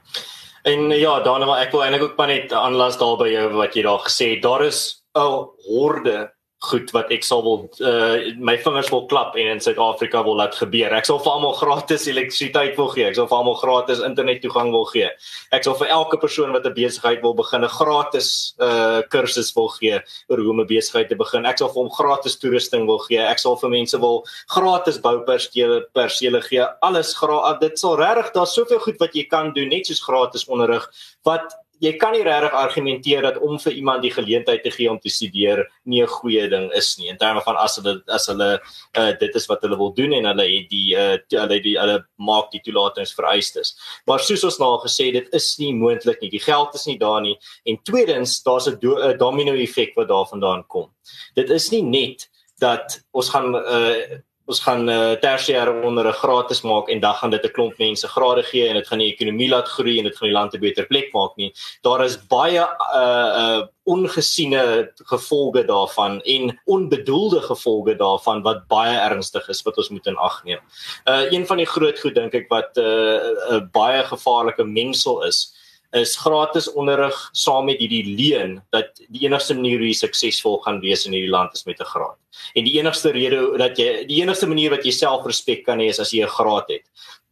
en 0.69 0.91
ja 0.93 1.15
Daniel 1.26 1.56
ek 1.58 1.71
wil 1.73 1.82
eintlik 1.84 2.04
ook 2.06 2.19
maar 2.19 2.30
net 2.30 2.52
aanlas 2.54 2.99
daar 3.02 3.17
by 3.19 3.32
jou 3.32 3.47
wat 3.58 3.76
jy 3.76 3.84
daar 3.88 4.04
gesê 4.06 4.30
het. 4.36 4.43
Daar 4.45 4.63
is 4.65 5.04
'n 5.17 5.47
horde 5.67 6.32
goed 6.63 6.91
wat 6.95 7.12
ek 7.12 7.26
sal 7.28 7.41
wil 7.43 7.65
uh, 7.84 8.32
my 8.39 8.56
vingers 8.63 8.89
wil 8.93 9.04
klap 9.12 9.36
en 9.39 9.49
in 9.52 9.62
Suid-Afrika 9.63 10.21
wil 10.23 10.38
laat 10.39 10.56
gebeur. 10.56 10.93
Ek 10.95 11.08
sal 11.08 11.19
vir 11.23 11.32
almal 11.34 11.56
gratis 11.60 12.06
elektrisiteit 12.08 12.78
wil 12.80 12.91
gee. 12.93 13.08
Ek 13.10 13.17
sal 13.17 13.28
vir 13.28 13.38
almal 13.39 13.58
gratis 13.60 14.04
internet 14.06 14.39
toegang 14.43 14.71
wil 14.71 14.86
gee. 14.91 15.10
Ek 15.56 15.67
sal 15.67 15.76
vir 15.80 15.91
elke 15.91 16.19
persoon 16.21 16.56
wat 16.56 16.65
'n 16.65 16.76
besigheid 16.78 17.21
wil 17.21 17.36
begin 17.36 17.63
'n 17.63 17.73
gratis 17.80 18.56
uh 18.60 19.02
kursus 19.12 19.52
wil 19.56 19.67
gee 19.76 19.99
oor 20.30 20.39
hoe 20.39 20.52
om 20.52 20.62
'n 20.62 20.67
besigheid 20.67 21.10
te 21.10 21.15
begin. 21.15 21.45
Ek 21.45 21.58
sal 21.58 21.67
vir 21.67 21.82
hom 21.84 21.91
gratis 21.91 22.39
toerusting 22.39 22.88
wil 22.88 22.99
gee. 22.99 23.19
Ek 23.19 23.39
sal 23.39 23.56
vir 23.56 23.69
mense 23.69 23.99
wil 23.99 24.23
gratis 24.47 24.97
bouperstele 24.97 25.84
persele 25.93 26.41
gee. 26.41 26.63
Alles 26.82 27.13
gratis. 27.13 27.60
Dit 27.60 27.80
sal 27.80 27.97
regtig 27.97 28.34
daar's 28.34 28.54
soveel 28.54 28.80
goed 28.80 28.99
wat 28.99 29.13
jy 29.13 29.28
kan 29.28 29.54
doen 29.54 29.69
net 29.69 29.88
soos 29.88 30.02
gratis 30.02 30.47
onderrig 30.47 30.88
wat 31.26 31.62
jy 31.84 31.91
kan 32.00 32.13
nie 32.15 32.24
regtig 32.24 32.56
argumenteer 32.56 33.26
dat 33.26 33.39
om 33.43 33.58
vir 33.60 33.76
iemand 33.76 34.04
die 34.06 34.12
geleentheid 34.13 34.63
te 34.63 34.72
gee 34.72 34.89
om 34.91 35.00
te 35.04 35.12
studeer 35.12 35.65
nie 35.84 36.02
'n 36.02 36.08
goeie 36.08 36.48
ding 36.50 36.72
is 36.80 36.98
nie 36.98 37.10
in 37.10 37.17
terme 37.17 37.41
van 37.41 37.58
as 37.58 37.76
hulle 37.78 38.02
as 38.08 38.28
hulle 38.28 38.60
uh, 38.98 39.12
dit 39.19 39.36
is 39.36 39.48
wat 39.48 39.62
hulle 39.62 39.78
wil 39.78 39.93
doen 39.93 40.13
en 40.13 40.26
hulle 40.32 40.48
het 40.48 40.69
die 40.69 40.96
uh, 40.96 41.17
hulle 41.30 41.60
die 41.62 41.76
hulle 41.80 42.06
maak 42.17 42.52
die 42.52 42.62
toelatings 42.63 43.13
vereistes. 43.13 43.76
Maar 44.08 44.19
soos 44.19 44.43
ons 44.43 44.60
nou 44.60 44.69
al 44.72 44.84
gesê 44.88 45.12
dit 45.12 45.28
is 45.34 45.58
nie 45.60 45.74
moontlik 45.74 46.22
nie. 46.22 46.30
Die 46.30 46.43
geld 46.43 46.76
is 46.76 46.86
nie 46.86 46.98
daar 46.98 47.22
nie 47.22 47.38
en 47.65 47.80
tweedens 47.84 48.41
daar's 48.43 48.67
'n 48.67 48.80
do, 48.80 48.96
domino 49.17 49.54
effek 49.54 49.96
wat 49.96 50.08
daarvandaan 50.08 50.63
kom. 50.67 50.91
Dit 51.36 51.50
is 51.50 51.72
nie 51.72 51.84
net 51.84 52.30
dat 52.60 53.04
ons 53.12 53.30
gaan 53.30 53.56
uh, 53.56 54.19
ons 54.45 54.60
gaan 54.60 54.89
uh, 54.91 55.13
tersiêre 55.23 55.71
onder 55.88 56.08
'n 56.08 56.19
gratis 56.19 56.62
maak 56.62 56.89
en 56.89 56.99
dan 56.99 57.13
gaan 57.13 57.32
dit 57.32 57.45
'n 57.45 57.51
klomp 57.51 57.77
mense 57.77 58.08
grade 58.08 58.43
gee 58.43 58.67
en 58.67 58.75
dit 58.75 58.88
gaan 58.88 58.99
die 58.99 59.13
ekonomie 59.13 59.49
laat 59.49 59.67
groei 59.67 59.97
en 59.97 60.03
dit 60.03 60.17
gaan 60.17 60.27
die 60.27 60.38
land 60.39 60.53
'n 60.53 60.60
beter 60.60 60.86
plek 60.86 61.13
maak 61.13 61.36
nie. 61.38 61.53
Daar 61.82 62.03
is 62.03 62.17
baie 62.27 62.60
uh 62.60 63.32
uh 63.43 63.62
ongesiene 63.86 64.91
gevolge 64.95 65.65
daarvan 65.65 66.21
en 66.21 66.60
onbedoelde 66.65 67.41
gevolge 67.41 67.95
daarvan 67.95 68.41
wat 68.41 68.67
baie 68.67 68.97
ernstig 68.97 69.49
is 69.49 69.62
wat 69.63 69.77
ons 69.77 69.89
moet 69.89 70.08
in 70.08 70.17
ag 70.17 70.43
neem. 70.43 70.60
Uh 71.06 71.32
een 71.32 71.45
van 71.45 71.58
die 71.58 71.65
groot 71.65 71.99
goed 71.99 72.15
dink 72.15 72.34
ek 72.34 72.49
wat 72.49 72.75
'n 72.75 72.82
uh, 72.82 73.51
uh, 73.51 73.62
baie 73.71 74.03
gevaarlike 74.03 74.63
mengsel 74.63 75.23
is 75.23 75.62
is 75.93 76.15
gratis 76.17 76.67
onderrig 76.73 77.17
saam 77.38 77.65
met 77.69 77.82
hierdie 77.82 78.15
leen 78.17 78.58
dat 78.73 78.97
die 79.13 79.25
enigste 79.27 79.53
manier 79.53 79.77
hoe 79.77 79.89
jy 79.91 79.97
suksesvol 79.99 80.60
gaan 80.65 80.82
wees 80.82 81.06
in 81.06 81.13
hierdie 81.13 81.32
land 81.32 81.53
is 81.53 81.65
met 81.65 81.79
'n 81.79 81.86
graad. 81.86 82.17
En 82.56 82.63
die 82.65 82.79
enigste 82.79 83.12
rede 83.12 83.58
dat 83.58 83.77
jy 83.77 84.06
die 84.08 84.21
enigste 84.21 84.47
manier 84.47 84.69
wat 84.69 84.86
jy 84.86 84.91
selfrespek 84.91 85.65
kan 85.65 85.79
hê 85.79 85.89
is 85.89 85.99
as 85.99 86.12
jy 86.12 86.23
'n 86.23 86.36
graad 86.38 86.69
het. 86.69 86.84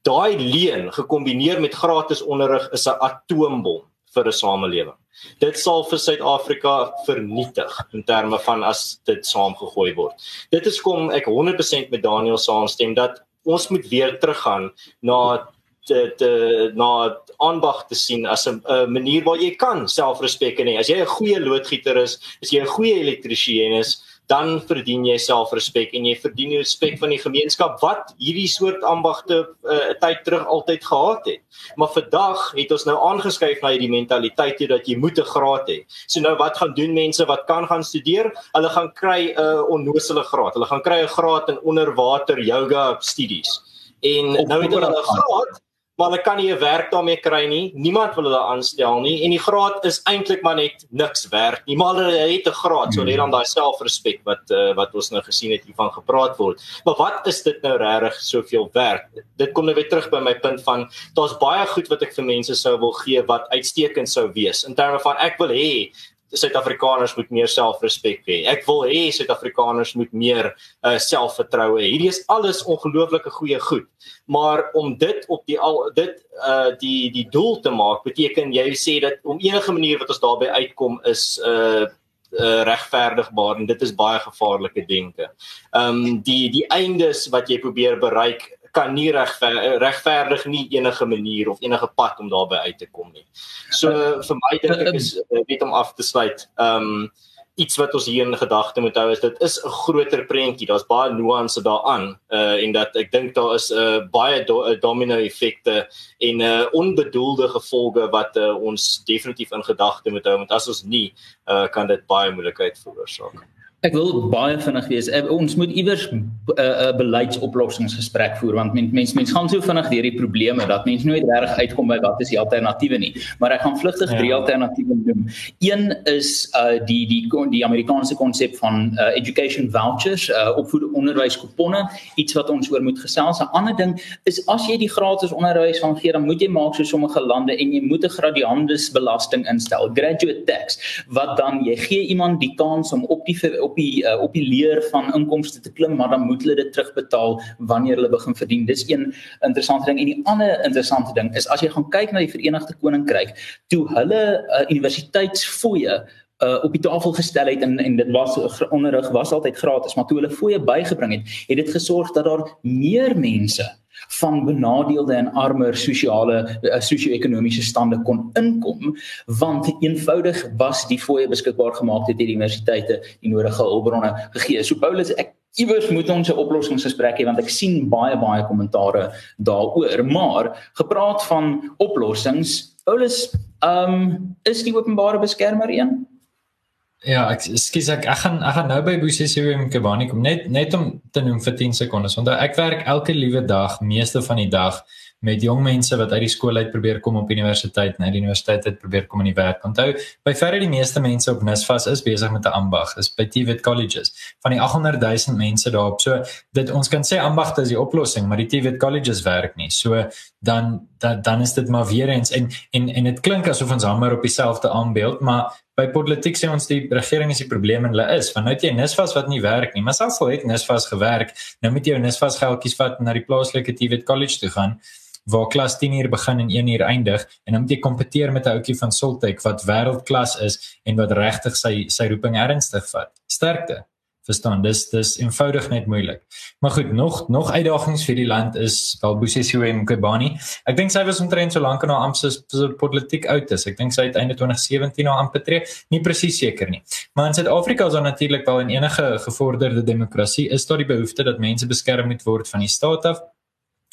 Daai 0.03 0.37
leen 0.37 0.91
gekombineer 0.91 1.61
met 1.61 1.73
gratis 1.73 2.21
onderrig 2.21 2.69
is 2.71 2.87
'n 2.87 2.97
atoombom 3.01 3.81
vir 4.13 4.27
'n 4.27 4.31
samelewing. 4.31 4.97
Dit 5.39 5.57
sal 5.57 5.83
vir 5.83 5.99
Suid-Afrika 5.99 6.93
vernietig 7.05 7.73
in 7.93 8.03
terme 8.03 8.39
van 8.39 8.63
as 8.63 8.99
dit 9.05 9.25
saamgegooi 9.25 9.93
word. 9.95 10.13
Dit 10.51 10.65
is 10.65 10.81
kom 10.81 11.11
ek 11.11 11.25
100% 11.25 11.89
met 11.89 12.03
Daniel 12.03 12.37
saamstem 12.37 12.93
dat 12.93 13.21
ons 13.43 13.67
moet 13.69 13.87
weer 13.89 14.19
teruggaan 14.19 14.71
na 15.01 15.47
te 15.85 16.13
te 16.17 16.29
na 16.75 17.17
aanbag 17.37 17.87
te 17.87 17.95
sien 17.95 18.25
as 18.25 18.47
'n 18.47 18.61
manier 18.87 19.23
waar 19.23 19.37
jy 19.37 19.55
kan 19.55 19.87
selfrespek 19.87 20.57
hê. 20.59 20.77
As 20.79 20.89
jy 20.89 21.01
'n 21.01 21.05
goeie 21.05 21.39
loodgieter 21.39 21.97
is, 21.97 22.19
as 22.41 22.51
jy 22.51 22.61
'n 22.61 22.73
goeie 22.75 22.99
elektriesien 23.01 23.73
is, 23.73 24.01
dan 24.31 24.61
verdien 24.67 25.03
jy 25.05 25.17
selfrespek 25.19 25.95
en 25.97 26.05
jy 26.07 26.13
verdien 26.23 26.53
die 26.53 26.59
respek 26.61 26.97
van 27.01 27.11
die 27.13 27.19
gemeenskap 27.19 27.79
wat 27.83 28.13
hierdie 28.21 28.47
soort 28.47 28.83
ambagte 28.87 29.41
'n 29.41 29.73
uh, 29.75 29.93
tyd 30.03 30.23
terug 30.23 30.45
altyd 30.45 30.85
gehad 30.85 31.25
het. 31.25 31.41
Maar 31.75 31.91
vandag 31.91 32.39
het 32.55 32.71
ons 32.71 32.85
nou 32.85 32.97
aangeskuif 33.09 33.61
na 33.61 33.73
hierdie 33.73 33.91
mentaliteit 33.91 34.57
toe 34.57 34.67
dat 34.67 34.87
jy 34.87 34.95
moet 34.97 35.19
'n 35.19 35.31
graad 35.33 35.67
hê. 35.67 35.83
So 36.07 36.21
nou 36.21 36.35
wat 36.37 36.57
gaan 36.57 36.73
doen 36.73 36.93
mense 36.93 37.25
wat 37.25 37.43
kan 37.47 37.67
gaan 37.67 37.83
studeer? 37.83 38.31
Hulle 38.53 38.69
gaan 38.69 38.91
kry 38.93 39.33
'n 39.33 39.39
uh, 39.39 39.61
onnosele 39.69 40.23
graad. 40.23 40.53
Hulle 40.53 40.69
gaan 40.69 40.81
kry 40.81 41.01
'n 41.03 41.07
graad 41.17 41.49
in 41.49 41.59
onderwater 41.63 42.39
yoga 42.39 42.95
studies. 42.99 43.61
En 44.01 44.47
nou 44.47 44.61
het 44.63 44.71
hulle 44.71 44.89
'n 44.89 45.03
graad 45.03 45.61
maar 46.01 46.09
hulle 46.09 46.23
kan 46.25 46.37
nie 46.37 46.49
'n 46.49 46.59
werk 46.59 46.89
daarmee 46.91 47.17
kry 47.21 47.45
nie. 47.45 47.71
Niemand 47.75 48.15
wil 48.15 48.23
hulle 48.23 48.39
aanstel 48.39 49.01
nie 49.01 49.23
en 49.23 49.29
die 49.29 49.39
graad 49.39 49.85
is 49.85 50.01
eintlik 50.09 50.41
maar 50.41 50.55
net 50.55 50.85
niks 50.89 51.27
werd 51.29 51.61
nie. 51.67 51.77
Maar 51.77 51.95
hulle 51.95 52.33
het 52.33 52.47
'n 52.47 52.59
graad, 52.63 52.93
so 52.93 53.01
hulle 53.01 53.11
het 53.11 53.19
dan 53.19 53.31
daai 53.31 53.45
selfrespek 53.45 54.21
wat 54.23 54.49
uh, 54.49 54.73
wat 54.73 54.95
ons 54.95 55.11
nou 55.11 55.21
gesien 55.21 55.51
het 55.51 55.63
hiervan 55.63 55.91
gepraat 55.91 56.37
word. 56.37 56.59
Maar 56.85 56.95
wat 56.95 57.27
is 57.27 57.43
dit 57.43 57.61
nou 57.61 57.77
regtig 57.77 58.15
soveel 58.15 58.69
werd? 58.73 59.03
Dit 59.37 59.51
kom 59.53 59.65
nou 59.65 59.75
weer 59.75 59.89
terug 59.89 60.09
by 60.09 60.19
my 60.19 60.33
punt 60.39 60.61
van 60.63 60.89
daar's 61.13 61.37
baie 61.37 61.67
goed 61.67 61.87
wat 61.87 62.01
ek 62.01 62.13
vir 62.13 62.25
mense 62.25 62.55
sou 62.55 62.79
wil 62.79 62.91
gee 62.91 63.21
wat 63.21 63.49
uitstekend 63.49 64.09
sou 64.09 64.31
wees 64.33 64.63
in 64.63 64.75
terme 64.75 64.99
van 64.99 65.15
ek 65.17 65.37
wil 65.37 65.49
hê 65.49 65.91
Suid-Afrikaners 66.31 67.15
moet 67.17 67.29
meer 67.33 67.49
selfrespek 67.51 68.23
hê. 68.27 68.37
Ek 68.51 68.63
wil 68.67 68.85
hê 68.87 69.01
Suid-Afrikaners 69.15 69.93
moet 69.99 70.11
meer 70.15 70.51
uh, 70.51 70.97
selfvertroue 71.01 71.81
hê. 71.81 71.89
Hierdie 71.91 72.11
is 72.11 72.21
alles 72.31 72.63
ongelooflike 72.63 73.33
goeie 73.35 73.59
goed. 73.59 73.87
Maar 74.31 74.69
om 74.77 74.93
dit 74.97 75.25
op 75.27 75.43
die 75.49 75.59
al 75.59 75.83
dit 75.97 76.17
uh 76.41 76.71
die 76.79 77.11
die 77.13 77.27
doel 77.29 77.59
te 77.61 77.69
maak 77.69 78.05
beteken 78.07 78.53
jy 78.55 78.71
sê 78.79 78.99
dat 79.03 79.19
om 79.27 79.41
enige 79.43 79.73
manier 79.75 79.99
wat 80.01 80.09
ons 80.13 80.21
daarbey 80.23 80.49
uitkom 80.49 81.01
is 81.11 81.25
uh 81.45 81.85
uh 82.31 82.61
regverdigbaar 82.63 83.59
en 83.59 83.67
dit 83.67 83.81
is 83.83 83.91
baie 83.95 84.19
gevaarlike 84.23 84.85
denke. 84.87 85.27
Um 85.75 86.21
die 86.23 86.47
die 86.53 86.63
eindes 86.71 87.27
wat 87.33 87.51
jy 87.51 87.59
probeer 87.59 87.99
bereik 87.99 88.47
kan 88.71 88.93
nie 88.93 89.09
regver, 89.11 89.57
regverdig 89.81 90.45
nie 90.45 90.67
enige 90.77 91.05
manier 91.05 91.49
of 91.49 91.61
enige 91.61 91.89
pad 91.95 92.19
om 92.19 92.29
daarby 92.29 92.61
uit 92.67 92.77
te 92.77 92.87
kom 92.91 93.11
nie. 93.11 93.25
So 93.71 93.91
vir 94.21 94.39
my 94.39 94.57
dink 94.61 94.87
ek 94.87 94.95
is 94.95 95.17
eh, 95.19 95.43
weet 95.47 95.61
om 95.65 95.73
af 95.73 95.93
te 95.95 96.03
sluit. 96.03 96.47
Um 96.57 97.11
iets 97.59 97.75
wat 97.77 97.93
ons 97.93 98.05
hier 98.07 98.23
in 98.23 98.37
gedagte 98.39 98.81
moet 98.81 98.95
hou 98.95 99.09
is 99.11 99.19
dit 99.19 99.41
is 99.43 99.59
'n 99.59 99.69
groter 99.69 100.25
prentjie. 100.25 100.67
Daar's 100.67 100.87
baie 100.87 101.11
nuance 101.13 101.61
daaraan 101.61 102.17
uh 102.31 102.63
en 102.63 102.71
dat 102.71 102.95
ek 102.95 103.11
dink 103.11 103.35
daar 103.35 103.55
is 103.55 103.71
'n 103.71 103.77
uh, 103.77 104.07
baie 104.11 104.43
do, 104.45 104.63
uh, 104.65 104.79
domino 104.79 105.15
effekte 105.15 105.87
en 106.19 106.41
uh 106.41 106.65
onbedoelde 106.71 107.47
gevolge 107.49 108.09
wat 108.09 108.37
uh, 108.37 108.55
ons 108.55 109.03
definitief 109.05 109.51
in 109.51 109.63
gedagte 109.63 110.09
moet 110.11 110.25
hou 110.25 110.37
want 110.37 110.51
as 110.51 110.67
ons 110.67 110.83
nie 110.83 111.13
uh 111.47 111.67
kan 111.67 111.87
dit 111.87 112.07
baie 112.07 112.31
moeilikheid 112.31 112.79
veroorsaak. 112.79 113.45
Ek 113.81 113.95
wil 113.97 114.27
baie 114.29 114.59
vinnig 114.61 114.85
wees. 114.91 115.07
Eh, 115.09 115.23
ons 115.33 115.55
moet 115.57 115.71
iewers 115.73 116.03
'n 116.11 116.19
uh, 116.53 116.63
uh, 116.63 116.89
beleidsoplossingsgesprek 116.97 118.35
voer 118.37 118.53
want 118.53 118.73
mense 118.73 118.93
mense 118.93 119.15
mens 119.15 119.31
gaan 119.33 119.49
so 119.49 119.61
vinnig 119.61 119.87
deur 119.89 120.05
die 120.05 120.13
probleme 120.13 120.67
dat 120.69 120.85
mense 120.85 121.07
nooit 121.07 121.23
reg 121.25 121.57
uitkom 121.57 121.87
by 121.89 121.97
wat 122.03 122.21
is 122.21 122.29
die 122.29 122.37
alternatiewe 122.39 122.97
nie. 123.01 123.15
Maar 123.39 123.51
ek 123.51 123.61
gaan 123.61 123.79
vlugtig 123.79 124.11
ja. 124.11 124.17
drie 124.17 124.33
alternatiewe 124.35 124.97
noem. 125.05 125.25
Een 125.65 125.97
is 126.05 126.51
uh 126.53 126.77
die 126.85 127.07
die 127.07 127.25
die 127.49 127.63
Amerikaanse 127.65 128.15
konsep 128.15 128.53
van 128.61 128.93
uh, 128.99 129.15
education 129.17 129.71
vouchers, 129.71 130.29
uh 130.29 130.53
opvoed 130.61 130.85
onderwyskupone, 130.93 131.81
iets 132.21 132.37
wat 132.37 132.53
ons 132.53 132.69
oor 132.71 132.83
moet 132.85 132.99
gesels. 132.99 133.41
'n 133.41 133.49
Ander 133.57 133.75
ding 133.75 133.97
is 134.29 134.45
as 134.45 134.67
jy 134.67 134.77
die 134.77 134.91
gratis 134.93 135.33
onderwys 135.33 135.79
van 135.79 135.97
gee, 135.97 136.11
dan 136.11 136.25
moet 136.29 136.41
jy 136.41 136.49
maak 136.49 136.75
so 136.75 136.83
sommige 136.83 137.25
lande 137.25 137.57
en 137.57 137.73
jy 137.73 137.81
moet 137.81 138.05
'n 138.05 138.13
gradiandesbelasting 138.13 139.49
instel, 139.49 139.89
graduate 139.93 140.45
tax, 140.45 140.77
wat 141.09 141.37
dan 141.37 141.65
jy 141.65 141.75
gee 141.75 142.05
iemand 142.05 142.39
die 142.39 142.53
kans 142.55 142.93
om 142.93 143.05
op 143.09 143.25
die 143.25 143.39
op 143.70 143.70
op 143.71 143.79
die 143.79 144.03
uh, 144.03 144.17
op 144.21 144.35
die 144.35 144.45
leer 144.45 144.83
van 144.91 145.11
inkomste 145.17 145.63
te 145.63 145.71
klim, 145.71 145.95
maar 145.99 146.11
dan 146.13 146.25
moet 146.27 146.43
hulle 146.43 146.59
dit 146.59 146.71
terugbetaal 146.75 147.39
wanneer 147.71 147.99
hulle 147.99 148.11
begin 148.11 148.35
verdien. 148.35 148.65
Dis 148.69 148.85
een 148.89 149.09
interessante 149.39 149.91
ding 149.91 149.99
en 149.99 150.11
die 150.11 150.19
ander 150.29 150.57
interessante 150.67 151.15
ding 151.17 151.31
is 151.39 151.47
as 151.49 151.63
jy 151.63 151.71
gaan 151.73 151.87
kyk 151.93 152.11
na 152.11 152.23
die 152.23 152.31
Verenigde 152.31 152.75
Koninkryk, 152.81 153.35
toe 153.73 153.85
hulle 153.95 154.23
uh, 154.41 154.65
universiteitsfooie 154.69 156.01
uh 156.41 156.63
op 156.65 156.73
die 156.73 156.81
tafel 156.81 157.13
gestel 157.13 157.51
het 157.51 157.61
en 157.61 157.77
en 157.77 157.95
dit 157.99 158.07
was 158.11 158.37
onderrig 158.73 159.09
was 159.13 159.31
altyd 159.31 159.57
gratis 159.57 159.93
maar 159.95 160.07
toe 160.09 160.17
hulle 160.17 160.33
fooie 160.33 160.57
bygebring 160.57 161.13
het 161.13 161.35
het 161.47 161.59
dit 161.61 161.69
gesorg 161.69 162.09
dat 162.15 162.25
daar 162.25 162.41
meer 162.65 163.13
mense 163.17 163.67
van 164.07 164.45
benadeelde 164.45 165.13
en 165.13 165.31
armer 165.33 165.77
sosiale 165.77 166.41
uh, 166.61 166.79
sosio-ekonomiese 166.79 167.63
stande 167.63 168.01
kon 168.07 168.29
inkom 168.39 168.95
want 169.41 169.69
eenvoudig 169.81 170.43
was 170.57 170.87
die 170.87 170.99
fooie 170.99 171.27
beskikbaar 171.27 171.73
gemaak 171.73 172.07
het 172.07 172.17
hierdie 172.17 172.35
universiteite 172.35 173.01
die 173.21 173.29
nodige 173.33 173.63
hulpbronne 173.63 174.13
gegee. 174.31 174.63
So 174.63 174.75
Paulus 174.75 175.13
ek 175.15 175.35
iewers 175.59 175.89
moet 175.91 176.09
ons 176.09 176.29
'n 176.29 176.37
oplossingsgesprek 176.39 177.19
hê 177.19 177.25
want 177.25 177.39
ek 177.39 177.49
sien 177.49 177.89
baie 177.89 178.15
baie 178.15 178.43
kommentare 178.47 179.11
daaroor 179.37 180.03
maar 180.03 180.55
gepraat 180.79 181.23
van 181.23 181.75
oplossings 181.77 182.71
Paulus 182.85 183.35
ehm 183.61 183.93
um, 183.93 184.35
is 184.43 184.63
die 184.63 184.73
openbare 184.75 185.19
beskermer 185.19 185.69
een 185.69 186.07
Ja, 187.01 187.23
ek 187.33 187.41
skus 187.57 187.87
ek 187.89 188.03
ek 188.05 188.19
gaan 188.21 188.43
ek 188.45 188.53
gaan 188.53 188.67
nou 188.69 188.81
by 188.85 188.99
Bosesewe 189.01 189.55
Mkebani 189.57 190.05
kom 190.09 190.19
net 190.21 190.43
net 190.53 190.75
om 190.77 190.99
te 191.09 191.23
noem 191.25 191.39
vir 191.41 191.55
10 191.57 191.73
sekondes. 191.79 192.13
Want 192.19 192.29
ek 192.29 192.53
werk 192.59 192.83
elke 192.85 193.15
liewe 193.17 193.41
dag, 193.41 193.79
meeste 193.81 194.21
van 194.21 194.37
die 194.37 194.51
dag 194.53 194.83
met 195.25 195.41
jong 195.41 195.63
mense 195.65 195.97
wat 195.97 196.13
uit 196.13 196.27
die 196.27 196.29
skool 196.33 196.57
uit 196.57 196.69
probeer 196.73 196.99
kom 197.01 197.17
op 197.17 197.29
universiteit, 197.33 197.97
net 198.01 198.13
die 198.13 198.21
universiteit 198.21 198.65
uit 198.65 198.77
probeer 198.81 199.07
kom 199.09 199.21
in 199.21 199.31
die 199.31 199.37
werk. 199.37 199.65
Onthou, 199.65 199.87
by 200.25 200.33
verre 200.37 200.61
die 200.61 200.69
meeste 200.69 201.01
mense 201.01 201.29
op 201.33 201.41
Nisvas 201.45 201.87
is 201.89 202.05
besig 202.05 202.29
met 202.33 202.45
'n 202.45 202.53
ambag, 202.57 202.93
is 202.97 203.09
by 203.09 203.25
TVET 203.25 203.61
colleges. 203.65 204.13
Van 204.41 204.51
die 204.51 204.61
800 204.61 205.01
000 205.01 205.37
mense 205.37 205.71
daarop, 205.71 206.01
so 206.01 206.21
dit 206.53 206.69
ons 206.69 206.87
kan 206.87 207.01
sê 207.01 207.17
ambagte 207.17 207.61
is 207.61 207.69
die 207.69 207.79
oplossing, 207.79 208.27
maar 208.27 208.37
die 208.37 208.47
TVET 208.47 208.77
colleges 208.77 209.21
werk 209.21 209.55
nie. 209.55 209.69
So 209.69 210.05
dan 210.39 210.87
dan 211.01 211.21
dan 211.25 211.41
is 211.41 211.53
dit 211.53 211.67
maar 211.67 211.85
weer 211.89 212.09
eens 212.09 212.31
en 212.31 212.49
en 212.71 212.89
en 212.89 213.09
dit 213.09 213.19
klink 213.19 213.47
asof 213.47 213.71
ons 213.71 213.83
hamer 213.83 214.15
op 214.15 214.21
dieselfde 214.21 214.69
aanbeeld, 214.69 215.19
maar 215.19 215.51
by 215.75 215.87
politiek 215.93 216.37
sê 216.37 216.49
ons 216.51 216.67
die 216.69 216.85
regering 216.89 217.31
is 217.33 217.41
die 217.43 217.49
probleem 217.49 217.85
en 217.85 217.95
hulle 217.95 218.07
is 218.17 218.31
want 218.35 218.45
nou 218.45 218.55
het 218.55 218.65
jy 218.65 218.71
Nisvas 218.77 219.15
wat 219.17 219.29
nie 219.31 219.41
werk 219.43 219.75
nie 219.75 219.83
maar 219.85 219.97
selfs 219.97 220.21
al 220.21 220.33
het 220.33 220.47
Nisvas 220.47 220.87
gewerk 220.91 221.35
nou 221.61 221.73
moet 221.73 221.85
jy 221.85 221.95
jou 221.95 222.01
Nisvas 222.01 222.39
geldjies 222.41 222.77
vat 222.79 222.99
na 223.01 223.15
die 223.17 223.25
plaaslike 223.27 223.77
TVET 223.79 224.05
college 224.07 224.39
toe 224.41 224.51
gaan 224.53 224.79
waar 225.31 225.47
klas 225.53 225.77
10 225.79 225.93
uur 225.93 226.09
begin 226.09 226.39
en 226.39 226.49
1 226.49 226.67
uur 226.67 226.81
eindig 226.81 227.27
en 227.43 227.53
dan 227.53 227.61
moet 227.61 227.71
jy 227.71 227.79
kompeteer 227.79 228.31
met 228.31 228.45
'n 228.45 228.57
ouetjie 228.57 228.77
van 228.77 228.91
Soltech 228.91 229.41
wat 229.43 229.63
wêreldklas 229.63 230.35
is 230.41 230.79
en 230.83 230.95
wat 230.95 231.11
regtig 231.11 231.55
sy 231.55 231.85
sy 231.87 232.07
roeping 232.07 232.35
ernstig 232.37 232.89
vat. 232.89 233.11
Sterkte 233.27 233.85
verstaan 234.27 234.61
dis 234.61 234.83
dis 234.89 235.15
eenvoudig 235.19 235.69
net 235.69 235.87
moeilik. 235.89 236.21
Maar 236.59 236.71
goed 236.71 236.91
nog 236.93 237.27
nog 237.29 237.51
uitdagings 237.51 238.05
vir 238.05 238.15
die 238.15 238.27
land 238.27 238.55
is 238.55 238.97
wel 239.01 239.17
Bosesio 239.17 239.61
en 239.67 239.85
Kobani 239.85 240.31
ek 240.69 240.77
dink 240.77 240.93
sy 240.93 241.03
was 241.07 241.21
omtrent 241.23 241.53
so 241.55 241.63
lank 241.63 241.83
in 241.83 241.93
haar 241.93 242.05
amptes 242.05 242.41
politiek 242.77 243.25
oud 243.31 243.51
is. 243.51 243.65
Ek 243.69 243.77
dink 243.79 243.95
sy 243.95 244.07
het 244.09 244.19
einde 244.19 244.37
2017 244.37 245.05
na 245.07 245.17
ampt 245.21 245.37
betree. 245.39 245.65
Nie 245.93 246.01
presies 246.05 246.39
seker 246.41 246.69
nie. 246.69 246.81
Maar 247.15 247.31
in 247.31 247.37
Suid-Afrika 247.39 247.87
is 247.87 247.97
daar 247.97 248.05
natuurlik 248.05 248.45
wel 248.45 248.59
in 248.65 248.73
enige 248.77 249.17
gevorderde 249.25 249.83
demokrasie 249.83 250.49
is 250.49 250.65
daar 250.65 250.81
die 250.81 250.89
behoefte 250.89 251.23
dat 251.23 251.39
mense 251.39 251.67
beskerm 251.67 252.07
moet 252.07 252.23
word 252.23 252.49
van 252.49 252.59
die 252.59 252.69
staat 252.71 253.05
af. 253.05 253.21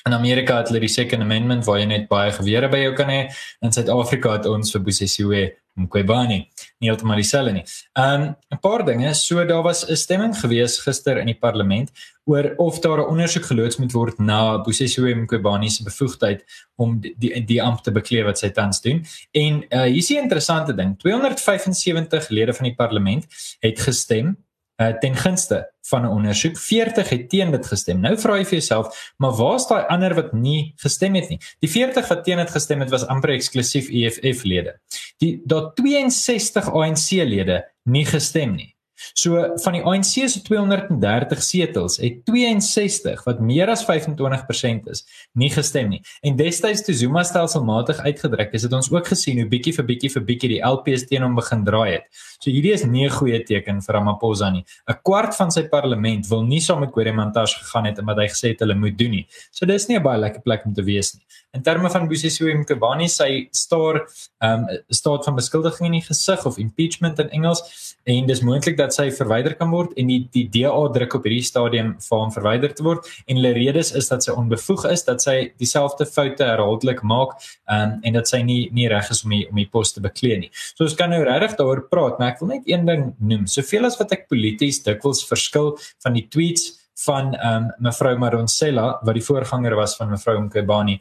In 0.06 0.14
Amerika 0.14 0.56
het 0.60 0.70
hulle 0.70 0.80
die 0.80 0.92
Second 0.92 1.22
Amendment 1.22 1.66
waar 1.66 1.80
jy 1.80 1.88
net 1.90 2.06
baie 2.08 2.32
gewere 2.32 2.70
by 2.72 2.78
jou 2.84 2.92
kan 2.96 3.10
hê. 3.12 3.22
In 3.64 3.74
Suid-Afrika 3.74 4.38
het 4.38 4.46
ons 4.48 4.72
vir 4.72 4.84
Bosesio 4.86 5.32
Mqobani 5.78 6.38
nie 6.80 6.90
heeltemal 6.90 7.20
dieselfde 7.20 7.52
nie. 7.52 7.64
Um 7.94 8.34
'n 8.52 8.60
paar 8.62 8.84
dinge, 8.84 9.14
so 9.14 9.44
daar 9.44 9.62
was 9.62 9.84
'n 9.88 9.96
stemming 9.96 10.34
gewees 10.34 10.78
gister 10.78 11.18
in 11.18 11.26
die 11.26 11.38
parlement 11.38 11.90
oor 12.24 12.54
of 12.56 12.80
daar 12.80 12.98
'n 12.98 13.10
ondersoek 13.10 13.44
geloods 13.44 13.76
moet 13.76 13.92
word 13.92 14.18
na 14.18 14.58
Bosesio 14.58 15.14
Mqobani 15.14 15.70
se 15.70 15.82
bevoegdheid 15.82 16.44
om 16.76 17.00
die 17.00 17.14
die, 17.18 17.44
die 17.44 17.62
ampt 17.62 17.84
te 17.84 17.92
bekleed 17.92 18.24
wat 18.24 18.38
sy 18.38 18.50
tans 18.50 18.80
doen. 18.80 19.04
En 19.32 19.64
uh 19.70 19.82
hier 19.82 19.96
is 19.96 20.10
'n 20.10 20.22
interessante 20.22 20.74
ding. 20.74 20.98
275 20.98 22.28
lede 22.28 22.54
van 22.54 22.64
die 22.64 22.74
parlement 22.74 23.26
het 23.60 23.80
gestem 23.80 24.36
uh, 24.78 24.88
ten 25.02 25.16
gunste 25.16 25.72
van 25.88 26.02
'n 26.02 26.08
ondersoek. 26.08 26.58
40 26.58 27.08
het 27.08 27.28
teen 27.28 27.50
dit 27.50 27.66
gestem. 27.66 28.00
Nou 28.00 28.18
vra 28.18 28.36
jy 28.36 28.44
vir 28.44 28.58
jouself, 28.58 29.12
maar 29.16 29.32
waar's 29.32 29.66
daai 29.66 29.84
ander 29.88 30.14
wat 30.14 30.32
nie 30.32 30.72
gestem 30.76 31.14
het 31.14 31.28
nie? 31.28 31.40
Die 31.58 31.70
40 31.70 32.08
wat 32.08 32.24
teen 32.24 32.38
dit 32.38 32.50
gestem 32.50 32.80
het 32.80 32.90
was 32.90 33.06
amper 33.06 33.30
eksklusief 33.30 33.88
EFF 33.88 34.42
lede. 34.42 34.80
Die 35.18 35.42
daar 35.44 35.74
62 35.74 36.70
ANC 36.72 37.10
lede 37.10 37.64
nie 37.82 38.04
gestem 38.04 38.54
nie. 38.54 38.76
So 39.14 39.38
van 39.62 39.76
die 39.76 39.82
ANC 39.86 40.26
se 40.26 40.40
230 40.42 41.42
setels 41.42 41.98
het 42.02 42.24
62 42.26 43.22
wat 43.26 43.40
meer 43.40 43.70
as 43.70 43.84
25% 43.86 44.90
is, 44.90 45.04
nie 45.38 45.50
gestem 45.54 45.92
nie. 45.92 46.00
En 46.26 46.36
destyds 46.38 46.82
toe 46.86 46.94
Zuma 46.98 47.22
stelselmatig 47.26 48.00
uitgedruk 48.02 48.54
is, 48.58 48.66
het 48.66 48.74
ons 48.74 48.90
ook 48.92 49.06
gesien 49.06 49.38
hoe 49.38 49.48
bietjie 49.50 49.74
vir 49.76 49.86
bietjie 49.86 50.10
vir 50.16 50.26
bietjie 50.32 50.52
die 50.56 50.62
LPs 50.66 51.06
teen 51.10 51.26
hom 51.26 51.38
begin 51.38 51.64
draai 51.66 51.92
het. 51.92 52.08
So 52.38 52.52
hierdie 52.54 52.72
is 52.72 52.84
nie 52.86 53.04
'n 53.06 53.10
goeie 53.10 53.42
teken 53.44 53.80
vir 53.82 53.94
Ramaphosa 53.94 54.50
nie. 54.50 54.64
'n 54.88 54.94
Kwart 55.02 55.34
van 55.34 55.50
sy 55.50 55.64
parlement 55.68 56.26
wil 56.30 56.44
nie 56.44 56.60
saam 56.60 56.80
met 56.80 56.92
Guremantas 56.92 57.54
gegaan 57.54 57.86
het 57.86 57.98
omdat 57.98 58.18
hy 58.18 58.28
gesê 58.28 58.48
het 58.50 58.60
hulle 58.60 58.74
moet 58.74 58.96
doen 58.96 59.10
nie. 59.10 59.26
So 59.50 59.66
dis 59.66 59.88
nie 59.88 59.98
'n 59.98 60.02
baie 60.02 60.18
lekker 60.18 60.42
plek 60.42 60.64
om 60.64 60.74
te 60.74 60.82
wees 60.82 61.14
nie. 61.14 61.22
In 61.52 61.62
terme 61.62 61.90
van 61.90 62.06
Busisiwe 62.08 62.54
Mkhwebane 62.54 63.08
sy 63.08 63.48
staar 63.52 64.06
ehm 64.40 64.66
um, 64.68 64.78
staat 64.88 65.24
van 65.24 65.34
beskuldiging 65.34 65.86
in 65.86 65.92
die 65.92 66.06
gesig 66.06 66.46
of 66.46 66.58
impeachment 66.58 67.18
in 67.18 67.30
Engels 67.30 67.96
en 68.04 68.26
dis 68.26 68.40
moontlik 68.40 68.76
dat 68.76 68.94
sy 68.94 69.10
verwyder 69.10 69.54
kan 69.54 69.70
word 69.70 69.92
en 69.96 70.06
die 70.06 70.28
die 70.32 70.48
DA 70.48 70.88
druk 70.92 71.14
op 71.14 71.24
hierdie 71.24 71.42
stadium 71.42 71.96
vir 71.98 72.18
hom 72.18 72.30
verwyder 72.30 72.72
te 72.72 72.84
word 72.84 73.08
en 73.26 73.36
hulle 73.36 73.52
redes 73.52 73.92
is 73.92 74.08
dat 74.08 74.22
sy 74.22 74.30
onbevoeg 74.30 74.84
is 74.92 75.04
dat 75.04 75.22
sy 75.22 75.52
dieselfde 75.58 76.06
foute 76.06 76.44
herhaaldelik 76.44 77.02
maak 77.02 77.34
um, 77.66 77.98
en 78.02 78.12
dat 78.12 78.28
sy 78.28 78.42
nie 78.42 78.68
nie 78.70 78.88
reg 78.88 79.10
is 79.10 79.24
om 79.24 79.30
die, 79.30 79.48
om 79.50 79.56
die 79.56 79.66
pos 79.66 79.92
te 79.92 80.00
beklee 80.00 80.38
nie. 80.38 80.50
So 80.76 80.84
ons 80.84 80.94
kan 80.94 81.10
nou 81.10 81.24
regtig 81.24 81.56
daaroor 81.58 81.88
praat, 81.90 82.18
maar 82.18 82.27
ek 82.28 82.42
wil 82.42 82.52
net 82.54 82.68
een 82.68 82.86
ding 82.86 83.08
noem. 83.18 83.46
Soveel 83.46 83.88
as 83.88 83.98
wat 84.00 84.12
ek 84.12 84.28
polities 84.28 84.82
dikwels 84.84 85.24
verskil 85.28 85.74
van 86.04 86.14
die 86.18 86.28
tweets 86.28 86.74
van 87.04 87.34
um, 87.46 87.68
mevrou 87.84 88.16
Maronsela 88.18 88.86
wat 89.06 89.14
die 89.14 89.22
voorganger 89.22 89.76
was 89.78 89.94
van 89.98 90.10
mevrou 90.10 90.34
Mkhwebane 90.42 90.96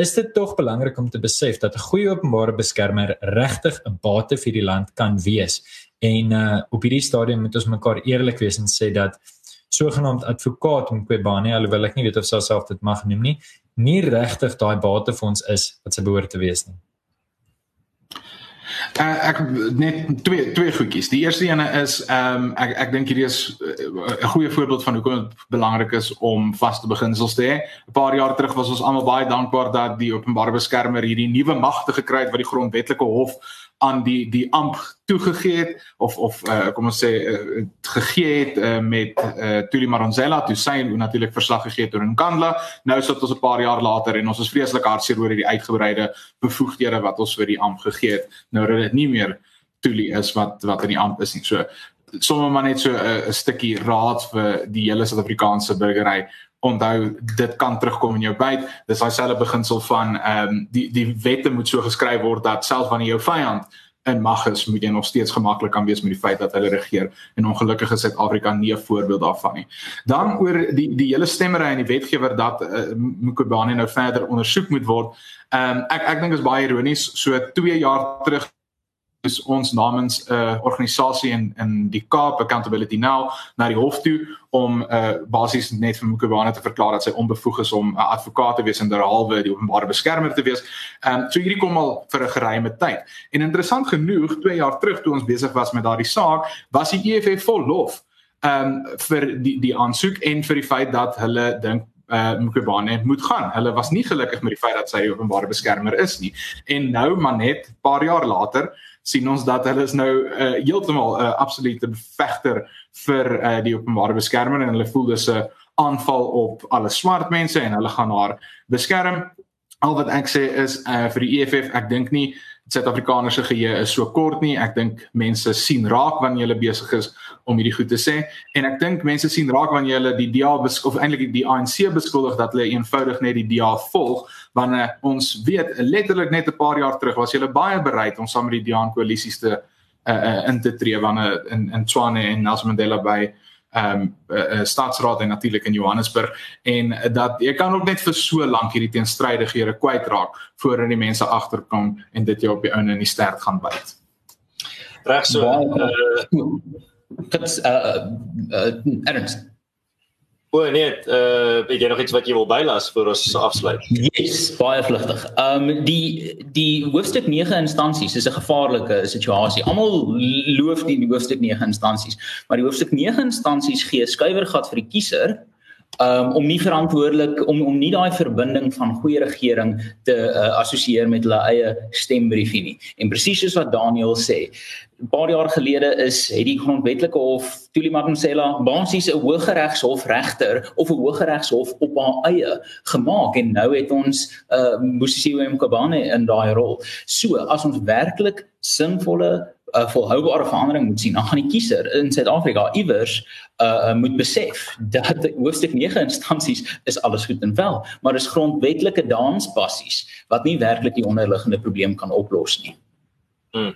is 0.00 0.12
dit 0.16 0.28
tog 0.36 0.52
belangrik 0.58 0.98
om 1.00 1.08
te 1.10 1.20
besef 1.20 1.58
dat 1.62 1.74
'n 1.74 1.86
goeie 1.88 2.10
openbare 2.10 2.52
beskermer 2.52 3.16
regtig 3.20 3.80
'n 3.86 3.98
bate 4.02 4.36
vir 4.36 4.52
die 4.52 4.64
land 4.64 4.94
kan 4.94 5.16
wees 5.18 5.62
en 6.00 6.32
uh 6.32 6.62
op 6.70 6.82
hierdie 6.82 7.02
stadium 7.02 7.40
moet 7.40 7.54
ons 7.54 7.66
mekaar 7.66 8.02
eerlik 8.04 8.38
wees 8.38 8.58
en 8.58 8.66
sê 8.66 8.92
dat 8.92 9.18
sogenaamd 9.68 10.24
advokaat 10.24 10.90
Mkhwebane 10.90 11.54
alhoewel 11.54 11.84
ek 11.84 11.96
nie 11.96 12.04
weet 12.04 12.16
of 12.16 12.26
sy 12.26 12.40
self 12.40 12.68
dit 12.68 12.82
mag 12.82 13.04
noem 13.04 13.22
nie 13.22 13.38
nie 13.76 14.00
regtig 14.00 14.56
daai 14.56 14.76
bate 14.76 15.12
vir 15.12 15.28
ons 15.28 15.42
is 15.48 15.80
wat 15.84 15.94
sy 15.94 16.02
behoort 16.02 16.30
te 16.30 16.38
wees 16.38 16.66
nie 16.66 16.76
Uh, 19.00 19.28
ek 19.28 19.40
net 19.78 20.24
twee 20.24 20.52
twee 20.52 20.72
goedjies. 20.72 21.08
Die 21.12 21.22
eerste 21.24 21.46
ene 21.48 21.66
is 21.80 22.00
ehm 22.06 22.50
um, 22.50 22.50
ek 22.60 22.74
ek 22.84 22.92
dink 22.92 23.08
hierdie 23.08 23.26
is 23.26 23.38
eh, 23.60 23.86
'n 23.86 23.98
uh, 24.18 24.30
goeie 24.34 24.50
voorbeeld 24.50 24.84
van 24.84 24.94
hoekom 24.98 25.14
dit 25.22 25.46
belangrik 25.48 25.92
is 25.92 26.12
om 26.18 26.54
vaste 26.54 26.86
beginsels 26.86 27.34
te 27.34 27.42
hê. 27.42 27.54
'n 27.88 27.92
Paar 27.92 28.16
jaar 28.16 28.36
terug 28.36 28.54
was 28.54 28.68
ons 28.68 28.82
almal 28.82 29.04
baie 29.04 29.26
dankbaar 29.28 29.72
dat 29.72 29.98
die 29.98 30.14
openbare 30.14 30.52
beskermer 30.52 31.02
hierdie 31.02 31.28
nuwe 31.28 31.54
magte 31.54 31.92
gekry 31.92 32.20
het 32.20 32.30
wat 32.30 32.42
die 32.42 32.50
grondwetlike 32.52 33.04
hof 33.04 33.32
aan 33.80 34.02
die 34.04 34.28
die 34.28 34.46
amp 34.52 34.76
toegegee 35.08 35.56
het 35.56 35.94
of 35.96 36.18
of 36.18 36.40
uh, 36.48 36.68
kom 36.76 36.90
ons 36.90 36.98
sê 37.00 37.10
uh, 37.16 37.62
gegee 37.94 38.34
het 38.38 38.58
uh, 38.60 38.78
met 38.84 39.20
uh, 39.20 39.62
Tuli 39.72 39.88
Maronzela 39.88 40.42
toe 40.44 40.56
sy 40.56 40.82
natuurlik 40.84 41.32
verslag 41.32 41.64
gegee 41.68 41.88
het 41.88 41.94
oor 41.96 42.04
Nkandla. 42.04 42.50
Nou 42.84 43.00
sit 43.02 43.22
ons 43.22 43.32
'n 43.32 43.40
paar 43.40 43.62
jaar 43.64 43.80
later 43.82 44.16
en 44.20 44.28
ons 44.28 44.40
is 44.44 44.52
vreeslik 44.52 44.84
hartseer 44.84 45.20
oor 45.20 45.32
hierdie 45.32 45.48
uitgebreide 45.48 46.10
bevoegdhede 46.44 47.00
wat 47.00 47.18
ons 47.18 47.34
vir 47.36 47.46
die 47.46 47.60
amp 47.60 47.80
gegee 47.80 48.18
het 48.18 48.44
nou 48.50 48.66
dat 48.66 48.84
dit 48.88 48.92
nie 48.92 49.08
meer 49.08 49.38
Tuli 49.80 50.10
is 50.12 50.34
wat 50.36 50.62
wat 50.62 50.82
in 50.82 50.94
die 50.94 51.00
amp 51.00 51.22
is 51.24 51.34
nie. 51.34 51.44
So 51.44 51.64
sommer 52.18 52.50
maar 52.50 52.62
net 52.68 52.80
so 52.80 52.90
'n 52.90 53.28
uh, 53.28 53.32
stukkie 53.32 53.78
raad 53.78 54.22
vir 54.32 54.66
die 54.66 54.90
hele 54.90 55.06
Suid-Afrikaanse 55.06 55.78
burgery 55.78 56.28
onthou 56.60 57.16
dit 57.36 57.56
kan 57.56 57.78
terugkom 57.78 58.14
in 58.14 58.20
jou 58.20 58.34
byt. 58.36 58.66
Dis 58.86 58.98
daai 58.98 59.10
selfe 59.10 59.38
beginsel 59.40 59.80
van 59.80 60.18
ehm 60.20 60.48
um, 60.48 60.66
die 60.70 60.90
die 60.92 61.16
wette 61.22 61.50
moet 61.50 61.68
so 61.68 61.80
geskryf 61.80 62.20
word 62.22 62.44
dat 62.44 62.64
selfs 62.64 62.88
wanneer 62.88 63.16
jou 63.16 63.20
vyand 63.20 63.66
in 64.08 64.20
mag 64.20 64.46
is 64.46 64.64
moet 64.64 64.82
jy 64.82 64.90
nog 64.90 65.04
steeds 65.04 65.30
gemaklik 65.30 65.72
kan 65.72 65.84
wees 65.84 66.00
met 66.00 66.12
die 66.12 66.20
feit 66.20 66.38
dat 66.38 66.52
hulle 66.56 66.68
regeer. 66.72 67.10
En 67.36 67.46
ongelukkig 67.46 67.92
is 67.92 68.00
Suid-Afrika 68.00 68.52
nie 68.52 68.72
'n 68.72 68.78
voorbeeld 68.78 69.20
daarvan 69.20 69.54
nie. 69.54 69.66
Dan 70.04 70.38
oor 70.38 70.74
die 70.74 70.94
die 70.96 71.08
hele 71.14 71.26
stemmery 71.26 71.64
en 71.64 71.84
die 71.84 71.98
wetgewer 71.98 72.36
dat 72.36 72.62
uh, 72.62 72.92
Mkhwebane 72.96 73.74
nou 73.74 73.88
verder 73.88 74.26
ondersoek 74.26 74.68
moet 74.68 74.84
word. 74.84 75.16
Ehm 75.48 75.76
um, 75.76 75.84
ek 75.88 76.02
ek 76.02 76.20
dink 76.20 76.32
is 76.32 76.42
baie 76.42 76.68
ironies. 76.68 77.10
So 77.14 77.38
2 77.52 77.78
jaar 77.78 78.22
terug 78.24 78.52
is 79.20 79.42
ons 79.42 79.72
namens 79.72 80.24
'n 80.28 80.32
uh, 80.32 80.58
organisasie 80.62 81.30
in 81.30 81.54
in 81.58 81.88
die 81.90 82.04
Kaap 82.08 82.40
Accountability 82.40 82.96
Now 82.96 83.30
na 83.56 83.68
die 83.68 83.76
hof 83.76 84.00
toe 84.00 84.26
om 84.50 84.82
uh, 84.82 85.12
basies 85.26 85.70
net 85.70 85.98
vir 85.98 86.08
Mkhwebane 86.08 86.52
te 86.52 86.60
verklaar 86.60 86.92
dat 86.92 87.02
sy 87.02 87.10
onbevoeg 87.10 87.60
is 87.60 87.72
om 87.72 87.92
'n 87.92 87.96
uh, 87.96 88.10
advokaat 88.16 88.56
te 88.56 88.62
wees 88.62 88.80
en 88.80 88.88
derhalwe 88.88 89.42
die 89.42 89.52
openbare 89.52 89.86
beskermer 89.86 90.34
te 90.34 90.42
wees. 90.42 90.62
Ehm 91.00 91.14
um, 91.14 91.30
so 91.30 91.40
hierdie 91.40 91.60
kom 91.60 91.76
al 91.76 92.06
vir 92.08 92.22
'n 92.22 92.28
geruime 92.28 92.76
tyd. 92.76 93.00
En 93.30 93.40
interessant 93.40 93.88
genoeg, 93.88 94.40
2 94.40 94.56
jaar 94.56 94.78
terug 94.78 95.02
toe 95.02 95.12
ons 95.12 95.24
besig 95.24 95.52
was 95.52 95.72
met 95.72 95.84
daardie 95.84 96.06
saak, 96.06 96.46
was 96.70 96.90
die 96.90 97.14
EFF 97.14 97.44
vol 97.44 97.66
lof 97.66 98.02
ehm 98.40 98.64
um, 98.64 98.96
vir 98.96 99.38
die 99.42 99.60
die 99.60 99.76
aansoek 99.76 100.16
en 100.18 100.42
vir 100.42 100.54
die 100.54 100.68
feit 100.68 100.92
dat 100.92 101.16
hulle 101.16 101.58
dink 101.60 101.84
uh 102.10 102.38
Mkhwebane 102.40 103.00
moet 103.04 103.22
gaan. 103.22 103.50
Hulle 103.54 103.72
was 103.72 103.90
nie 103.90 104.02
gelukkig 104.04 104.42
met 104.42 104.56
die 104.56 104.58
feit 104.58 104.74
dat 104.74 104.90
sy 104.90 105.04
openbare 105.08 105.46
beskermer 105.46 105.94
is 105.94 106.18
nie. 106.18 106.32
En 106.66 106.90
nou 106.90 107.16
maar 107.16 107.36
net 107.36 107.72
paar 107.82 108.04
jaar 108.04 108.26
later 108.26 108.72
sien 109.10 109.28
ons 109.28 109.44
dat 109.44 109.66
hulle 109.68 109.86
is 109.88 109.94
nou 109.96 110.10
uh, 110.26 110.52
heeltemal 110.60 111.16
'n 111.16 111.24
uh, 111.24 111.32
absolute 111.42 111.88
vegter 112.18 112.62
vir 113.06 113.26
uh, 113.38 113.58
die 113.64 113.74
openbare 113.76 114.14
beskermer 114.14 114.62
en 114.62 114.74
hulle 114.74 114.86
voel 114.92 115.06
dis 115.14 115.28
'n 115.28 115.48
aanval 115.80 116.24
op 116.44 116.64
alle 116.70 116.90
swart 116.92 117.30
mense 117.30 117.60
en 117.60 117.72
hulle 117.72 117.88
gaan 117.88 118.10
haar 118.10 118.38
beskerm. 118.66 119.30
Al 119.80 119.96
wat 119.96 120.08
ek 120.12 120.28
sê 120.28 120.44
is 120.60 120.80
uh, 120.86 121.08
vir 121.14 121.24
die 121.24 121.40
EFF, 121.40 121.74
ek 121.74 121.88
dink 121.88 122.12
nie 122.12 122.34
Suid-Afrikaners 122.70 123.34
se 123.34 123.42
geheue 123.42 123.80
is 123.82 123.90
so 123.90 124.06
kort 124.14 124.42
nie. 124.44 124.54
Ek 124.60 124.76
dink 124.76 125.00
mense 125.18 125.50
sien 125.58 125.88
raak 125.90 126.20
wanneer 126.22 126.46
hulle 126.46 126.58
besig 126.60 126.92
is 126.94 127.08
om 127.50 127.58
hierdie 127.58 127.72
goed 127.74 127.88
te 127.90 127.98
sê 127.98 128.20
en 128.54 128.68
ek 128.68 128.76
dink 128.78 129.02
mense 129.06 129.26
sien 129.32 129.50
raak 129.50 129.72
wanneer 129.74 129.98
hulle 129.98 130.12
die 130.18 130.28
DA 130.36 130.52
of 130.54 130.98
eintlik 131.00 131.32
die 131.34 131.42
ANC 131.42 131.88
beskuldig 131.94 132.36
dat 132.38 132.54
hulle 132.54 132.68
eenvoudig 132.70 133.18
net 133.24 133.38
die 133.40 133.46
DA 133.56 133.72
volg 133.90 134.28
wanneer 134.58 134.94
ons 135.02 135.32
weet 135.48 135.74
letterlik 135.82 136.30
net 136.30 136.48
'n 136.48 136.56
paar 136.60 136.78
jaar 136.78 136.98
terug 137.00 137.16
was 137.16 137.32
hulle 137.32 137.48
baie 137.48 137.82
bereid 137.82 138.18
om 138.18 138.26
saam 138.26 138.46
met 138.46 138.62
die 138.62 138.70
DA 138.70 138.86
koalisies 138.94 139.40
te 139.40 139.50
uh, 139.50 140.12
uh, 140.14 140.48
in 140.48 140.60
te 140.60 140.76
tree 140.76 140.98
wanneer 141.00 141.42
in 141.50 141.72
in 141.74 141.84
Tswane 141.84 142.22
en 142.22 142.42
Nelson 142.42 142.68
Mandela 142.68 143.02
by 143.02 143.32
ehm 143.70 144.00
um, 144.00 144.14
uh, 144.34 144.64
staatsraad 144.66 145.20
en 145.20 145.28
natuurlik 145.28 145.64
in 145.64 145.72
Johannesburg 145.72 146.32
en 146.62 146.92
uh, 146.92 147.12
dat 147.12 147.38
jy 147.38 147.54
kan 147.54 147.74
ook 147.74 147.84
net 147.86 148.00
vir 148.02 148.14
so 148.14 148.46
lank 148.46 148.72
hierdie 148.74 148.90
teenstrydighede 148.90 149.76
kwyt 149.78 150.08
raak 150.10 150.34
voordat 150.62 150.90
die 150.90 150.98
mense 150.98 151.24
agterkom 151.24 151.92
en 152.12 152.24
dit 152.24 152.42
jou 152.42 152.56
op 152.56 152.66
die 152.66 152.72
ouene 152.74 152.92
in 152.92 153.04
die 153.04 153.06
stert 153.06 153.42
gaan 153.42 153.60
byt. 153.62 153.94
Reg 155.06 155.26
so. 155.26 155.46
Dit 157.30 157.60
uh, 157.64 157.96
uh, 158.50 158.66
uh, 159.06 159.49
O 160.52 160.70
nee, 160.70 160.90
uh 161.06 161.62
het 161.68 161.78
jy 161.78 161.88
nog 161.88 162.00
iets 162.02 162.10
wat 162.10 162.26
jy 162.26 162.34
wil 162.34 162.46
bylas 162.50 162.88
voor 162.90 163.12
ons 163.12 163.22
afsluit? 163.38 163.84
Yes, 164.18 164.48
baie 164.58 164.82
vlugtig. 164.82 165.22
Um 165.38 165.68
die 165.86 166.34
die 166.56 166.88
hoofstuk 166.90 167.28
9 167.30 167.54
instansies 167.54 168.16
is 168.18 168.26
'n 168.26 168.34
gevaarlike 168.34 169.06
situasie. 169.06 169.62
Almal 169.64 170.10
loof 170.58 170.82
die 170.84 171.06
hoofstuk 171.06 171.38
9 171.40 171.66
instansies, 171.66 172.18
maar 172.48 172.58
die 172.58 172.66
hoofstuk 172.66 172.90
9 172.90 173.22
instansies 173.30 173.84
gee 173.86 174.06
skuiwergat 174.06 174.66
vir 174.68 174.82
die 174.82 174.88
kiezer 174.90 175.38
um 175.98 176.32
om 176.32 176.46
nie 176.46 176.60
verantwoordelik 176.60 177.48
om 177.48 177.62
om 177.62 177.78
nie 177.78 177.90
daai 177.92 178.12
verbinding 178.14 178.70
van 178.74 178.94
goeie 179.02 179.20
regering 179.20 179.74
te 180.08 180.14
uh, 180.14 180.46
assosieer 180.60 181.08
met 181.08 181.26
hulle 181.26 181.40
eie 181.50 181.74
stembriefie 181.90 182.62
nie. 182.62 182.78
En 182.96 183.10
presies 183.12 183.42
soos 183.42 183.58
wat 183.58 183.72
Daniel 183.74 184.14
sê, 184.16 184.48
'n 185.00 185.08
paar 185.08 185.30
jaar 185.30 185.48
gelede 185.48 185.94
is 186.04 186.28
het 186.28 186.44
die 186.44 186.58
grondwetlike 186.60 187.18
hof 187.18 187.56
Tuli 187.72 187.90
Magnosela 187.90 188.62
basies 188.64 189.08
'n 189.08 189.20
hooggeregshof 189.20 190.06
regter 190.06 190.72
of 190.76 190.90
'n 190.90 191.00
hooggeregshof 191.00 191.72
op 191.78 191.96
haar 191.96 192.32
eie 192.32 192.60
gemaak 192.84 193.36
en 193.36 193.52
nou 193.52 193.76
het 193.76 193.90
ons 193.90 194.44
uh 194.48 194.78
Mosisiwe 194.80 195.48
Mkabane 195.48 196.04
in 196.04 196.26
daai 196.26 196.52
rol. 196.52 196.82
So 197.06 197.36
as 197.36 197.64
ons 197.64 197.80
werklik 197.84 198.46
sinvolle 198.60 199.48
'n 199.72 199.80
uh, 199.80 199.88
volhoubare 199.90 200.44
verandering 200.44 200.86
moet 200.86 201.00
sien, 201.00 201.12
dan 201.12 201.24
gaan 201.24 201.40
die 201.40 201.50
kiezer 201.50 201.94
in 201.94 202.12
Suid-Afrika 202.12 202.72
iewers 202.72 203.26
uh 203.62 203.92
moet 203.94 204.16
besef 204.16 204.76
dat 204.78 205.30
hoofstuk 205.42 205.72
9 205.72 206.00
instansies 206.00 206.80
is 206.84 207.02
alles 207.02 207.24
goed 207.24 207.42
en 207.42 207.54
wel, 207.54 207.86
maar 208.00 208.12
dis 208.12 208.26
grondwetlike 208.26 209.06
danspassies 209.06 210.24
wat 210.28 210.44
nie 210.44 210.58
werklik 210.58 210.94
die 210.94 211.04
onderliggende 211.04 211.60
probleem 211.60 211.94
kan 211.94 212.10
oplos 212.10 212.62
nie. 212.62 212.76
Hmm. 213.50 213.74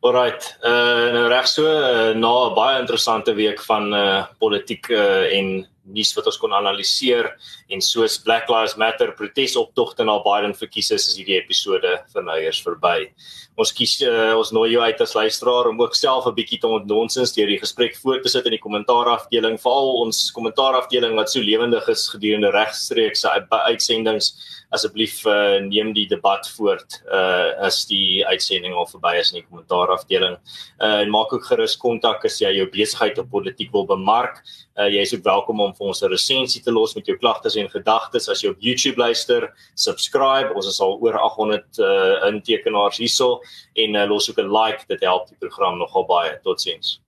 Alright. 0.00 0.56
Uh 0.64 1.12
nou 1.12 1.26
reg 1.28 1.48
so 1.48 1.66
uh, 1.66 2.14
na 2.16 2.32
'n 2.48 2.54
baie 2.54 2.80
interessante 2.80 3.34
week 3.34 3.60
van 3.62 3.94
uh 3.94 4.24
politiek 4.38 4.88
uh, 4.88 5.38
en 5.38 5.66
nuus 5.92 6.12
wat 6.16 6.26
ons 6.30 6.38
kon 6.40 6.54
analiseer 6.54 7.28
en 7.68 7.82
soos 7.84 8.18
Black 8.24 8.48
Lives 8.48 8.76
Matter 8.80 9.12
protesoptogte 9.18 10.04
na 10.04 10.18
Biden 10.24 10.54
verkies 10.54 10.90
is, 10.90 11.08
is 11.08 11.18
hierdie 11.18 11.38
episode 11.40 11.98
vir 12.12 12.26
nou 12.26 12.38
eers 12.38 12.62
verby. 12.64 13.10
Ons 13.60 13.74
kies 13.76 13.98
uh, 14.06 14.32
ons 14.40 14.52
nooi 14.56 14.70
jou 14.72 14.80
uit 14.80 15.00
as 15.04 15.12
luisteraar 15.12 15.68
om 15.68 15.80
ook 15.82 15.96
self 15.98 16.26
'n 16.26 16.36
bietjie 16.38 16.60
te 16.62 16.68
ontnonsens 16.78 17.34
deur 17.36 17.50
die 17.52 17.60
gesprek 17.60 17.96
voort 18.02 18.22
te 18.24 18.32
sit 18.32 18.46
in 18.48 18.56
die 18.56 18.62
kommentaarafdeling, 18.66 19.58
veral 19.60 20.00
ons 20.04 20.30
kommentaarafdeling 20.36 21.18
wat 21.18 21.28
so 21.28 21.44
lewendig 21.44 21.88
is 21.92 22.08
gedurende 22.08 22.50
regstreekse 22.56 23.28
uitsendings 23.50 24.32
asseblief 24.74 25.24
uh, 25.26 25.58
neem 25.66 25.90
die 25.94 26.06
debat 26.10 26.46
voort 26.54 27.00
uh 27.10 27.38
as 27.66 27.82
die 27.90 28.22
uitsending 28.30 28.74
al 28.78 28.86
verby 28.88 29.16
is 29.18 29.32
in 29.32 29.40
die 29.40 29.46
kommentaar 29.48 29.90
afdeling. 29.96 30.36
Uh 30.78 31.02
en 31.02 31.10
maak 31.12 31.32
ook 31.34 31.48
gerus 31.50 31.76
kontak 31.80 32.24
as 32.28 32.38
jy 32.40 32.52
jou 32.56 32.66
besigheid 32.70 33.18
op 33.18 33.30
politiek 33.34 33.72
wil 33.74 33.86
bemark. 33.88 34.38
Uh 34.78 34.86
jy 34.88 35.02
is 35.02 35.14
ook 35.16 35.24
welkom 35.26 35.60
om 35.60 35.74
vir 35.74 35.90
ons 35.90 36.02
'n 36.02 36.12
resensie 36.12 36.62
te 36.62 36.72
los 36.72 36.94
met 36.94 37.06
jou 37.06 37.18
klagtes 37.18 37.56
en 37.56 37.68
gedagtes 37.68 38.28
as 38.28 38.42
jy 38.42 38.50
op 38.54 38.60
YouTube 38.60 38.96
luister. 38.96 39.50
Subscribe. 39.74 40.54
Ons 40.54 40.68
is 40.68 40.80
al 40.80 40.98
oor 41.02 41.18
800 41.18 41.78
uh 41.78 42.30
intekenaars 42.30 43.02
hierso 43.02 43.40
en 43.72 43.94
uh, 43.94 44.08
los 44.08 44.30
ook 44.30 44.40
'n 44.40 44.52
like. 44.52 44.84
Dit 44.86 45.00
help 45.00 45.28
die 45.28 45.38
program 45.38 45.78
nogal 45.78 46.06
baie. 46.06 46.40
Totsiens. 46.42 47.00